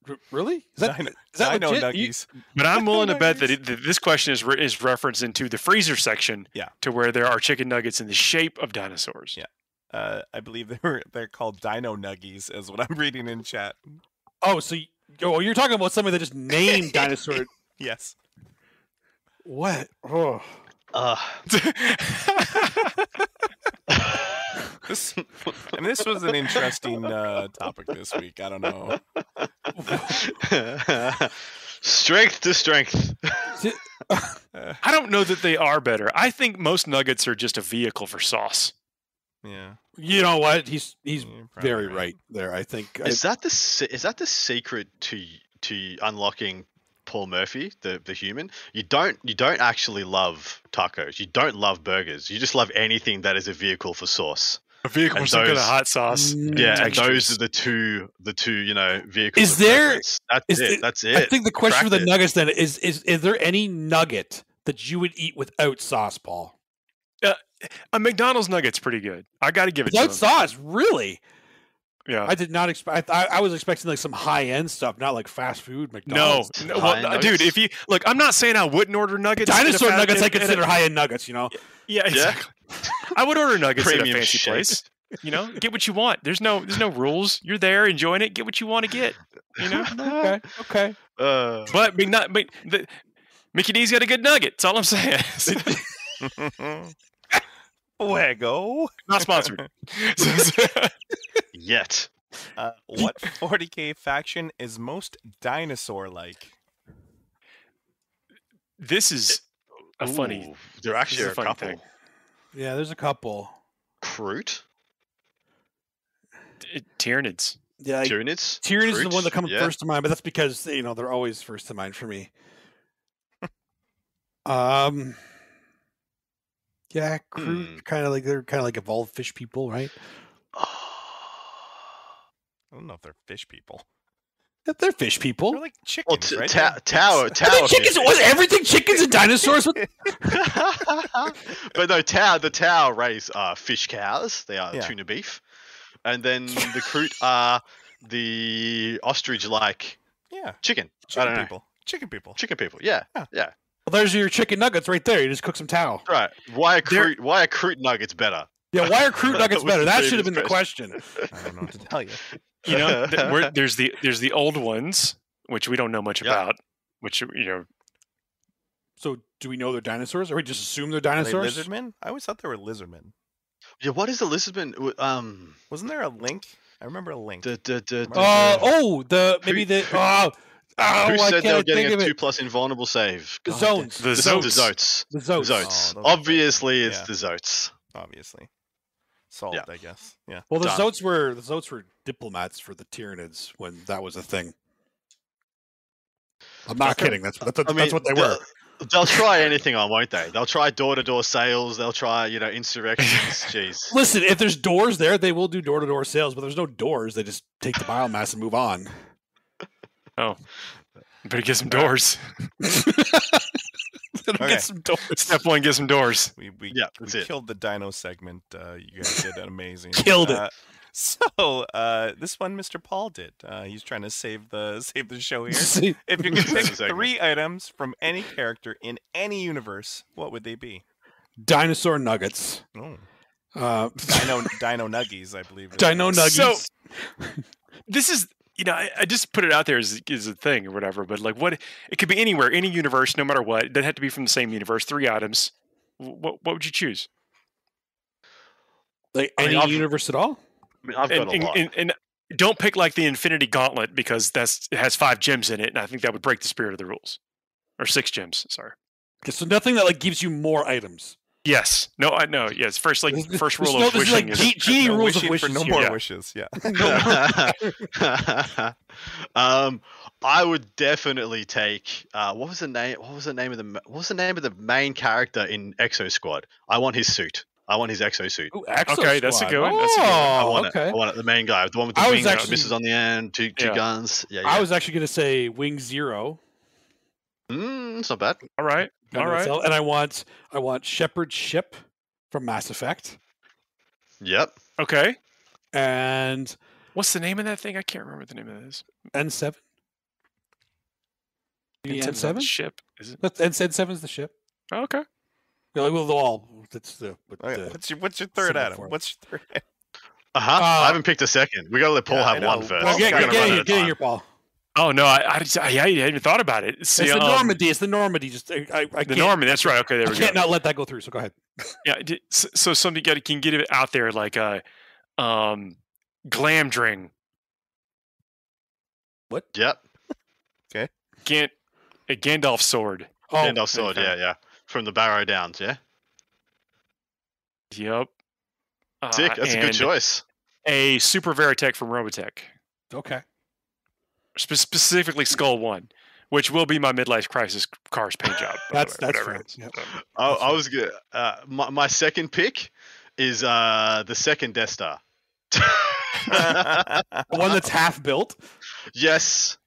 R- 0.08 0.16
really? 0.30 0.56
Is 0.56 0.62
that 0.78 0.96
Dino, 0.96 1.10
is 1.10 1.38
that 1.38 1.52
dino 1.60 1.70
legit? 1.72 1.94
You- 1.94 2.12
But 2.54 2.64
I'm 2.66 2.86
willing 2.86 3.08
to 3.08 3.16
bet 3.16 3.38
that, 3.40 3.50
it, 3.50 3.64
that 3.66 3.82
this 3.82 3.98
question 3.98 4.32
is 4.32 4.42
re- 4.44 4.58
is 4.58 4.80
referenced 4.80 5.22
into 5.22 5.48
the 5.50 5.58
freezer 5.58 5.96
section. 5.96 6.48
Yeah. 6.54 6.68
To 6.80 6.90
where 6.92 7.12
there 7.12 7.26
are 7.26 7.38
chicken 7.38 7.68
nuggets 7.68 8.00
in 8.00 8.06
the 8.06 8.14
shape 8.14 8.56
of 8.58 8.72
dinosaurs. 8.72 9.34
Yeah. 9.36 9.44
Uh, 9.92 10.22
I 10.34 10.40
believe 10.40 10.68
they 10.68 10.80
were 10.82 11.02
they're 11.12 11.28
called 11.28 11.60
dino 11.60 11.96
nuggies, 11.96 12.54
is 12.54 12.70
what 12.70 12.80
I'm 12.80 12.96
reading 12.98 13.28
in 13.28 13.42
chat. 13.42 13.76
Oh, 14.42 14.60
so 14.60 14.74
you, 14.74 14.86
oh, 15.22 15.40
you're 15.40 15.54
talking 15.54 15.74
about 15.74 15.92
somebody 15.92 16.12
that 16.12 16.18
just 16.20 16.34
named 16.34 16.92
dinosaur? 16.92 17.46
Yes. 17.78 18.16
what? 19.44 19.88
Oh, 20.02 20.40
Uh, 20.94 21.16
This 24.88 25.14
and 25.76 25.84
this 25.84 26.06
was 26.06 26.22
an 26.22 26.34
interesting 26.34 27.04
uh, 27.04 27.48
topic 27.48 27.86
this 27.88 28.14
week. 28.14 28.40
I 28.40 28.48
don't 28.48 28.60
know. 28.60 28.98
strength 31.80 32.40
to 32.42 32.54
strength. 32.54 33.14
Uh, 34.08 34.74
I 34.82 34.92
don't 34.92 35.10
know 35.10 35.24
that 35.24 35.42
they 35.42 35.56
are 35.56 35.80
better. 35.80 36.10
I 36.14 36.30
think 36.30 36.58
most 36.58 36.86
nuggets 36.86 37.26
are 37.26 37.34
just 37.34 37.58
a 37.58 37.60
vehicle 37.60 38.06
for 38.06 38.20
sauce. 38.20 38.72
Yeah. 39.50 39.74
you 39.96 40.22
know 40.22 40.38
what? 40.38 40.68
He's 40.68 40.96
he's 41.04 41.24
very 41.60 41.86
right 41.86 42.16
there. 42.30 42.54
I 42.54 42.62
think. 42.62 43.00
I- 43.02 43.08
Is 43.08 43.22
that 43.22 43.42
the 43.42 43.48
is 43.90 44.02
that 44.02 44.16
the 44.18 44.26
secret 44.26 44.88
to 45.02 45.24
to 45.62 45.96
unlocking 46.02 46.64
Paul 47.04 47.26
Murphy, 47.28 47.72
the 47.82 48.00
the 48.04 48.12
human? 48.12 48.50
You 48.72 48.82
don't 48.82 49.18
you 49.22 49.34
don't 49.34 49.60
actually 49.60 50.04
love 50.04 50.60
tacos. 50.72 51.18
You 51.20 51.26
don't 51.26 51.56
love 51.56 51.82
burgers. 51.84 52.30
You 52.30 52.38
just 52.38 52.54
love 52.54 52.70
anything 52.74 53.22
that 53.22 53.36
is 53.36 53.48
a 53.48 53.52
vehicle 53.52 53.94
for 53.94 54.06
sauce. 54.06 54.60
A 54.84 54.88
vehicle 54.88 55.18
And 55.18 55.26
for 55.26 55.30
some 55.30 55.44
kind 55.46 55.56
of 55.56 55.64
hot 55.64 55.88
sauce. 55.88 56.32
Mm, 56.32 56.58
Yeah, 56.58 56.70
and 56.70 56.94
textures. 56.94 57.06
those 57.28 57.32
are 57.34 57.38
the 57.38 57.48
two 57.48 58.10
the 58.20 58.32
two 58.32 58.52
you 58.52 58.74
know 58.74 59.02
vehicles. 59.08 59.42
Is 59.50 59.58
there- 59.58 59.86
preference. 59.88 60.18
That's 60.30 60.44
is 60.48 60.60
it. 60.60 60.68
the- 60.70 60.76
That's 60.82 61.04
it. 61.04 61.16
I 61.16 61.24
think 61.26 61.44
the 61.44 61.50
question 61.52 61.84
for 61.84 61.90
the 61.90 62.02
it. 62.02 62.06
nuggets 62.06 62.34
then 62.34 62.48
is 62.48 62.78
is 62.78 63.02
is 63.04 63.20
there 63.22 63.36
any 63.42 63.66
nugget 63.68 64.44
that 64.64 64.90
you 64.90 64.98
would 65.00 65.12
eat 65.16 65.36
without 65.36 65.80
sauce, 65.80 66.18
Paul? 66.18 66.55
A 67.92 67.98
McDonald's 67.98 68.48
nugget's 68.48 68.78
pretty 68.78 69.00
good. 69.00 69.24
I 69.40 69.50
got 69.50 69.64
to 69.66 69.70
give 69.72 69.86
it 69.86 69.92
Without 69.92 70.08
to 70.08 70.14
sauce, 70.14 70.56
really? 70.60 71.20
Yeah. 72.08 72.24
I 72.28 72.34
did 72.36 72.50
not 72.50 72.68
expect. 72.68 73.10
I, 73.10 73.26
I 73.32 73.40
was 73.40 73.52
expecting 73.54 73.88
like 73.88 73.98
some 73.98 74.12
high 74.12 74.44
end 74.44 74.70
stuff, 74.70 74.96
not 74.98 75.14
like 75.14 75.26
fast 75.26 75.62
food 75.62 75.92
no, 75.92 75.96
McDonald's. 75.98 76.64
no 76.66 76.78
High 76.78 77.02
well, 77.02 77.02
nuggets? 77.14 77.26
dude. 77.26 77.40
If 77.40 77.56
you 77.58 77.68
look, 77.88 78.02
I'm 78.06 78.16
not 78.18 78.34
saying 78.34 78.54
I 78.56 78.64
wouldn't 78.64 78.96
order 78.96 79.18
nuggets. 79.18 79.50
Dinosaur 79.50 79.90
fa- 79.90 79.96
nuggets, 79.96 80.22
I 80.22 80.26
at- 80.26 80.34
at 80.34 80.36
a- 80.36 80.38
consider 80.46 80.64
high 80.66 80.82
end 80.82 80.94
nuggets. 80.94 81.26
You 81.26 81.34
know, 81.34 81.50
Yeah, 81.88 82.02
exactly. 82.06 82.52
I 83.16 83.24
would 83.24 83.36
order 83.38 83.58
nuggets 83.58 83.86
at 83.88 83.94
a 84.00 84.04
fancy 84.04 84.38
shit. 84.38 84.52
place. 84.52 84.82
You 85.22 85.30
know, 85.30 85.50
get 85.60 85.72
what 85.72 85.86
you 85.86 85.92
want. 85.94 86.22
There's 86.24 86.40
no, 86.40 86.60
there's 86.60 86.78
no 86.78 86.88
rules. 86.88 87.40
You're 87.42 87.58
there 87.58 87.86
enjoying 87.86 88.22
it. 88.22 88.34
Get 88.34 88.44
what 88.44 88.60
you 88.60 88.66
want 88.66 88.84
to 88.84 88.90
get. 88.90 89.14
You 89.58 89.68
know. 89.70 89.84
okay, 89.98 90.40
okay. 90.60 90.94
Uh, 91.18 91.64
But 91.72 91.96
Big 91.96 92.08
Nut, 92.10 92.32
but 92.32 92.46
the, 92.66 92.86
Mickey 93.54 93.72
D's 93.72 93.90
got 93.90 94.02
a 94.02 94.06
good 94.06 94.22
nugget. 94.22 94.54
That's 94.58 94.64
all 94.64 94.76
I'm 94.76 94.84
saying. 94.84 95.22
Fuego. 98.00 98.88
Not 99.08 99.22
sponsored. 99.22 99.70
yet. 101.52 102.08
Uh, 102.56 102.72
what 102.86 103.16
40k 103.16 103.96
faction 103.96 104.50
is 104.58 104.78
most 104.78 105.16
dinosaur-like? 105.40 106.50
this 108.78 109.12
is 109.12 109.40
a 110.00 110.06
funny. 110.06 110.50
Ooh, 110.50 110.54
there 110.82 110.94
actually 110.94 111.24
are 111.24 111.28
a 111.28 111.32
a 111.32 111.34
couple. 111.34 111.68
thing. 111.68 111.80
Yeah, 112.54 112.74
there's 112.74 112.90
a 112.90 112.96
couple. 112.96 113.50
Kroot, 114.02 114.62
T- 116.60 116.84
Tyranids. 116.98 117.58
Yeah, 117.78 118.00
like, 118.00 118.10
Tyranids. 118.10 118.60
Tyrion 118.60 118.88
is 118.88 119.02
the 119.02 119.08
one 119.08 119.24
that 119.24 119.32
comes 119.32 119.50
yeah. 119.50 119.60
first 119.60 119.80
to 119.80 119.86
mind, 119.86 120.02
but 120.02 120.08
that's 120.08 120.20
because 120.20 120.66
you 120.66 120.82
know 120.82 120.94
they're 120.94 121.12
always 121.12 121.42
first 121.42 121.68
to 121.68 121.74
mind 121.74 121.96
for 121.96 122.06
me. 122.06 122.30
um, 124.46 125.14
yeah, 126.96 127.18
Kroot, 127.32 127.66
Hmm. 127.66 127.78
kind 127.80 128.04
of 128.06 128.12
like 128.12 128.24
they're 128.24 128.42
kind 128.42 128.58
of 128.60 128.64
like 128.64 128.76
evolved 128.76 129.14
fish 129.14 129.34
people, 129.34 129.70
right? 129.70 129.90
I 130.54 130.66
don't 132.72 132.86
know 132.86 132.94
if 132.94 133.02
they're 133.02 133.14
fish 133.26 133.46
people. 133.48 133.82
Yeah, 134.66 134.72
They're 134.78 134.90
fish 134.92 135.20
people. 135.20 135.52
They're 135.52 135.60
like 135.60 135.74
chickens, 135.84 136.06
Well, 136.08 136.16
t- 136.18 136.36
right? 136.36 136.50
ta- 136.50 136.70
They're 136.72 136.80
tower, 136.80 137.28
dicks. 137.28 137.42
I 137.48 137.58
tower. 137.60 137.68
chickens 137.68 137.96
was 137.98 138.18
everything 138.20 138.64
chickens 138.64 139.00
and 139.00 139.12
dinosaurs. 139.12 139.64
What- 139.66 139.76
but 141.74 141.88
no, 141.88 142.02
Tau, 142.02 142.38
the 142.38 142.50
Tau 142.50 142.90
raise 142.90 143.30
uh, 143.34 143.54
fish 143.54 143.86
cows. 143.86 144.44
They 144.44 144.58
are 144.58 144.74
Yeah. 144.74 144.80
tuna 144.80 145.04
beef, 145.04 145.40
and 146.04 146.22
then 146.22 146.46
the 146.46 146.82
Kroot 146.84 147.14
are 147.22 147.62
the 148.08 148.98
ostrich-like 149.04 149.98
Yeah, 150.32 150.52
chicken. 150.62 150.90
I 151.04 151.06
chicken 151.08 151.26
don't 151.26 151.34
know. 151.36 151.42
people. 151.42 151.64
Chicken 151.84 152.08
people. 152.08 152.34
Chicken 152.34 152.56
people. 152.56 152.80
Yeah, 152.82 153.04
Yeah. 153.14 153.26
yeah. 153.32 153.50
Well, 153.86 154.00
there's 154.00 154.14
your 154.14 154.28
chicken 154.28 154.58
nuggets 154.58 154.88
right 154.88 155.04
there. 155.04 155.22
You 155.22 155.28
just 155.28 155.44
cook 155.44 155.54
some 155.56 155.68
towel. 155.68 156.02
Right. 156.08 156.30
Why 156.54 156.78
are 156.78 156.82
They're- 156.82 157.14
Why 157.20 157.44
are 157.44 157.46
Kroot 157.46 157.78
nuggets 157.78 158.14
better? 158.14 158.46
Yeah, 158.72 158.88
why 158.88 159.04
are 159.06 159.12
Kroot 159.12 159.32
nuggets 159.38 159.62
better? 159.62 159.84
That 159.84 160.02
should 160.02 160.14
have 160.18 160.24
been 160.24 160.34
previous 160.34 160.42
the 160.42 160.48
question. 160.48 160.92
I 161.32 161.42
don't 161.44 161.54
know 161.56 161.62
what 161.62 161.72
to 161.72 161.78
tell 161.78 162.02
you. 162.02 162.08
You 162.66 162.78
know, 162.78 163.06
th- 163.10 163.30
we're, 163.30 163.50
there's 163.52 163.76
the 163.76 163.94
there's 164.02 164.18
the 164.18 164.32
old 164.32 164.56
ones, 164.56 165.14
which 165.48 165.68
we 165.68 165.76
don't 165.76 165.92
know 165.92 166.02
much 166.02 166.20
Yeah. 166.20 166.32
about. 166.32 166.56
Which 167.00 167.20
you 167.20 167.44
know, 167.44 167.64
So, 168.96 169.18
do 169.38 169.48
we 169.48 169.56
know 169.56 169.70
they're 169.70 169.80
dinosaurs, 169.80 170.32
or 170.32 170.36
we 170.36 170.42
just 170.42 170.62
assume 170.62 170.90
they're 170.90 170.98
Are 170.98 171.00
they 171.22 171.30
dinosaurs? 171.30 171.56
lizardmen? 171.56 171.92
I 172.02 172.08
always 172.08 172.24
thought 172.24 172.42
they 172.42 172.48
were 172.48 172.56
lizardmen. 172.56 173.12
Yeah. 173.80 173.90
What 173.92 174.08
is 174.08 174.18
the 174.18 174.26
lizardman? 174.26 174.98
Um. 174.98 175.54
Wasn't 175.70 175.88
there 175.88 176.02
a 176.02 176.08
link? 176.08 176.46
I 176.80 176.86
remember 176.86 177.12
a 177.12 177.18
link. 177.18 177.44
The, 177.44 177.60
the, 177.62 177.74
the, 177.86 178.08
the, 178.12 178.18
Uh, 178.20 178.58
oh, 178.60 179.04
the 179.04 179.38
maybe 179.46 179.62
the 179.64 179.86
oh, 179.94 180.32
oh 180.78 181.08
who 181.10 181.18
said 181.18 181.42
they 181.42 181.54
were 181.54 181.62
getting 181.62 181.92
a 182.00 182.04
two 182.04 182.14
plus 182.14 182.38
invulnerable 182.38 182.86
save? 182.86 183.40
The 183.44 183.50
oh, 183.52 183.54
God, 183.54 183.60
zones, 183.60 183.98
the 183.98 184.08
The, 184.10 184.14
zoats. 184.14 184.42
the 184.42 184.48
Zoats. 184.48 185.06
the 185.10 185.34
oh, 185.34 185.38
The 185.40 185.44
zones. 185.44 185.48
Zoats. 185.48 185.92
Oh, 185.92 185.94
those 185.94 186.04
are 186.04 186.12
Obviously, 186.18 186.82
it's 186.82 186.98
yeah. 186.98 187.04
the 187.06 187.12
Zoats. 187.12 187.70
Obviously, 187.94 188.48
solved. 189.30 189.58
I 189.68 189.76
guess. 189.78 190.16
Yeah. 190.28 190.40
Well, 190.50 190.60
the 190.60 190.66
Done. 190.66 190.78
zoats 190.80 191.02
were 191.02 191.34
the 191.34 191.40
zoats 191.42 191.70
were 191.70 191.84
diplomats 192.04 192.60
for 192.60 192.74
the 192.74 192.84
Tyranids 192.86 193.52
when 193.58 193.78
that 193.86 194.02
was 194.02 194.16
a 194.16 194.22
thing. 194.22 194.52
I'm 196.68 196.76
not 196.76 196.90
Okay. 196.92 197.06
kidding. 197.06 197.22
That's 197.22 197.38
that's, 197.38 197.56
that's 197.56 197.70
I 197.70 197.74
mean, 197.74 197.90
what 197.90 198.04
they 198.04 198.12
were. 198.12 198.36
They'll 198.92 199.06
try 199.06 199.40
anything 199.40 199.74
on, 199.74 199.88
won't 199.88 200.10
they? 200.10 200.28
They'll 200.30 200.44
try 200.44 200.68
door-to-door 200.68 201.24
sales. 201.24 201.78
They'll 201.78 201.94
try, 201.94 202.26
you 202.26 202.38
know, 202.38 202.50
insurrections. 202.50 203.08
Jeez. 203.50 203.90
Listen, 203.94 204.22
if 204.22 204.36
there's 204.36 204.54
doors 204.56 204.98
there, 204.98 205.16
they 205.16 205.32
will 205.32 205.48
do 205.48 205.62
door 205.62 205.80
to 205.80 205.86
door 205.86 206.04
sales, 206.04 206.34
but 206.34 206.42
there's 206.42 206.58
no 206.58 206.66
doors. 206.66 207.14
They 207.14 207.22
just 207.22 207.42
take 207.62 207.78
the 207.78 207.84
biomass 207.84 208.34
and 208.34 208.42
move 208.42 208.52
on. 208.54 208.86
Oh, 210.18 210.36
better 211.24 211.42
get 211.42 211.56
some 211.56 211.68
doors. 211.68 212.18
Okay. 214.28 214.48
Get 214.48 214.62
some 214.62 214.80
doors. 214.80 214.98
Step 215.16 215.44
one, 215.44 215.62
get 215.62 215.74
some 215.74 215.86
doors. 215.86 216.32
We 216.36 216.50
we, 216.50 216.72
Yeah, 216.74 216.86
we 217.00 217.06
it. 217.06 217.28
killed 217.28 217.46
the 217.46 217.54
dino 217.54 217.92
segment. 217.92 218.42
Uh, 218.52 218.74
you 218.74 218.96
guys 218.96 219.22
did 219.22 219.36
amazing. 219.38 219.92
Killed 219.92 220.30
it. 220.30 220.36
Uh, 220.36 220.48
so 220.92 221.18
uh, 221.72 222.12
this 222.18 222.40
one, 222.40 222.56
Mr. 222.56 222.82
Paul 222.82 223.10
did. 223.10 223.34
Uh, 223.44 223.64
he's 223.64 223.84
trying 223.84 224.02
to 224.02 224.10
save 224.10 224.48
the 224.48 224.80
save 224.80 225.08
the 225.10 225.20
show 225.20 225.44
here. 225.44 225.52
See, 225.52 225.94
If 226.08 226.24
you 226.24 226.32
could 226.32 226.44
pick 226.46 226.64
three 226.66 227.20
items 227.20 227.68
from 227.68 227.94
any 228.02 228.22
character 228.22 228.74
in 228.82 228.98
any 229.14 229.44
universe, 229.44 230.02
what 230.16 230.32
would 230.32 230.42
they 230.42 230.56
be? 230.56 230.82
dinosaur 231.44 231.98
nuggets. 231.98 232.62
Oh, 232.76 232.96
Uh, 233.54 233.90
Dino 234.20 234.42
Dino 234.58 234.88
Nuggies, 234.88 235.38
I 235.38 235.42
believe. 235.42 235.70
is 235.70 235.76
Dino 235.76 236.10
the- 236.10 236.22
nuggies. 236.22 236.66
So 237.20 237.26
this 237.86 238.08
is 238.10 238.26
you 238.56 238.64
know 238.64 238.72
I, 238.72 238.90
I 239.00 239.04
just 239.04 239.32
put 239.32 239.44
it 239.44 239.52
out 239.52 239.66
there 239.66 239.78
as, 239.78 240.00
as 240.10 240.26
a 240.26 240.34
thing 240.34 240.66
or 240.66 240.70
whatever, 240.70 241.04
but 241.04 241.20
like 241.20 241.36
what 241.36 241.58
it 241.90 241.98
could 241.98 242.08
be 242.08 242.18
anywhere, 242.18 242.50
any 242.50 242.68
universe, 242.68 243.16
no 243.16 243.24
matter 243.24 243.42
what. 243.42 243.64
It 243.64 243.72
doesn't 243.72 243.94
to 243.94 244.00
be 244.00 244.08
from 244.08 244.24
the 244.24 244.30
same 244.30 244.52
universe. 244.52 244.84
Three 244.84 245.08
items. 245.08 245.52
What 245.98 246.42
what 246.44 246.54
would 246.54 246.64
you 246.64 246.72
choose? 246.72 247.08
like 249.14 249.32
any 249.38 249.56
I've- 249.56 249.72
universe 249.72 250.08
at 250.08 250.14
all? 250.14 250.38
I 250.84 250.86
mean, 250.86 250.96
I've 250.96 251.10
And, 251.10 251.24
got 251.24 251.28
a 251.28 251.34
and, 251.34 251.44
lot. 251.44 251.56
and, 251.56 251.70
and 251.76 251.94
don't 252.36 252.58
pick 252.58 252.76
like 252.76 252.94
the 252.94 253.06
Infinity 253.06 253.46
Gauntlet 253.46 253.94
because 253.94 254.30
that's 254.30 254.68
it 254.70 254.78
has 254.78 254.94
five 254.94 255.20
gems 255.20 255.50
in 255.50 255.60
it, 255.60 255.68
and 255.70 255.78
I 255.78 255.86
think 255.86 256.02
that 256.02 256.12
would 256.12 256.22
break 256.22 256.40
the 256.40 256.48
spirit 256.48 256.72
of 256.72 256.78
the 256.78 256.86
rules. 256.86 257.18
Or 257.78 257.86
six 257.86 258.10
gems. 258.10 258.46
Sorry. 258.50 258.72
Okay, 259.24 259.32
so 259.32 259.44
nothing 259.44 259.74
that 259.76 259.84
like 259.84 259.98
gives 260.00 260.22
you 260.22 260.30
more 260.30 260.66
items. 260.66 261.16
Yes. 261.46 261.88
No. 261.98 262.10
I 262.10 262.26
know. 262.26 262.48
Yes. 262.54 262.76
First, 262.78 263.02
like 263.04 263.14
first 263.38 263.58
rule 263.58 263.78
no, 263.78 263.86
of 263.86 263.92
this 263.92 264.00
wishing 264.10 264.26
like 264.28 264.28
is 264.32 264.38
G- 264.40 264.54
genie 264.58 264.88
No 264.88 264.96
rules 264.98 265.16
of 265.16 265.22
wishing 265.28 265.30
wishes. 265.30 265.48
for 265.48 265.52
no 265.64 265.64
more 265.64 265.82
Yeah. 265.82 265.90
wishes. 265.90 266.34
Yeah. 266.36 266.48
um, 269.34 269.80
I 270.22 270.44
would 270.44 270.74
definitely 270.76 271.44
take. 271.44 272.06
Uh, 272.14 272.34
what 272.34 272.48
was 272.48 272.58
the 272.60 272.68
name? 272.68 272.96
What 272.98 273.12
was 273.14 273.24
the 273.26 273.34
name 273.34 273.52
of 273.52 273.58
the? 273.58 273.64
What 273.86 273.98
was 273.98 274.08
the 274.08 274.14
name 274.14 274.36
of 274.36 274.42
the 274.42 274.50
main 274.58 274.92
character 274.94 275.44
in 275.44 275.74
Exo 275.74 276.10
Squad? 276.10 276.46
I 276.68 276.78
want 276.78 276.96
his 276.96 277.12
suit. 277.12 277.44
I 277.68 277.76
want 277.76 277.90
his 277.90 278.00
Exo 278.00 278.30
suit. 278.30 278.52
Ooh, 278.54 278.64
Exo 278.68 278.96
Okay, 278.98 279.18
that's 279.18 279.40
a 279.42 279.46
good 279.46 279.60
one, 279.60 279.76
that's 279.76 279.96
a 279.96 280.00
good 280.00 280.06
one. 280.06 280.12
I 280.12 280.40
Oh, 280.42 280.50
want 280.52 280.66
okay. 280.68 280.86
it. 280.88 280.90
I 280.90 280.94
want 280.94 281.10
it. 281.10 281.16
The 281.16 281.24
main 281.24 281.46
guy, 281.46 281.66
the 281.68 281.76
one 281.78 281.88
with 281.88 281.96
the 281.96 282.02
I 282.02 282.10
was 282.10 282.22
wing, 282.22 282.32
actually- 282.32 282.50
missiles 282.52 282.70
on 282.72 282.82
the 282.82 282.92
end, 282.92 283.34
two, 283.34 283.50
two 283.50 283.66
Yeah. 283.66 283.74
guns. 283.74 284.24
Yeah, 284.30 284.42
yeah. 284.42 284.48
I 284.48 284.60
was 284.60 284.70
actually 284.70 284.94
going 284.94 285.06
to 285.06 285.12
say 285.12 285.48
Wing 285.48 285.80
Zero. 285.80 286.38
Mm, 287.50 287.98
it's 287.98 288.08
not 288.10 288.20
bad. 288.20 288.36
all 288.56 288.64
right. 288.64 288.90
Gun 289.12 289.22
All 289.22 289.28
right. 289.30 289.40
itself, 289.40 289.64
And 289.64 289.72
I 289.72 289.80
want 289.80 290.24
I 290.52 290.58
want 290.58 290.84
Shepard 290.84 291.32
Ship 291.32 291.74
from 292.30 292.44
Mass 292.44 292.70
Effect. 292.70 293.18
Yep. 294.20 294.52
Okay. 294.78 295.16
And 295.72 296.54
What's 296.94 297.12
the 297.12 297.20
name 297.20 297.38
of 297.38 297.44
that 297.44 297.58
thing? 297.60 297.76
I 297.76 297.82
can't 297.82 298.04
remember 298.04 298.20
what 298.22 298.28
the 298.28 298.34
name 298.34 298.48
of 298.48 298.62
this. 298.64 298.82
N7. 299.14 299.54
The 301.84 301.98
It's 301.98 302.22
not 302.22 302.34
the 302.34 302.40
N7? 302.40 302.42
ship. 302.42 302.80
Is 302.98 303.10
it? 303.12 303.20
N7 303.22 303.90
is 303.90 304.00
the 304.00 304.08
ship. 304.08 304.32
Oh, 304.72 304.82
okay. 304.84 305.02
Yeah, 305.74 305.82
like, 305.82 305.92
well, 305.92 306.10
all 306.10 306.64
that's 306.70 306.96
the, 306.96 307.16
what 307.28 307.44
Okay, 307.44 307.62
the 307.64 307.68
What's 307.68 307.90
your 307.90 307.98
What's 307.98 308.18
your 308.20 308.28
third 308.28 308.56
symbol 308.56 308.60
item? 308.60 308.90
What's 308.90 309.16
your 309.30 309.38
third? 309.38 309.62
Uh 310.34 310.40
huh. 310.40 310.52
Uh, 310.52 310.64
I 310.84 310.86
haven't 310.88 311.04
picked 311.04 311.22
a 311.22 311.26
second. 311.26 311.68
We 311.70 311.80
got 311.80 311.88
to 311.88 311.92
let 311.94 312.04
Paul 312.06 312.18
Yeah, 312.18 312.34
have 312.34 312.42
one 312.42 312.60
first. 312.62 312.70
know. 312.70 312.76
Well, 312.76 312.84
Well, 312.86 312.98
get, 312.98 313.12
We're 313.14 313.20
get, 313.20 313.30
get 313.32 313.46
in, 313.48 313.54
here, 313.54 313.64
get 313.64 313.78
in 313.78 313.84
here, 313.86 313.94
Paul. 313.94 314.22
Oh 314.78 314.92
no, 314.92 315.04
I, 315.06 315.36
I, 315.36 315.38
just, 315.38 315.58
I, 315.58 315.68
I 315.68 315.70
hadn't 315.70 315.96
even 315.96 316.20
thought 316.20 316.40
about 316.40 316.62
it. 316.64 316.86
See, 316.86 317.04
it's 317.04 317.12
the 317.14 317.20
um, 317.20 317.28
Normandy. 317.30 317.68
It's 317.68 317.78
the 317.78 317.86
Normandy. 317.86 318.28
Just 318.28 318.50
I, 318.50 318.66
I, 318.72 318.80
I 318.80 318.84
The 318.84 319.04
can't, 319.06 319.18
Normandy. 319.18 319.46
That's 319.46 319.64
right. 319.64 319.78
Okay, 319.78 319.96
there 319.98 320.06
I 320.06 320.10
we 320.10 320.16
can't 320.16 320.34
not 320.34 320.50
let 320.50 320.64
that 320.64 320.76
go 320.76 320.84
through. 320.84 321.00
So 321.00 321.10
go 321.10 321.18
ahead. 321.18 321.32
Yeah. 321.86 322.02
So, 322.30 322.48
so 322.54 322.74
something 322.74 323.02
you 323.04 323.22
can 323.22 323.40
get 323.40 323.54
it 323.54 323.66
out 323.70 323.92
there 323.92 324.12
like 324.12 324.36
a 324.36 324.62
um, 325.16 325.76
Glamdring, 326.28 327.10
What? 329.30 329.46
Yep. 329.54 329.78
Okay. 330.74 330.88
Gant, 331.24 331.52
a 332.08 332.16
Gandalf 332.16 332.60
sword. 332.60 333.08
Oh, 333.32 333.36
Gandalf 333.36 333.68
sword. 333.68 333.96
okay. 333.96 334.06
Yeah, 334.06 334.16
yeah. 334.16 334.34
From 334.66 334.84
the 334.84 334.92
Barrow 334.92 335.24
Downs. 335.24 335.60
Yeah. 335.60 335.76
Yep. 337.74 338.08
Uh, 339.02 339.10
Sick. 339.12 339.34
That's 339.36 339.54
a 339.54 339.60
good 339.60 339.72
choice. 339.72 340.22
A 340.66 340.98
Super 340.98 341.32
Veritech 341.32 341.76
from 341.76 341.88
Robotech, 341.88 342.38
okay. 342.92 343.22
Spe- 344.36 344.54
specifically 344.54 345.24
Skull 345.24 345.58
One, 345.58 345.88
which 346.30 346.50
will 346.50 346.66
be 346.66 346.78
my 346.78 346.92
midlife 346.92 347.28
crisis 347.28 347.66
cars 347.90 348.16
paint 348.16 348.36
job. 348.38 348.56
That's- 348.72 348.94
way, 348.94 349.06
that's 349.06 349.18
whatever 349.18 349.24
fair, 349.24 349.40
it 349.40 349.46
is. 349.46 349.58
yep. 349.58 349.70
So, 349.74 349.82
I, 350.16 350.28
I 350.32 350.52
was 350.52 350.68
good. 350.68 350.90
Uh, 351.12 351.36
my, 351.46 351.70
my 351.70 351.86
second 351.86 352.32
pick 352.32 352.70
is 353.18 353.42
uh, 353.44 354.04
the 354.06 354.14
second 354.14 354.54
Death 354.54 354.70
Star. 354.70 354.98
The 356.26 357.04
one 357.30 357.50
that's 357.52 357.68
half 357.68 358.02
built. 358.02 358.34
yes. 358.94 359.58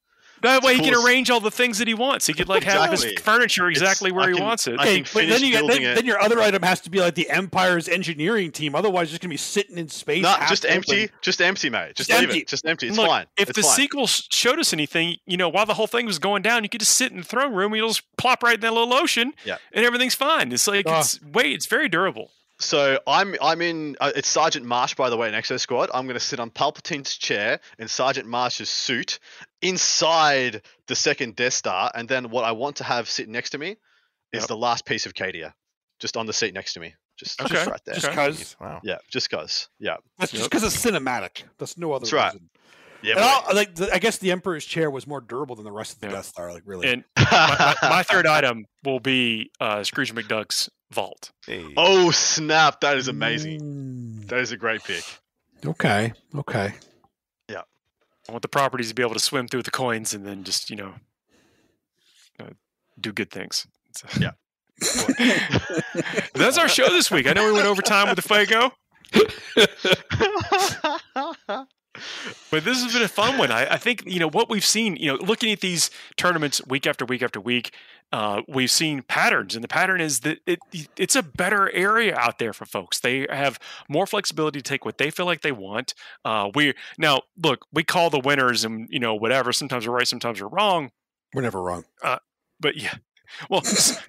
That 0.41 0.63
way 0.63 0.75
he 0.75 0.81
can 0.81 0.93
arrange 0.93 1.29
all 1.29 1.39
the 1.39 1.51
things 1.51 1.77
that 1.79 1.87
he 1.87 1.93
wants. 1.93 2.27
He 2.27 2.33
could 2.33 2.47
like 2.49 2.63
have 2.63 2.91
his 2.91 3.05
furniture 3.21 3.67
exactly 3.69 4.09
It's- 4.09 4.15
where 4.15 4.25
I 4.25 4.29
he 4.29 4.35
can- 4.35 4.43
wants 4.45 4.67
it. 4.67 4.79
Okay, 4.79 5.01
but 5.01 5.27
then 5.27 5.43
you 5.43 5.51
get, 5.51 5.67
then, 5.67 5.95
then 5.95 6.05
your 6.05 6.19
other 6.21 6.39
item 6.39 6.63
has 6.63 6.79
to 6.81 6.89
be 6.89 6.99
like 6.99 7.15
the 7.15 7.29
Empire's 7.29 7.87
engineering 7.89 8.51
team. 8.51 8.75
Otherwise, 8.75 9.03
it's 9.03 9.11
just 9.11 9.21
gonna 9.21 9.29
be 9.33 9.37
sitting 9.37 9.77
in 9.77 9.87
space. 9.89 10.23
No, 10.23 10.29
half 10.29 10.49
just 10.49 10.65
open. 10.65 10.77
empty. 10.77 11.09
Just 11.21 11.41
empty, 11.41 11.69
mate. 11.69 11.95
Just, 11.95 12.09
Just 12.09 12.19
leave 12.21 12.29
empty. 12.29 12.39
it. 12.41 12.47
Just 12.47 12.65
empty. 12.65 12.87
It's 12.87 12.97
Look, 12.97 13.07
fine. 13.07 13.25
If 13.37 13.49
it's 13.49 13.57
the 13.57 13.63
fine. 13.63 13.71
sequel 13.75 14.07
showed 14.07 14.59
us 14.59 14.73
anything, 14.73 15.17
you 15.25 15.37
know, 15.37 15.49
while 15.49 15.65
the 15.65 15.73
whole 15.73 15.87
thing 15.87 16.05
was 16.05 16.19
going 16.19 16.41
down, 16.41 16.63
you 16.63 16.69
could 16.69 16.79
just 16.81 16.95
sit 16.95 17.11
in 17.11 17.17
the 17.17 17.23
throne 17.23 17.53
room, 17.53 17.73
and 17.73 17.77
you'll 17.77 17.89
just 17.89 18.03
plop 18.17 18.41
right 18.43 18.55
in 18.55 18.61
that 18.61 18.73
little 18.73 18.93
ocean, 18.93 19.33
Yeah. 19.45 19.57
and 19.73 19.85
everything's 19.85 20.15
fine. 20.15 20.51
It's 20.51 20.67
like 20.67 20.85
Ah. 20.87 20.99
it's 20.99 21.19
wait, 21.21 21.53
it's 21.53 21.65
very 21.65 21.89
durable. 21.89 22.31
So 22.61 22.99
I'm 23.07 23.35
I'm 23.41 23.61
in. 23.61 23.95
Uh, 24.01 24.11
it's 24.15 24.27
Sergeant 24.27 24.65
Marsh, 24.65 24.93
by 24.95 25.09
the 25.09 25.15
way, 25.17 25.29
in 25.29 25.33
Exo 25.33 25.57
Squad. 25.59 25.89
I'm 25.93 26.05
going 26.05 26.15
to 26.15 26.19
sit 26.19 26.39
on 26.41 26.49
Palpatine's 26.51 27.15
chair 27.17 27.59
in 27.77 27.87
Sergeant 27.87 28.27
Marsh's 28.27 28.69
suit 28.69 29.19
inside 29.61 30.61
the 30.87 30.95
second 30.95 31.35
Death 31.35 31.53
Star, 31.53 31.91
and 31.95 32.07
then 32.09 32.29
what 32.29 32.43
I 32.43 32.51
want 32.51 32.75
to 32.77 32.83
have 32.83 33.09
sitting 33.09 33.31
next 33.31 33.51
to 33.51 33.57
me 33.57 33.77
is 34.33 34.41
Yep. 34.41 34.47
the 34.47 34.57
last 34.57 34.85
piece 34.85 35.05
of 35.05 35.13
Cadia, 35.13 35.53
just 35.99 36.17
on 36.17 36.25
the 36.25 36.33
seat 36.33 36.53
next 36.53 36.73
to 36.73 36.79
me, 36.79 36.93
just, 37.17 37.41
Okay. 37.41 37.53
just 37.55 37.67
right 37.69 37.81
there. 37.85 37.95
Just 37.95 38.11
cause. 38.11 38.55
Wow. 38.59 38.81
yeah, 38.83 38.97
just 39.09 39.29
cause. 39.29 39.69
Yeah, 39.79 39.95
That's 40.17 40.31
just 40.31 40.49
because 40.49 40.63
it's 40.63 40.77
cinematic. 40.85 41.43
That's 41.57 41.77
no 41.77 41.93
other 41.93 42.03
That's 42.03 42.13
right. 42.13 42.33
reason. 42.33 42.49
yeah. 43.01 43.15
And 43.15 43.23
I'll, 43.23 43.55
like, 43.55 43.73
the, 43.75 43.91
I 43.93 43.99
guess 43.99 44.17
the 44.17 44.31
Emperor's 44.31 44.65
chair 44.65 44.91
was 44.91 45.07
more 45.07 45.21
durable 45.21 45.55
than 45.55 45.65
the 45.65 45.71
rest 45.71 45.93
of 45.95 46.01
the 46.01 46.07
Yeah. 46.07 46.13
Death 46.13 46.25
Star. 46.25 46.51
Like, 46.53 46.63
really. 46.65 46.87
And 46.89 47.03
my, 47.17 47.75
my, 47.81 47.89
my 47.89 48.03
third 48.03 48.27
item 48.27 48.65
will 48.83 48.99
be 48.99 49.49
uh, 49.61 49.83
Scrooge 49.83 50.13
McDuck's 50.13 50.69
vault. 50.91 51.31
Hey. 51.45 51.65
oh 51.77 52.11
snap! 52.11 52.81
That 52.81 52.97
is 52.97 53.07
amazing. 53.07 53.61
Mm, 53.61 54.27
That 54.27 54.39
is 54.39 54.51
a 54.51 54.57
great 54.57 54.83
pick. 54.83 55.03
okay. 55.65 56.13
Okay. 56.35 56.73
Yeah, 57.49 57.61
I 58.27 58.31
want 58.31 58.41
the 58.41 58.47
properties 58.47 58.89
to 58.89 58.95
be 58.95 59.03
able 59.03 59.13
to 59.15 59.19
swim 59.19 59.47
through 59.47 59.63
the 59.63 59.71
coins 59.71 60.13
and 60.13 60.25
then 60.25 60.43
just 60.43 60.69
you 60.69 60.75
know 60.75 60.93
uh, 62.39 62.49
do 62.99 63.11
good 63.11 63.31
things. 63.31 63.67
So- 63.95 64.07
Yeah. 64.19 64.31
That's 66.35 66.57
our 66.57 66.69
show 66.69 66.87
this 66.89 67.11
week. 67.11 67.27
I 67.27 67.33
know 67.33 67.45
we 67.47 67.51
went 67.51 67.65
over 67.65 67.81
time 67.81 68.07
with 68.07 68.15
the 68.15 68.21
Fuego, 68.21 68.71
but 72.51 72.63
this 72.63 72.81
has 72.83 72.93
been 72.93 73.01
a 73.01 73.07
fun 73.07 73.37
one. 73.37 73.51
I, 73.51 73.73
I 73.73 73.77
think 73.77 74.03
you 74.05 74.19
know 74.19 74.29
what 74.29 74.49
we've 74.49 74.65
seen. 74.65 74.95
You 74.95 75.13
know, 75.13 75.23
looking 75.23 75.51
at 75.51 75.61
these 75.61 75.89
tournaments 76.17 76.65
week 76.67 76.87
after 76.87 77.05
week 77.05 77.21
after 77.21 77.39
week, 77.39 77.73
uh, 78.11 78.41
we've 78.47 78.71
seen 78.71 79.03
patterns, 79.03 79.55
and 79.55 79.63
the 79.63 79.67
pattern 79.67 80.01
is 80.01 80.21
that 80.21 80.39
it 80.45 80.59
it's 80.97 81.15
a 81.15 81.23
better 81.23 81.71
area 81.71 82.15
out 82.15 82.39
there 82.39 82.53
for 82.53 82.65
folks. 82.65 82.99
They 82.99 83.27
have 83.29 83.59
more 83.87 84.07
flexibility 84.07 84.59
to 84.59 84.63
take 84.63 84.85
what 84.85 84.97
they 84.97 85.11
feel 85.11 85.25
like 85.25 85.41
they 85.41 85.51
want. 85.51 85.93
Uh, 86.25 86.49
we 86.55 86.73
now 86.97 87.21
look, 87.41 87.65
we 87.71 87.83
call 87.83 88.09
the 88.09 88.19
winners, 88.19 88.63
and 88.63 88.87
you 88.89 88.99
know 88.99 89.13
whatever. 89.15 89.51
Sometimes 89.51 89.87
we're 89.87 89.95
right, 89.95 90.07
sometimes 90.07 90.41
we're 90.41 90.47
wrong. 90.47 90.91
We're 91.33 91.43
never 91.43 91.61
wrong. 91.61 91.85
But 92.59 92.75
yeah, 92.75 92.95
well, 93.49 93.61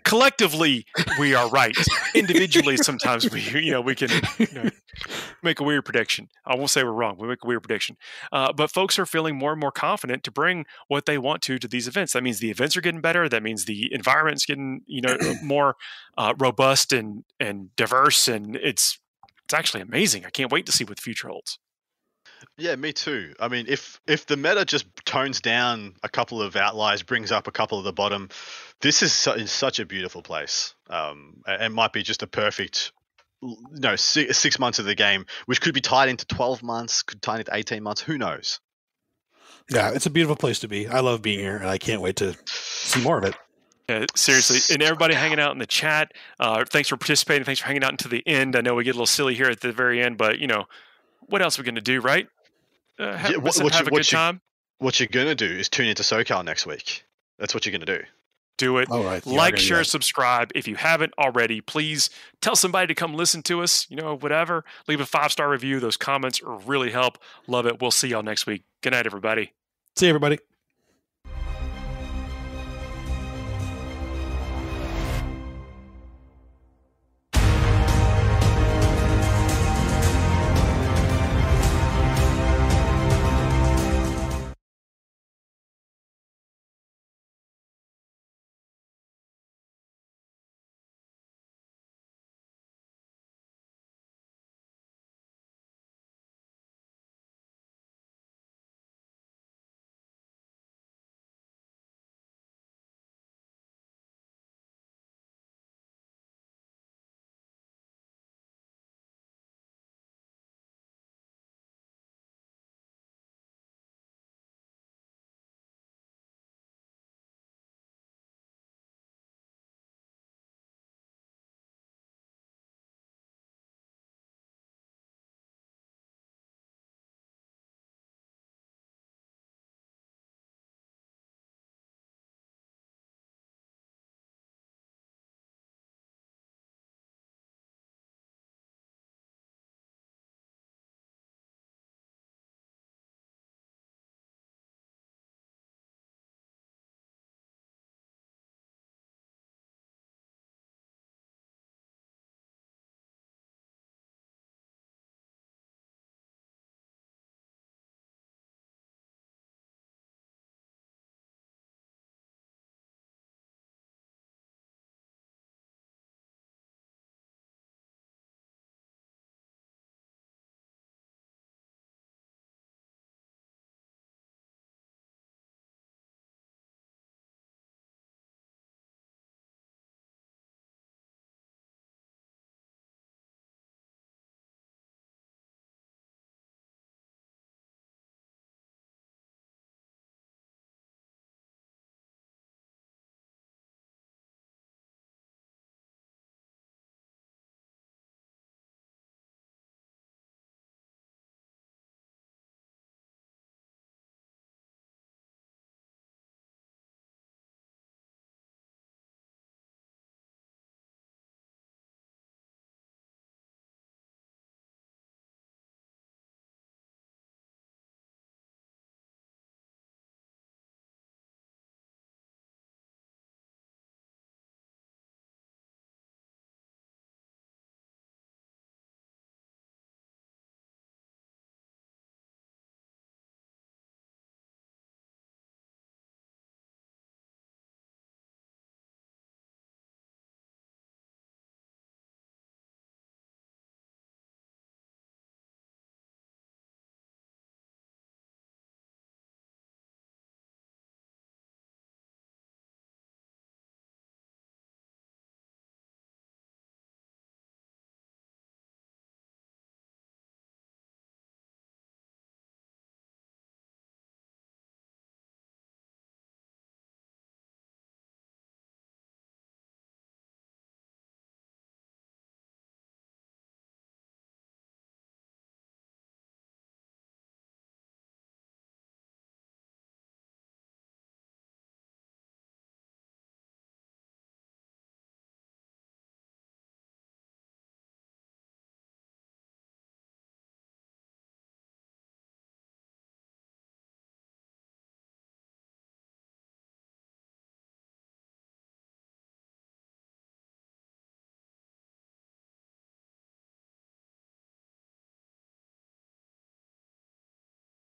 collectively 0.05 0.87
we 1.19 1.35
are 1.35 1.49
right. 1.49 1.77
Individually, 2.15 2.77
sometimes 2.77 3.31
we 3.31 3.41
you 3.41 3.73
know 3.73 3.81
we 3.81 3.95
can 3.95 4.11
you 4.39 4.47
know, 4.53 4.71
make 5.43 5.61
a 5.61 5.65
weird 5.65 5.85
prediction. 5.85 6.29
I 6.47 6.57
won't 6.57 6.71
say 6.71 6.83
we're 6.85 6.93
wrong. 6.93 7.17
We 7.19 7.29
make 7.29 7.45
a 7.45 7.47
weird 7.47 7.63
prediction. 7.63 7.97
Uh, 8.33 8.53
but 8.53 8.71
folks 8.71 8.99
are 8.99 9.07
feeling 9.07 9.37
more 9.37 9.53
and 9.53 9.61
more 9.61 9.73
confident 9.73 10.25
to 10.25 10.31
bring 10.31 10.67
what 10.89 11.07
they 11.07 11.19
want 11.19 11.43
to 11.43 11.59
to 11.59 11.69
these 11.69 11.89
events. 11.89 12.13
That 12.13 12.23
means 12.23 12.41
the 12.41 12.51
events 12.51 12.77
are 12.77 12.81
getting 12.81 13.01
better. 13.01 13.29
That 13.29 13.43
means 13.43 13.65
the 13.65 13.93
environment's 13.93 14.47
getting 14.47 14.83
you 14.87 15.01
know 15.01 15.17
more 15.43 15.77
uh, 16.17 16.35
robust 16.39 16.93
and 16.93 17.25
and 17.39 17.75
diverse, 17.77 18.29
and 18.29 18.57
it's 18.57 18.99
it's 19.45 19.55
actually 19.55 19.83
amazing. 19.83 20.25
I 20.25 20.31
can't 20.31 20.53
wait 20.53 20.67
to 20.67 20.73
see 20.73 20.85
what 20.85 20.97
the 20.97 21.03
future 21.03 21.29
holds. 21.29 21.59
Yeah, 22.57 22.77
me 22.77 22.93
too. 22.93 23.35
I 23.39 23.49
mean, 23.49 23.67
if 23.69 24.01
if 24.07 24.27
the 24.27 24.37
meta 24.37 24.65
just 24.65 24.87
tones 25.05 25.41
down 25.41 25.95
a 26.03 26.09
couple 26.09 26.41
of 26.41 26.57
outliers, 26.57 27.03
brings 27.03 27.33
up 27.33 27.47
a 27.47 27.51
couple 27.51 27.79
of 27.79 27.85
the 27.85 27.93
bottom, 27.93 28.29
this 28.81 29.03
is, 29.03 29.13
su- 29.13 29.33
is 29.33 29.51
such 29.51 29.79
a 29.79 29.85
beautiful 29.85 30.23
place. 30.23 30.75
Um, 30.89 31.43
a- 31.47 31.63
and 31.63 31.75
might 31.75 31.93
be 31.93 32.03
just 32.03 32.23
a 32.23 32.27
perfect, 32.27 32.93
you 33.43 33.57
know, 33.73 33.97
six, 33.97 34.39
six 34.39 34.59
months 34.59 34.79
of 34.79 34.85
the 34.85 34.95
game, 34.95 35.27
which 35.47 35.61
could 35.61 35.75
be 35.75 35.81
tied 35.81 36.09
into 36.09 36.27
twelve 36.27 36.63
months, 36.63 37.03
could 37.03 37.21
tie 37.21 37.39
into 37.39 37.55
eighteen 37.55 37.83
months. 37.83 38.01
Who 38.01 38.17
knows? 38.17 38.61
Yeah, 39.71 39.91
it's 39.95 40.07
a 40.07 40.11
beautiful 40.11 40.37
place 40.37 40.59
to 40.61 40.69
be. 40.69 40.89
I 40.89 41.01
love 41.01 41.23
being 41.23 41.39
here, 41.39 41.57
and 41.57 41.69
I 41.69 41.79
can't 41.79 42.01
wait 42.01 42.17
to 42.17 42.37
see 42.47 43.03
more 43.03 43.19
of 43.19 43.25
it. 43.25 43.35
Yeah, 43.89 44.07
seriously, 44.15 44.75
and 44.75 44.83
everybody 44.83 45.15
hanging 45.15 45.41
out 45.41 45.53
in 45.53 45.59
the 45.59 45.67
chat. 45.67 46.13
Uh, 46.39 46.65
thanks 46.65 46.89
for 46.89 46.97
participating. 46.97 47.45
Thanks 47.45 47.61
for 47.61 47.67
hanging 47.67 47.85
out 47.85 47.91
until 47.91 48.11
the 48.11 48.27
end. 48.27 48.57
I 48.57 48.61
know 48.61 48.75
we 48.75 48.85
get 48.85 48.91
a 48.91 48.95
little 48.95 49.07
silly 49.07 49.35
here 49.35 49.47
at 49.49 49.61
the 49.61 49.73
very 49.73 50.03
end, 50.03 50.17
but 50.17 50.39
you 50.39 50.47
know, 50.47 50.67
what 51.31 51.41
else 51.43 51.59
are 51.59 51.63
we 51.63 51.65
going 51.67 51.75
to 51.77 51.81
do, 51.81 52.01
right? 52.01 52.29
Uh, 52.99 53.17
have, 53.17 53.31
Yeah, 53.31 53.37
what- 53.39 53.55
have 53.57 53.65
what 53.65 53.73
you- 53.75 53.79
a 53.81 53.83
what 53.85 53.93
good 53.93 54.13
you- 54.13 54.17
time. 54.17 54.41
What 54.79 54.99
you're 54.99 55.09
gonna 55.09 55.35
do 55.35 55.45
is 55.45 55.69
tune 55.69 55.89
into 55.89 56.03
SoCal 56.03 56.43
next 56.43 56.65
week. 56.67 57.05
That's 57.39 57.53
what 57.53 57.67
you're 57.67 57.73
gonna 57.73 57.85
do. 57.85 58.03
Do 58.57 58.79
it. 58.79 58.91
All 58.91 59.03
right. 59.05 59.25
like, 59.27 59.55
gonna 59.55 59.63
share, 59.63 59.79
that. 59.79 59.85
subscribe. 59.85 60.51
If 60.55 60.67
you 60.67 60.75
haven't 60.77 61.13
already, 61.19 61.61
please 61.61 62.09
tell 62.41 62.57
somebody 62.57 62.87
to 62.87 62.95
come 62.95 63.13
listen 63.15 63.43
to 63.43 63.63
us. 63.63 63.87
You 63.91 63.97
know, 63.97 64.17
whatever. 64.17 64.65
Leave 64.89 65.01
a 65.01 65.07
five 65.07 65.33
star 65.33 65.51
review. 65.51 65.81
Those 65.81 65.99
comments 65.99 66.41
really 66.43 66.91
help. 66.91 67.19
Love 67.47 67.67
it. 67.67 67.81
We'll 67.81 67.91
see 67.91 68.09
y'all 68.09 68.23
next 68.23 68.47
week. 68.47 68.63
Good 68.83 68.93
night, 68.95 69.05
everybody. 69.07 69.53
See 69.97 70.07
you, 70.07 70.11
everybody. 70.11 70.39